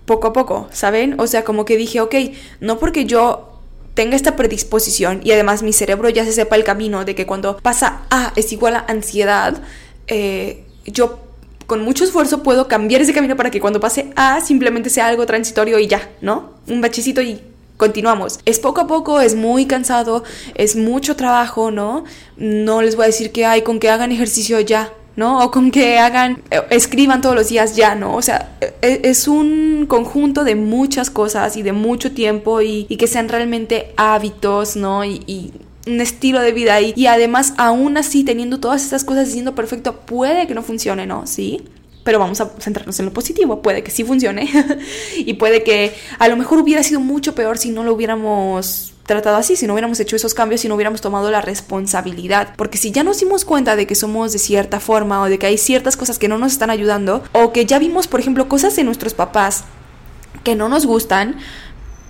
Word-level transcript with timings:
poco 0.05 0.27
a 0.27 0.33
poco, 0.33 0.67
¿saben? 0.71 1.19
O 1.19 1.27
sea, 1.27 1.43
como 1.43 1.65
que 1.65 1.77
dije, 1.77 1.99
ok, 2.01 2.15
no 2.61 2.79
porque 2.79 3.05
yo 3.05 3.56
tenga 3.97 4.15
esta 4.15 4.35
predisposición 4.35 5.21
y 5.23 5.31
además 5.31 5.63
mi 5.63 5.73
cerebro 5.73 6.07
ya 6.09 6.23
se 6.23 6.31
sepa 6.31 6.55
el 6.55 6.63
camino 6.63 7.03
de 7.03 7.15
que 7.15 7.25
cuando 7.25 7.57
pasa 7.57 8.03
A 8.11 8.31
es 8.35 8.53
igual 8.53 8.75
a 8.75 8.85
ansiedad, 8.87 9.59
eh, 10.05 10.63
yo 10.85 11.17
con 11.65 11.81
mucho 11.81 12.03
esfuerzo 12.03 12.43
puedo 12.43 12.67
cambiar 12.67 13.01
ese 13.01 13.11
camino 13.11 13.35
para 13.35 13.49
que 13.49 13.59
cuando 13.59 13.79
pase 13.79 14.11
A 14.15 14.39
simplemente 14.39 14.91
sea 14.91 15.07
algo 15.07 15.25
transitorio 15.25 15.79
y 15.79 15.87
ya, 15.87 16.11
¿no? 16.21 16.51
Un 16.67 16.79
bachecito 16.79 17.23
y 17.23 17.41
continuamos. 17.77 18.39
Es 18.45 18.59
poco 18.59 18.81
a 18.81 18.87
poco, 18.87 19.19
es 19.19 19.33
muy 19.33 19.65
cansado, 19.65 20.23
es 20.53 20.75
mucho 20.75 21.15
trabajo, 21.15 21.71
¿no? 21.71 22.03
No 22.37 22.83
les 22.83 22.95
voy 22.95 23.05
a 23.05 23.07
decir 23.07 23.31
que 23.31 23.47
hay 23.47 23.63
con 23.63 23.79
que 23.79 23.89
hagan 23.89 24.11
ejercicio 24.11 24.59
ya. 24.59 24.93
¿No? 25.17 25.43
O 25.43 25.51
con 25.51 25.71
que 25.71 25.97
hagan, 25.97 26.43
eh, 26.51 26.61
escriban 26.69 27.19
todos 27.19 27.35
los 27.35 27.49
días 27.49 27.75
ya, 27.75 27.95
¿no? 27.95 28.15
O 28.15 28.21
sea, 28.21 28.55
e, 28.81 29.01
es 29.03 29.27
un 29.27 29.85
conjunto 29.89 30.45
de 30.45 30.55
muchas 30.55 31.09
cosas 31.09 31.57
y 31.57 31.63
de 31.63 31.73
mucho 31.73 32.11
tiempo 32.13 32.61
y, 32.61 32.85
que 32.85 33.07
sean 33.07 33.27
realmente 33.27 33.93
hábitos, 33.97 34.77
¿no? 34.77 35.03
Y, 35.03 35.51
un 35.87 36.01
estilo 36.01 36.41
de 36.41 36.51
vida 36.51 36.81
y, 36.81 36.93
y 36.97 37.05
además 37.05 37.53
aún 37.55 37.95
así 37.95 38.25
teniendo 38.25 38.59
todas 38.59 38.83
estas 38.83 39.05
cosas 39.05 39.29
siendo 39.29 39.55
perfecto 39.55 40.01
puede 40.01 40.45
que 40.45 40.53
no 40.53 40.61
funcione, 40.61 41.07
¿no? 41.07 41.25
Sí 41.25 41.63
pero 42.07 42.19
vamos 42.19 42.39
a 42.39 42.49
centrarnos 42.57 42.97
en 43.01 43.05
lo 43.07 43.11
positivo. 43.11 43.61
Puede 43.61 43.83
que 43.83 43.91
sí 43.91 44.05
funcione 44.05 44.49
y 45.17 45.33
puede 45.33 45.63
que 45.63 45.93
a 46.19 46.29
lo 46.29 46.37
mejor 46.37 46.59
hubiera 46.59 46.81
sido 46.81 47.01
mucho 47.01 47.35
peor 47.35 47.57
si 47.57 47.69
no 47.69 47.83
lo 47.83 47.93
hubiéramos 47.93 48.93
tratado 49.07 49.37
así, 49.37 49.55
si 49.55 49.65
no 49.65 49.73
hubiéramos 49.73 49.99
hecho 49.99 50.15
esos 50.15 50.35
cambios, 50.35 50.61
si 50.61 50.67
no 50.67 50.75
hubiéramos 50.75 51.01
tomado 51.01 51.31
la 51.31 51.41
responsabilidad. 51.41 52.53
Porque 52.55 52.77
si 52.77 52.91
ya 52.91 53.03
nos 53.03 53.19
dimos 53.19 53.45
cuenta 53.45 53.75
de 53.75 53.87
que 53.87 53.95
somos 53.95 54.33
de 54.33 54.39
cierta 54.39 54.79
forma 54.79 55.23
o 55.23 55.25
de 55.25 55.39
que 55.39 55.47
hay 55.47 55.57
ciertas 55.57 55.97
cosas 55.97 56.19
que 56.19 56.27
no 56.27 56.37
nos 56.37 56.51
están 56.51 56.69
ayudando, 56.69 57.23
o 57.31 57.51
que 57.51 57.65
ya 57.65 57.79
vimos, 57.79 58.07
por 58.07 58.19
ejemplo, 58.19 58.47
cosas 58.47 58.75
de 58.75 58.83
nuestros 58.83 59.15
papás 59.15 59.63
que 60.43 60.55
no 60.55 60.69
nos 60.69 60.85
gustan, 60.85 61.37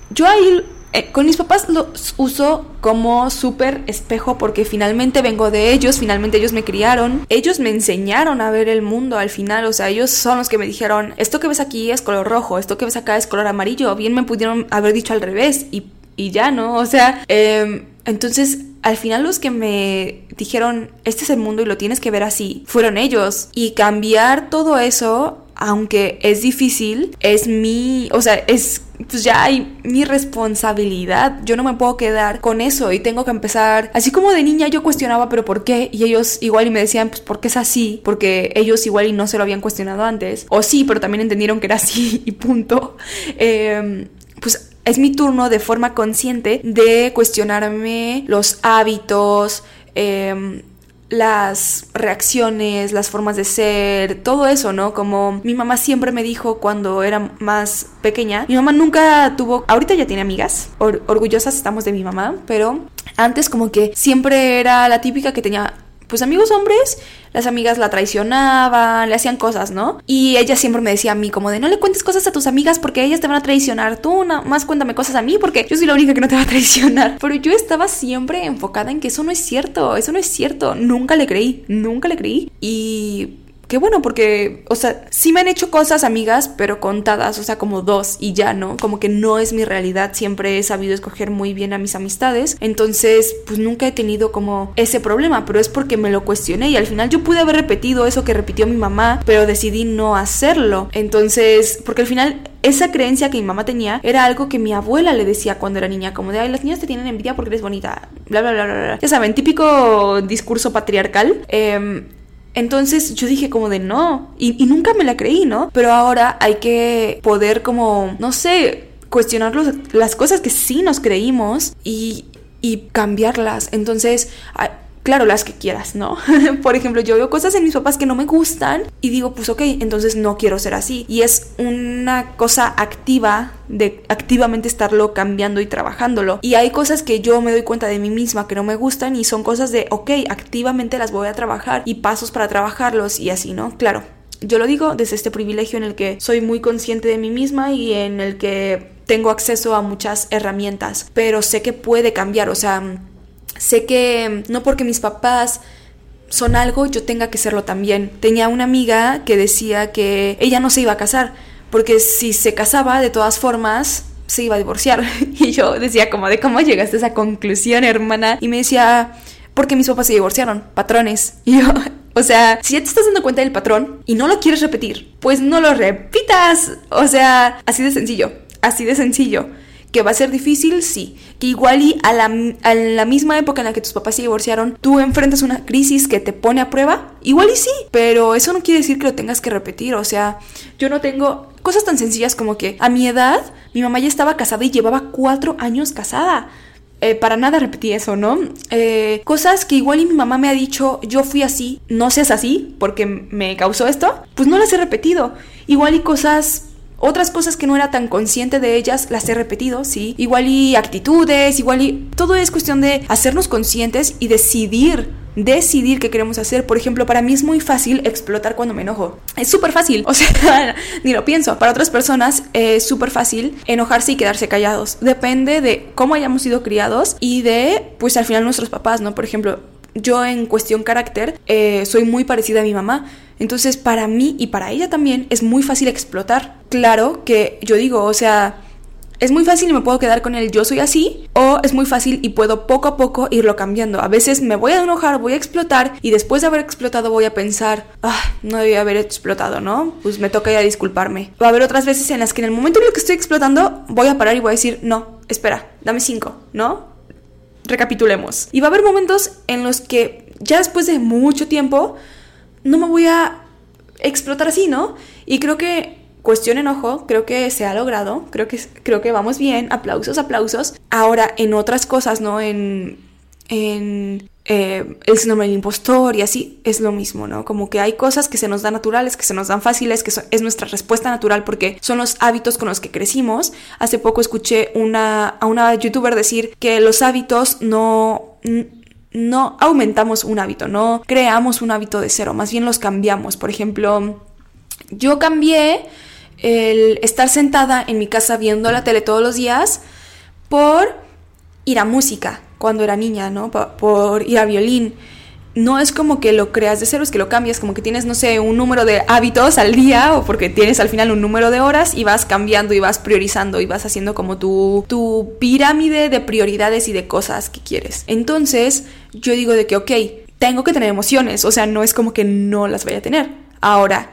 yo 0.10 0.28
ahí 0.28 0.64
eh, 0.94 1.12
con 1.12 1.26
mis 1.26 1.36
papás 1.36 1.68
los 1.68 2.14
uso 2.18 2.66
como 2.80 3.30
súper 3.30 3.84
espejo 3.88 4.38
porque 4.38 4.64
finalmente 4.64 5.22
vengo 5.22 5.52
de 5.52 5.74
ellos, 5.74 6.00
finalmente 6.00 6.38
ellos 6.38 6.54
me 6.54 6.64
criaron, 6.64 7.26
ellos 7.30 7.60
me 7.60 7.70
enseñaron 7.70 8.40
a 8.40 8.52
ver 8.52 8.70
el 8.70 8.82
mundo 8.82 9.18
al 9.18 9.30
final, 9.30 9.66
o 9.66 9.74
sea, 9.74 9.90
ellos 9.90 10.10
son 10.10 10.38
los 10.38 10.48
que 10.48 10.58
me 10.58 10.66
dijeron, 10.66 11.14
esto 11.18 11.40
que 11.40 11.50
ves 11.50 11.60
aquí 11.60 11.92
es 11.92 12.02
color 12.02 12.28
rojo, 12.28 12.58
esto 12.58 12.78
que 12.78 12.86
ves 12.86 12.96
acá 12.96 13.18
es 13.18 13.28
color 13.28 13.48
amarillo, 13.48 13.96
bien 13.96 14.14
me 14.14 14.24
pudieron 14.24 14.66
haber 14.72 14.94
dicho 14.94 15.14
al 15.14 15.22
revés 15.22 15.66
y 15.72 15.82
y 16.18 16.32
ya, 16.32 16.52
¿no? 16.52 16.76
O 16.76 16.86
sea, 16.86 17.24
em, 17.30 17.86
entonces 18.04 18.60
al 18.82 18.98
final 18.98 19.24
los 19.24 19.40
que 19.40 19.52
me 19.52 20.24
dijeron, 20.38 20.92
este 21.04 21.24
es 21.24 21.30
el 21.30 21.40
mundo 21.40 21.62
y 21.62 21.66
lo 21.66 21.78
tienes 21.78 22.00
que 22.00 22.12
ver 22.12 22.24
así, 22.24 22.64
fueron 22.66 22.98
ellos. 22.98 23.50
Y 23.54 23.72
cambiar 23.72 24.50
todo 24.50 24.78
eso, 24.78 25.46
aunque 25.56 26.20
es 26.22 26.42
difícil, 26.42 27.16
es 27.20 27.48
mi, 27.48 28.10
o 28.14 28.22
sea, 28.22 28.36
es 28.36 28.82
pues 29.10 29.24
ya 29.24 29.44
hay 29.44 29.78
mi 29.84 30.06
responsabilidad. 30.06 31.40
Yo 31.44 31.56
no 31.56 31.64
me 31.64 31.74
puedo 31.74 31.98
quedar 31.98 32.42
con 32.42 32.62
eso 32.62 32.92
y 32.92 33.00
tengo 33.00 33.26
que 33.26 33.32
empezar. 33.32 33.92
Así 33.94 34.12
como 34.12 34.32
de 34.32 34.42
niña 34.42 34.68
yo 34.70 34.82
cuestionaba, 34.82 35.30
pero 35.30 35.46
¿por 35.46 35.64
qué? 35.64 35.90
Y 35.92 36.04
ellos 36.04 36.40
igual 36.42 36.68
y 36.68 36.72
me 36.72 36.80
decían, 36.80 37.10
pues 37.10 37.22
porque 37.22 37.50
es 37.50 37.58
así, 37.58 38.02
porque 38.04 38.52
ellos 38.56 38.86
igual 38.86 39.08
y 39.08 39.12
no 39.12 39.28
se 39.28 39.38
lo 39.38 39.44
habían 39.44 39.62
cuestionado 39.62 40.04
antes. 40.04 40.48
O 40.50 40.64
sí, 40.64 40.84
pero 40.84 41.00
también 41.00 41.22
entendieron 41.22 41.60
que 41.60 41.68
era 41.68 41.76
así 41.76 42.24
y 42.26 42.32
punto. 42.32 42.98
Eh, 43.38 44.08
pues 44.42 44.67
es 44.88 44.98
mi 44.98 45.12
turno 45.12 45.50
de 45.50 45.60
forma 45.60 45.94
consciente 45.94 46.62
de 46.64 47.12
cuestionarme 47.14 48.24
los 48.28 48.60
hábitos, 48.62 49.64
em, 49.96 50.62
las 51.10 51.88
reacciones, 51.94 52.92
las 52.92 53.10
formas 53.10 53.36
de 53.36 53.44
ser, 53.44 54.24
todo 54.24 54.48
eso, 54.48 54.74
¿no? 54.74 54.94
Como 54.94 55.42
mi 55.44 55.54
mamá 55.54 55.78
siempre 55.78 56.12
me 56.12 56.24
dijo 56.24 56.60
cuando 56.60 57.04
era 57.04 57.32
más 57.40 57.88
pequeña, 58.02 58.46
mi 58.48 58.56
mamá 58.56 58.72
nunca 58.72 59.36
tuvo, 59.38 59.66
ahorita 59.68 59.94
ya 59.94 60.08
tiene 60.08 60.22
amigas, 60.22 60.70
orgullosas 60.80 61.56
estamos 61.56 61.86
de 61.86 61.94
mi 61.94 62.04
mamá, 62.04 62.36
pero 62.46 62.80
antes 63.16 63.50
como 63.50 63.72
que 63.72 63.92
siempre 63.96 64.60
era 64.60 64.88
la 64.90 65.02
típica 65.02 65.34
que 65.34 65.42
tenía 65.42 65.74
pues 66.08 66.22
amigos 66.22 66.52
hombres, 66.52 67.00
las 67.34 67.48
amigas 67.48 67.78
la 67.78 67.90
traicionaban, 67.90 69.10
le 69.10 69.16
hacían 69.16 69.38
cosas, 69.38 69.72
¿no? 69.72 70.00
Y 70.08 70.38
ella 70.38 70.56
siempre 70.56 70.82
me 70.82 70.92
decía 70.92 71.12
a 71.12 71.16
mí 71.16 71.30
como 71.30 71.52
de 71.52 71.60
no 71.60 71.68
le 71.68 71.80
cuentes 71.80 72.04
cosas 72.04 72.26
a 72.28 72.32
tus 72.32 72.48
amigas 72.48 72.80
porque 72.80 73.04
ellas 73.04 73.20
te 73.20 73.28
van 73.28 73.38
a 73.38 73.44
traicionar, 73.44 73.98
tú 73.98 74.24
nada 74.24 74.42
más 74.42 74.66
cuéntame 74.66 74.96
cosas 74.96 75.16
a 75.16 75.22
mí 75.22 75.38
porque 75.40 75.66
yo 75.70 75.78
soy 75.78 75.86
la 75.86 75.94
única 75.94 76.14
que 76.14 76.22
no 76.22 76.28
te 76.28 76.36
va 76.36 76.42
a 76.42 76.46
traicionar. 76.46 77.18
Pero 77.20 77.36
yo 77.36 77.52
estaba 77.52 77.88
siempre 77.88 78.46
enfocada 78.46 78.92
en 78.92 79.00
que 79.00 79.10
eso 79.10 79.24
no 79.24 79.32
es 79.32 79.40
cierto, 79.40 79.96
eso 79.98 80.12
no 80.12 80.20
es 80.20 80.28
cierto, 80.28 80.76
nunca 80.76 81.16
le 81.16 81.28
creí, 81.28 81.64
nunca 81.68 82.08
le 82.08 82.18
creí. 82.18 82.52
Y 82.62 83.36
Qué 83.68 83.78
bueno, 83.78 84.02
porque, 84.02 84.64
o 84.70 84.76
sea, 84.76 85.06
sí 85.12 85.34
me 85.34 85.42
han 85.42 85.50
hecho 85.50 85.70
cosas, 85.70 86.06
amigas, 86.06 86.50
pero 86.58 86.80
contadas, 86.80 87.38
o 87.38 87.44
sea, 87.44 87.58
como 87.58 87.82
dos 87.82 88.16
y 88.20 88.32
ya, 88.32 88.54
¿no? 88.54 88.78
Como 88.78 89.00
que 89.00 89.10
no 89.10 89.40
es 89.40 89.52
mi 89.52 89.66
realidad, 89.66 90.12
siempre 90.14 90.58
he 90.58 90.64
sabido 90.64 90.94
escoger 90.94 91.32
muy 91.32 91.54
bien 91.54 91.74
a 91.74 91.78
mis 91.78 91.94
amistades, 91.94 92.56
entonces, 92.62 93.36
pues 93.46 93.60
nunca 93.60 93.86
he 93.86 93.92
tenido 93.92 94.32
como 94.32 94.72
ese 94.78 95.02
problema, 95.02 95.46
pero 95.46 95.60
es 95.60 95.68
porque 95.68 95.98
me 95.98 96.10
lo 96.10 96.24
cuestioné 96.24 96.70
y 96.70 96.78
al 96.78 96.88
final 96.88 97.10
yo 97.10 97.26
pude 97.26 97.40
haber 97.40 97.58
repetido 97.58 98.08
eso 98.08 98.24
que 98.24 98.34
repitió 98.34 98.66
mi 98.68 98.78
mamá, 98.78 99.20
pero 99.26 99.46
decidí 99.46 99.84
no 99.84 100.16
hacerlo. 100.16 100.90
Entonces, 100.94 101.82
porque 101.86 102.04
al 102.04 102.08
final 102.08 102.42
esa 102.64 102.92
creencia 102.92 103.30
que 103.30 103.38
mi 103.38 103.44
mamá 103.44 103.66
tenía 103.66 104.00
era 104.04 104.24
algo 104.24 104.48
que 104.48 104.60
mi 104.60 104.74
abuela 104.74 105.14
le 105.14 105.26
decía 105.26 105.60
cuando 105.60 105.80
era 105.80 105.90
niña, 105.90 106.14
como 106.14 106.32
de, 106.32 106.40
ay, 106.40 106.50
las 106.50 106.64
niñas 106.64 106.80
te 106.80 106.88
tienen 106.88 107.08
envidia 107.08 107.36
porque 107.36 107.50
eres 107.50 107.62
bonita, 107.62 108.08
bla, 108.30 108.42
bla, 108.42 108.54
bla, 108.54 108.64
bla. 108.66 109.00
Ya 109.02 109.08
saben, 109.10 109.36
típico 109.36 110.22
discurso 110.22 110.72
patriarcal. 110.72 111.42
Eh, 111.50 112.06
entonces 112.58 113.14
yo 113.14 113.28
dije 113.28 113.52
como 113.52 113.70
de 113.70 113.78
no, 113.78 114.34
y, 114.40 114.66
nunca 114.66 114.96
me 114.96 115.04
la 115.04 115.16
creí, 115.16 115.46
¿no? 115.46 115.70
Pero 115.74 115.92
ahora 115.94 116.38
hay 116.40 116.56
que 116.56 117.20
poder 117.22 117.62
como, 117.62 118.16
no 118.18 118.32
sé, 118.32 118.90
cuestionar 119.10 119.54
las 119.94 120.16
cosas 120.16 120.42
que 120.42 120.50
sí 120.50 120.82
nos 120.82 121.00
creímos 121.00 121.74
y, 121.84 122.26
y 122.60 122.88
cambiarlas. 122.92 123.70
Entonces 123.74 124.30
claro, 125.08 125.26
las 125.26 125.46
que 125.46 125.54
quieras, 125.54 125.96
¿no? 125.96 126.18
Por 126.62 126.76
ejemplo, 126.76 127.00
yo 127.00 127.16
veo 127.16 127.30
cosas 127.30 127.56
en 127.56 127.64
mis 127.64 127.74
papás 127.74 127.98
que 127.98 128.06
no 128.06 128.14
me 128.14 128.26
gustan 128.26 128.84
y 129.00 129.10
digo, 129.10 129.34
pues 129.34 129.48
ok, 129.48 129.62
entonces 129.80 130.18
no 130.18 130.38
quiero 130.38 130.60
ser 130.60 130.74
así. 130.74 131.06
Y 131.08 131.22
es 131.22 131.54
una 131.58 132.36
cosa 132.36 132.74
activa 132.76 133.54
de 133.70 134.04
activamente 134.10 134.68
estarlo 134.68 135.14
cambiando 135.14 135.62
y 135.62 135.66
trabajándolo. 135.66 136.40
Y 136.42 136.56
hay 136.56 136.72
cosas 136.72 137.04
que 137.04 137.22
yo 137.22 137.40
me 137.40 137.54
doy 137.54 137.64
cuenta 137.64 137.88
de 137.88 138.00
mí 138.00 138.10
misma 138.10 138.50
que 138.50 138.56
no 138.56 138.66
me 138.66 138.76
gustan 138.76 139.16
y 139.16 139.24
son 139.24 139.44
cosas 139.44 139.72
de, 139.72 139.88
ok, 139.92 140.12
activamente 140.30 140.98
las 140.98 141.14
voy 141.14 141.30
a 141.30 141.34
trabajar 141.34 141.84
y 141.86 141.96
pasos 141.96 142.32
para 142.32 142.50
trabajarlos 142.50 143.18
y 143.22 143.30
así, 143.30 143.54
¿no? 143.54 143.78
Claro. 143.78 144.04
Yo 144.42 144.60
lo 144.60 144.68
digo 144.68 144.96
desde 144.96 145.16
este 145.16 145.32
privilegio 145.32 145.78
en 145.78 145.86
el 145.86 145.96
que 145.96 146.18
soy 146.20 146.42
muy 146.42 146.60
consciente 146.60 147.08
de 147.08 147.18
mí 147.18 147.30
misma 147.30 147.72
y 147.72 147.94
en 147.94 148.20
el 148.20 148.38
que 148.38 148.92
tengo 149.06 149.30
acceso 149.30 149.74
a 149.74 149.82
muchas 149.82 150.28
herramientas, 150.32 151.10
pero 151.14 151.42
sé 151.42 151.62
que 151.62 151.72
puede 151.72 152.12
cambiar, 152.12 152.50
o 152.50 152.56
sea, 152.56 152.84
Sé 153.58 153.86
que 153.86 154.44
no 154.50 154.64
porque 154.64 154.84
mis 154.84 155.00
papás 155.00 155.62
son 156.30 156.56
algo, 156.56 156.86
yo 156.86 157.04
tenga 157.04 157.30
que 157.30 157.38
serlo 157.38 157.64
también. 157.64 158.12
Tenía 158.20 158.48
una 158.48 158.66
amiga 158.66 159.24
que 159.26 159.38
decía 159.38 159.92
que 159.92 160.38
ella 160.40 160.60
no 160.60 160.70
se 160.70 160.82
iba 160.82 160.92
a 160.92 160.98
casar, 160.98 161.34
porque 161.70 162.00
si 162.00 162.34
se 162.34 162.54
casaba, 162.54 163.02
de 163.02 163.10
todas 163.10 163.40
formas, 163.40 164.06
se 164.28 164.44
iba 164.44 164.56
a 164.56 164.58
divorciar. 164.58 165.04
Y 165.40 165.52
yo 165.52 165.80
decía 165.80 166.10
como 166.10 166.28
de 166.28 166.40
cómo 166.40 166.60
llegaste 166.62 166.98
a 166.98 167.00
esa 167.00 167.14
conclusión, 167.14 167.84
hermana. 167.84 168.38
Y 168.42 168.48
me 168.48 168.58
decía, 168.58 169.14
porque 169.54 169.76
mis 169.76 169.88
papás 169.88 170.08
se 170.08 170.14
divorciaron, 170.14 170.64
patrones. 170.74 171.36
Y 171.46 171.60
yo, 171.60 171.68
o 172.14 172.24
sea, 172.24 172.60
si 172.64 172.74
ya 172.74 172.80
te 172.80 172.86
estás 172.86 173.06
dando 173.06 173.22
cuenta 173.22 173.42
del 173.42 173.52
patrón 173.52 174.02
y 174.06 174.16
no 174.16 174.28
lo 174.28 174.40
quieres 174.40 174.62
repetir, 174.62 175.14
pues 175.20 175.40
no 175.40 175.62
lo 175.62 175.74
repitas. 175.74 176.72
O 176.90 177.08
sea, 177.08 177.62
así 177.66 177.84
de 177.84 177.92
sencillo, 177.92 178.32
así 178.62 178.86
de 178.86 178.96
sencillo. 178.96 179.50
¿Que 179.92 180.02
va 180.02 180.12
a 180.12 180.14
ser 180.14 180.32
difícil? 180.32 180.84
Sí. 180.84 181.16
Que 181.40 181.48
igual 181.48 181.82
y 181.82 181.98
a 182.04 182.14
la, 182.14 182.32
a 182.64 182.74
la, 182.76 183.06
misma 183.06 183.38
época 183.38 183.62
en 183.62 183.66
la 183.66 183.74
que 183.74 183.82
tus 183.82 183.94
papás 183.94 184.16
se 184.16 184.22
divorciaron, 184.22 184.78
tú 184.82 185.00
enfrentas 185.00 185.42
una 185.42 185.66
crisis 185.66 186.08
que 186.08 186.20
te 186.20 186.34
pone 186.34 186.62
a 186.62 186.70
prueba. 186.70 187.14
Igual 187.24 187.50
y 187.54 187.56
sí, 187.56 187.72
pero 187.92 188.36
eso 188.36 188.54
no 188.54 188.62
quiere 188.62 188.82
decir 188.82 189.00
que 189.00 189.06
lo 189.06 189.14
tengas 189.14 189.42
que 189.42 189.50
repetir. 189.50 189.96
O 189.96 190.04
sea, 190.04 190.40
yo 190.78 190.90
no 190.90 191.02
tengo 191.02 191.48
cosas 191.62 191.86
tan 191.86 191.98
sencillas 191.98 192.36
como 192.36 192.58
que 192.58 192.78
a 192.80 192.90
mi 192.90 193.08
edad 193.08 193.42
mi 193.74 193.84
mamá 193.84 194.00
ya 194.00 194.08
estaba 194.08 194.38
casada 194.38 194.66
y 194.66 194.72
llevaba 194.72 195.12
cuatro 195.12 195.56
años 195.60 195.92
casada. 195.92 196.50
eh, 197.00 197.14
para 197.14 197.38
nada 197.38 197.60
repetí 197.60 197.92
eso, 197.92 198.16
¿no? 198.16 198.40
Eh, 198.72 199.22
cosas 199.24 199.66
que 199.66 199.76
igual 199.76 200.00
y 200.00 200.08
mi 200.08 200.16
mamá 200.16 200.40
me 200.40 200.50
ha 200.50 200.54
dicho, 200.54 201.00
yo 201.04 201.24
fui 201.24 201.44
así, 201.44 201.80
no 201.90 202.10
seas 202.10 202.32
así, 202.32 202.76
porque 202.80 203.06
me 203.06 203.56
causó 203.56 203.88
esto, 203.88 204.24
pues 204.34 204.48
no 204.48 204.58
las 204.58 204.74
he 204.74 204.78
repetido. 204.78 205.36
Igual 205.68 205.94
y 205.94 206.00
cosas 206.00 206.70
otras 207.00 207.32
cosas 207.32 207.58
que 207.58 207.68
no 207.68 207.76
era 207.76 207.92
tan 207.92 208.08
consciente 208.08 208.60
de 208.60 208.76
ellas 208.76 209.08
las 209.10 209.28
he 209.30 209.34
repetido, 209.34 209.84
sí. 209.84 210.16
Igual 210.18 210.48
y 210.48 210.76
actitudes, 210.76 211.60
igual 211.60 211.82
y... 211.82 212.10
Todo 212.16 212.36
es 212.36 212.52
cuestión 212.52 212.82
de 212.82 213.06
hacernos 213.08 213.48
conscientes 213.48 214.16
y 214.20 214.28
decidir 214.28 215.14
decidir 215.38 216.00
qué 216.00 216.10
queremos 216.10 216.40
hacer. 216.40 216.66
Por 216.66 216.78
ejemplo, 216.78 217.06
para 217.06 217.22
mí 217.22 217.32
es 217.32 217.44
muy 217.44 217.60
fácil 217.60 218.02
explotar 218.06 218.56
cuando 218.56 218.74
me 218.74 218.82
enojo. 218.82 219.20
Es 219.36 219.48
súper 219.48 219.72
fácil, 219.72 220.04
o 220.08 220.14
sea, 220.14 220.76
ni 221.04 221.14
lo 221.14 221.24
pienso. 221.24 221.60
Para 221.60 221.72
otras 221.72 221.90
personas 221.90 222.44
es 222.54 222.88
súper 222.88 223.12
fácil 223.12 223.56
enojarse 223.68 224.14
y 224.14 224.16
quedarse 224.16 224.48
callados. 224.48 224.98
Depende 225.00 225.62
de 225.62 225.92
cómo 225.96 226.16
hayamos 226.16 226.42
sido 226.42 226.64
criados 226.64 227.16
y 227.20 227.44
de, 227.44 227.94
pues 228.00 228.18
al 228.18 228.26
final 228.26 228.44
nuestros 228.44 228.70
papás, 228.70 229.00
¿no? 229.00 229.14
Por 229.14 229.24
ejemplo, 229.24 229.60
yo 229.94 230.26
en 230.26 230.48
cuestión 230.48 230.84
carácter 230.84 231.40
eh, 231.46 231.86
soy 231.86 232.04
muy 232.04 232.24
parecida 232.24 232.62
a 232.62 232.64
mi 232.64 232.74
mamá. 232.74 233.06
Entonces, 233.40 233.78
para 233.78 234.08
mí 234.08 234.36
y 234.40 234.48
para 234.48 234.72
ella 234.72 234.90
también 234.90 235.28
es 235.30 235.44
muy 235.44 235.64
fácil 235.64 235.88
explotar. 235.88 236.56
Claro 236.70 237.24
que 237.24 237.60
yo 237.62 237.76
digo, 237.76 238.04
o 238.04 238.14
sea, 238.14 238.62
es 239.20 239.32
muy 239.32 239.44
fácil 239.46 239.70
y 239.70 239.74
me 239.74 239.82
puedo 239.82 239.98
quedar 239.98 240.22
con 240.22 240.36
el 240.36 240.52
yo 240.52 240.64
soy 240.64 240.80
así, 240.80 241.28
o 241.34 241.60
es 241.64 241.74
muy 241.74 241.86
fácil 241.86 242.20
y 242.22 242.30
puedo 242.30 242.68
poco 242.68 242.88
a 242.88 242.98
poco 242.98 243.28
irlo 243.32 243.56
cambiando. 243.56 244.00
A 244.00 244.08
veces 244.08 244.42
me 244.42 244.56
voy 244.56 244.74
a 244.74 244.84
enojar, 244.84 245.20
voy 245.20 245.34
a 245.34 245.36
explotar, 245.36 245.94
y 246.02 246.12
después 246.12 246.42
de 246.42 246.48
haber 246.48 246.60
explotado 246.60 247.10
voy 247.10 247.26
a 247.26 247.34
pensar, 247.34 247.88
ah, 248.04 248.22
no 248.44 248.58
debía 248.58 248.82
haber 248.82 248.98
explotado, 248.98 249.60
¿no? 249.60 249.96
Pues 250.04 250.20
me 250.20 250.30
toca 250.30 250.52
ya 250.52 250.60
disculparme. 250.60 251.32
Va 251.42 251.48
a 251.48 251.50
haber 251.50 251.64
otras 251.64 251.86
veces 251.86 252.10
en 252.12 252.20
las 252.20 252.34
que 252.34 252.42
en 252.42 252.46
el 252.46 252.52
momento 252.52 252.80
en 252.80 252.86
el 252.86 252.94
que 252.94 253.00
estoy 253.00 253.16
explotando, 253.16 253.86
voy 253.88 254.08
a 254.08 254.18
parar 254.18 254.36
y 254.36 254.40
voy 254.40 254.50
a 254.50 254.52
decir, 254.52 254.80
no, 254.84 255.20
espera, 255.28 255.72
dame 255.82 256.00
cinco, 256.00 256.36
¿no? 256.54 256.86
Recapitulemos. 257.66 258.50
Y 258.52 258.62
va 258.62 258.68
a 258.68 258.70
haber 258.70 258.84
momentos 258.84 259.32
en 259.48 259.64
los 259.64 259.82
que 259.82 260.32
ya 260.40 260.60
después 260.60 260.86
de 260.86 261.00
mucho 261.00 261.48
tiempo, 261.48 261.98
no 262.68 262.78
me 262.78 262.88
voy 262.88 263.08
a 263.08 263.44
explotar 264.00 264.48
así, 264.50 264.68
¿no? 264.68 264.96
Y 265.26 265.40
creo 265.40 265.58
que 265.58 265.98
cuestión 266.22 266.58
enojo, 266.58 267.08
creo 267.08 267.26
que 267.26 267.50
se 267.50 267.66
ha 267.66 267.74
logrado, 267.74 268.26
creo 268.30 268.48
que, 268.48 268.60
creo 268.84 269.02
que 269.02 269.12
vamos 269.14 269.38
bien, 269.38 269.72
aplausos, 269.72 270.18
aplausos. 270.18 270.76
Ahora, 270.90 271.34
en 271.38 271.54
otras 271.54 271.86
cosas, 271.86 272.20
¿no? 272.20 272.42
En, 272.42 272.98
en 273.48 274.30
eh, 274.44 274.98
el 275.06 275.18
síndrome 275.18 275.46
del 275.46 275.56
impostor 275.56 276.18
y 276.18 276.22
así 276.22 276.60
es 276.66 276.82
lo 276.82 276.92
mismo, 276.92 277.28
¿no? 277.28 277.46
Como 277.46 277.70
que 277.70 277.80
hay 277.80 277.94
cosas 277.94 278.28
que 278.28 278.38
se 278.38 278.50
nos 278.50 278.62
dan 278.62 278.74
naturales, 278.74 279.16
que 279.16 279.24
se 279.24 279.34
nos 279.34 279.48
dan 279.48 279.62
fáciles, 279.62 280.04
que 280.04 280.12
es 280.32 280.42
nuestra 280.42 280.68
respuesta 280.68 281.10
natural 281.10 281.46
porque 281.46 281.78
son 281.82 281.98
los 281.98 282.18
hábitos 282.20 282.58
con 282.58 282.68
los 282.68 282.82
que 282.82 282.92
crecimos. 282.92 283.54
Hace 283.80 283.98
poco 283.98 284.20
escuché 284.20 284.72
una, 284.76 285.30
a 285.30 285.46
una 285.46 285.74
youtuber 285.76 286.16
decir 286.16 286.54
que 286.60 286.82
los 286.82 287.02
hábitos 287.02 287.62
no 287.62 288.38
no 289.18 289.58
aumentamos 289.60 290.24
un 290.24 290.38
hábito, 290.38 290.68
no 290.68 291.02
creamos 291.06 291.64
un 291.64 291.72
hábito 291.72 292.00
de 292.00 292.10
cero, 292.10 292.36
más 292.36 292.52
bien 292.52 292.66
los 292.66 292.78
cambiamos. 292.78 293.36
Por 293.36 293.50
ejemplo, 293.50 294.22
yo 294.92 295.18
cambié 295.18 295.86
el 296.38 297.00
estar 297.02 297.28
sentada 297.28 297.84
en 297.86 297.98
mi 297.98 298.08
casa 298.08 298.38
viendo 298.38 298.72
la 298.72 298.84
tele 298.84 299.02
todos 299.02 299.24
los 299.24 299.36
días 299.36 299.82
por 300.50 300.96
ir 301.66 301.80
a 301.80 301.86
música 301.86 302.42
cuando 302.60 302.84
era 302.84 302.96
niña, 302.96 303.32
¿no? 303.32 303.50
Por, 303.50 304.22
ir 304.28 304.38
a 304.38 304.46
violín 304.46 304.94
no 305.58 305.80
es 305.80 305.92
como 305.92 306.20
que 306.20 306.34
lo 306.34 306.52
creas 306.52 306.80
de 306.80 306.86
cero, 306.86 307.02
es 307.02 307.10
que 307.10 307.18
lo 307.18 307.30
cambias, 307.30 307.60
como 307.60 307.74
que 307.74 307.82
tienes, 307.82 308.06
no 308.06 308.14
sé, 308.14 308.40
un 308.40 308.58
número 308.58 308.86
de 308.86 309.02
hábitos 309.08 309.58
al 309.58 309.74
día 309.74 310.14
o 310.14 310.24
porque 310.24 310.50
tienes 310.50 310.80
al 310.80 310.88
final 310.88 311.10
un 311.10 311.20
número 311.20 311.50
de 311.50 311.62
horas 311.62 311.96
y 311.96 312.04
vas 312.04 312.28
cambiando 312.28 312.76
y 312.76 312.80
vas 312.80 313.00
priorizando 313.00 313.60
y 313.60 313.66
vas 313.66 313.84
haciendo 313.84 314.14
como 314.14 314.38
tu, 314.38 314.86
tu 314.88 315.34
pirámide 315.40 316.10
de 316.10 316.20
prioridades 316.20 316.88
y 316.88 316.94
de 316.94 317.08
cosas 317.08 317.50
que 317.50 317.60
quieres. 317.60 318.04
Entonces, 318.06 318.84
yo 319.14 319.34
digo 319.34 319.54
de 319.54 319.66
que, 319.66 319.76
ok, 319.76 319.92
tengo 320.38 320.64
que 320.64 320.74
tener 320.74 320.90
emociones, 320.90 321.44
o 321.44 321.52
sea, 321.52 321.66
no 321.66 321.82
es 321.82 321.96
como 321.96 322.14
que 322.14 322.24
no 322.24 322.68
las 322.68 322.86
vaya 322.86 323.00
a 323.00 323.02
tener. 323.02 323.28
Ahora, 323.60 324.12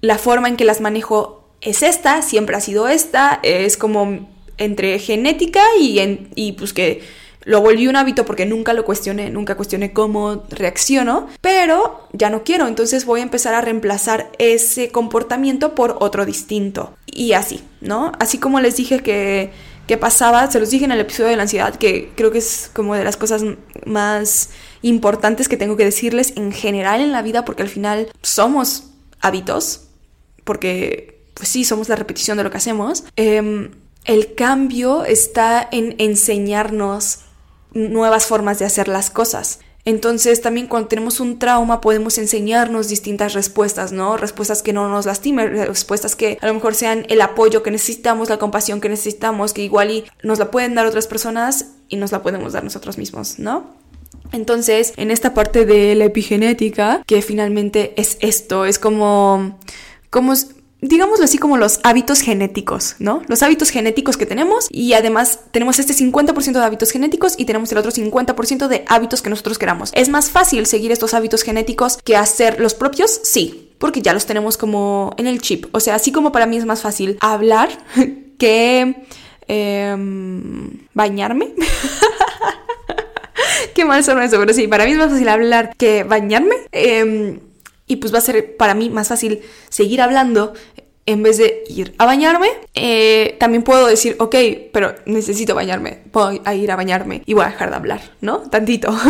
la 0.00 0.16
forma 0.16 0.48
en 0.48 0.56
que 0.56 0.64
las 0.64 0.80
manejo 0.80 1.50
es 1.60 1.82
esta, 1.82 2.22
siempre 2.22 2.56
ha 2.56 2.60
sido 2.60 2.88
esta, 2.88 3.38
es 3.42 3.76
como 3.76 4.30
entre 4.56 4.98
genética 4.98 5.60
y, 5.78 5.98
en, 5.98 6.30
y 6.34 6.52
pues 6.52 6.72
que 6.72 7.02
lo 7.46 7.60
volví 7.60 7.86
un 7.86 7.94
hábito 7.94 8.26
porque 8.26 8.44
nunca 8.44 8.72
lo 8.72 8.84
cuestioné, 8.84 9.30
nunca 9.30 9.54
cuestioné 9.54 9.92
cómo 9.92 10.42
reacciono, 10.50 11.28
pero 11.40 12.08
ya 12.12 12.28
no 12.28 12.42
quiero, 12.42 12.66
entonces 12.66 13.04
voy 13.04 13.20
a 13.20 13.22
empezar 13.22 13.54
a 13.54 13.60
reemplazar 13.60 14.32
ese 14.38 14.90
comportamiento 14.90 15.76
por 15.76 15.96
otro 16.00 16.26
distinto. 16.26 16.96
Y 17.06 17.34
así, 17.34 17.62
¿no? 17.80 18.10
Así 18.18 18.38
como 18.38 18.58
les 18.58 18.76
dije 18.76 18.98
que, 18.98 19.52
que 19.86 19.96
pasaba, 19.96 20.50
se 20.50 20.58
los 20.58 20.70
dije 20.70 20.86
en 20.86 20.90
el 20.90 20.98
episodio 20.98 21.30
de 21.30 21.36
la 21.36 21.42
ansiedad, 21.42 21.76
que 21.76 22.10
creo 22.16 22.32
que 22.32 22.38
es 22.38 22.68
como 22.74 22.96
de 22.96 23.04
las 23.04 23.16
cosas 23.16 23.44
más 23.84 24.50
importantes 24.82 25.48
que 25.48 25.56
tengo 25.56 25.76
que 25.76 25.84
decirles 25.84 26.32
en 26.34 26.50
general 26.50 27.00
en 27.00 27.12
la 27.12 27.22
vida, 27.22 27.44
porque 27.44 27.62
al 27.62 27.68
final 27.68 28.08
somos 28.22 28.90
hábitos, 29.20 29.82
porque 30.42 31.22
pues 31.34 31.48
sí, 31.48 31.64
somos 31.64 31.88
la 31.88 31.94
repetición 31.94 32.38
de 32.38 32.42
lo 32.42 32.50
que 32.50 32.56
hacemos. 32.56 33.04
Em, 33.14 33.70
el 34.04 34.34
cambio 34.34 35.04
está 35.04 35.68
en 35.70 35.94
enseñarnos 35.98 37.20
nuevas 37.76 38.26
formas 38.26 38.58
de 38.58 38.64
hacer 38.64 38.88
las 38.88 39.10
cosas. 39.10 39.60
Entonces 39.84 40.42
también 40.42 40.66
cuando 40.66 40.88
tenemos 40.88 41.20
un 41.20 41.38
trauma 41.38 41.80
podemos 41.80 42.18
enseñarnos 42.18 42.88
distintas 42.88 43.34
respuestas, 43.34 43.92
¿no? 43.92 44.16
Respuestas 44.16 44.62
que 44.62 44.72
no 44.72 44.88
nos 44.88 45.06
lastimen, 45.06 45.48
respuestas 45.52 46.16
que 46.16 46.38
a 46.40 46.46
lo 46.48 46.54
mejor 46.54 46.74
sean 46.74 47.06
el 47.08 47.20
apoyo 47.20 47.62
que 47.62 47.70
necesitamos, 47.70 48.28
la 48.28 48.38
compasión 48.38 48.80
que 48.80 48.88
necesitamos, 48.88 49.52
que 49.52 49.62
igual 49.62 49.92
y 49.92 50.04
nos 50.24 50.40
la 50.40 50.50
pueden 50.50 50.74
dar 50.74 50.86
otras 50.86 51.06
personas 51.06 51.66
y 51.88 51.96
nos 51.96 52.10
la 52.10 52.20
podemos 52.20 52.52
dar 52.52 52.64
nosotros 52.64 52.98
mismos, 52.98 53.38
¿no? 53.38 53.76
Entonces, 54.32 54.92
en 54.96 55.12
esta 55.12 55.34
parte 55.34 55.64
de 55.66 55.94
la 55.94 56.06
epigenética, 56.06 57.04
que 57.06 57.22
finalmente 57.22 57.94
es 57.96 58.18
esto, 58.20 58.64
es 58.64 58.80
como, 58.80 59.56
como 60.10 60.34
digámoslo 60.80 61.24
así 61.24 61.38
como 61.38 61.56
los 61.56 61.80
hábitos 61.82 62.20
genéticos, 62.20 62.96
¿no? 62.98 63.22
Los 63.28 63.42
hábitos 63.42 63.70
genéticos 63.70 64.16
que 64.16 64.26
tenemos 64.26 64.68
y 64.70 64.92
además 64.92 65.40
tenemos 65.50 65.78
este 65.78 65.94
50% 65.94 66.52
de 66.52 66.64
hábitos 66.64 66.90
genéticos 66.90 67.34
y 67.38 67.44
tenemos 67.44 67.72
el 67.72 67.78
otro 67.78 67.90
50% 67.90 68.68
de 68.68 68.84
hábitos 68.88 69.22
que 69.22 69.30
nosotros 69.30 69.58
queramos. 69.58 69.90
¿Es 69.94 70.08
más 70.08 70.30
fácil 70.30 70.66
seguir 70.66 70.92
estos 70.92 71.14
hábitos 71.14 71.42
genéticos 71.42 71.98
que 71.98 72.16
hacer 72.16 72.60
los 72.60 72.74
propios? 72.74 73.20
Sí, 73.22 73.72
porque 73.78 74.02
ya 74.02 74.12
los 74.12 74.26
tenemos 74.26 74.56
como 74.56 75.14
en 75.16 75.26
el 75.26 75.40
chip. 75.40 75.66
O 75.72 75.80
sea, 75.80 75.94
así 75.94 76.12
como 76.12 76.32
para 76.32 76.46
mí 76.46 76.56
es 76.56 76.66
más 76.66 76.82
fácil 76.82 77.16
hablar 77.20 77.70
que 78.38 79.06
em, 79.48 80.86
bañarme. 80.94 81.54
Qué 83.74 83.84
mal 83.84 84.02
son 84.04 84.22
eso, 84.22 84.38
pero 84.38 84.54
sí, 84.54 84.68
para 84.68 84.84
mí 84.84 84.92
es 84.92 84.98
más 84.98 85.10
fácil 85.10 85.28
hablar 85.28 85.74
que 85.76 86.04
bañarme. 86.04 86.54
Eh, 86.72 87.40
y 87.86 87.96
pues 87.96 88.12
va 88.12 88.18
a 88.18 88.22
ser 88.22 88.56
para 88.56 88.74
mí 88.74 88.90
más 88.90 89.08
fácil 89.08 89.42
seguir 89.68 90.00
hablando 90.00 90.54
en 91.06 91.22
vez 91.22 91.38
de 91.38 91.62
ir 91.68 91.94
a 91.98 92.04
bañarme. 92.04 92.48
Eh, 92.74 93.36
también 93.38 93.62
puedo 93.62 93.86
decir, 93.86 94.16
ok, 94.18 94.34
pero 94.72 94.94
necesito 95.06 95.54
bañarme, 95.54 96.02
voy 96.12 96.42
a 96.44 96.54
ir 96.54 96.70
a 96.70 96.76
bañarme 96.76 97.22
y 97.24 97.34
voy 97.34 97.44
a 97.44 97.48
dejar 97.50 97.70
de 97.70 97.76
hablar, 97.76 98.00
¿no? 98.20 98.40
Tantito. 98.50 98.94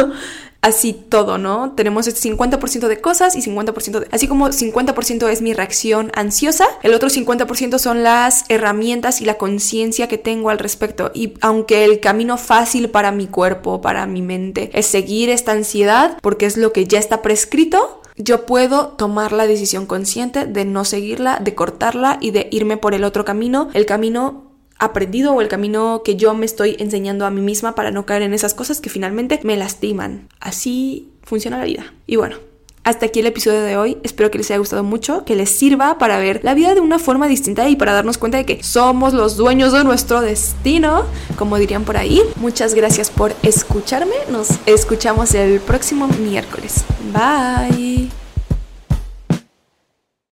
Así 0.63 0.95
todo, 0.95 1.39
¿no? 1.39 1.75
Tenemos 1.77 2.09
este 2.09 2.29
50% 2.29 2.89
de 2.89 3.01
cosas 3.01 3.37
y 3.37 3.41
50% 3.41 4.01
de... 4.01 4.09
Así 4.11 4.27
como 4.27 4.49
50% 4.49 5.29
es 5.29 5.41
mi 5.41 5.53
reacción 5.53 6.11
ansiosa, 6.17 6.67
el 6.83 6.93
otro 6.93 7.09
50% 7.09 7.79
son 7.79 8.03
las 8.03 8.45
herramientas 8.49 9.21
y 9.21 9.27
la 9.27 9.35
conciencia 9.35 10.09
que 10.09 10.19
tengo 10.19 10.51
al 10.51 10.59
respecto. 10.59 11.13
Y 11.15 11.35
aunque 11.41 11.85
el 11.85 12.01
camino 12.01 12.37
fácil 12.37 12.91
para 12.91 13.13
mi 13.13 13.29
cuerpo, 13.29 13.81
para 13.81 14.07
mi 14.07 14.23
mente, 14.23 14.71
es 14.73 14.87
seguir 14.87 15.31
esta 15.31 15.53
ansiedad, 15.53 16.19
porque 16.21 16.47
es 16.47 16.57
lo 16.57 16.73
que 16.73 16.87
ya 16.87 16.99
está 16.99 17.23
prescrito, 17.23 18.01
yo 18.17 18.47
puedo 18.47 18.89
tomar 18.89 19.33
la 19.33 19.47
decisión 19.47 19.87
consciente 19.87 20.47
de 20.47 20.65
no 20.65 20.85
seguirla, 20.85 21.39
de 21.43 21.55
cortarla 21.55 22.19
y 22.21 22.31
de 22.31 22.49
irme 22.51 22.77
por 22.77 22.95
el 22.95 23.05
otro 23.05 23.25
camino, 23.25 23.69
el 23.75 23.87
camino 23.87 24.53
aprendido 24.79 25.33
o 25.33 25.41
el 25.41 25.49
camino 25.49 26.03
que 26.05 26.17
yo 26.17 26.35
me 26.35 26.47
estoy 26.47 26.77
enseñando 26.79 27.27
a 27.27 27.31
mí 27.31 27.41
misma 27.41 27.75
para 27.75 27.91
no 27.91 28.07
caer 28.07 28.23
en 28.23 28.35
esas 28.35 28.55
cosas 28.55 28.81
que 28.81 28.91
finalmente 28.91 29.41
me 29.43 29.57
lastiman. 29.57 30.29
Así 30.41 31.13
funciona 31.23 31.59
la 31.59 31.65
vida. 31.65 31.95
Y 32.07 32.17
bueno, 32.17 32.37
hasta 32.87 33.07
aquí 33.07 33.19
el 33.19 33.27
episodio 33.27 33.63
de 33.63 33.77
hoy. 33.77 33.99
Espero 34.05 34.31
que 34.31 34.39
les 34.39 34.51
haya 34.51 34.59
gustado 34.59 34.85
mucho, 34.85 35.25
que 35.25 35.35
les 35.35 35.51
sirva 35.51 35.99
para 35.99 36.19
ver 36.19 36.41
la 36.45 36.55
vida 36.55 36.73
de 36.73 36.81
una 36.81 37.01
forma 37.01 37.27
distinta 37.27 37.69
y 37.69 37.75
para 37.75 37.93
darnos 37.93 38.17
cuenta 38.17 38.39
de 38.39 38.47
que 38.47 38.63
somos 38.63 39.13
los 39.13 39.37
dueños 39.37 39.73
de 39.73 39.83
nuestro 39.83 40.21
destino, 40.21 41.05
como 41.37 41.59
dirían 41.59 41.85
por 41.85 41.97
ahí. 41.97 42.23
Muchas 42.37 42.75
gracias 42.75 43.11
por 43.11 43.35
escucharme. 43.43 44.15
Nos 44.31 44.51
escuchamos 44.67 45.35
el 45.35 45.59
próximo 45.59 46.07
miércoles. 46.07 46.85
Bye. 47.13 48.26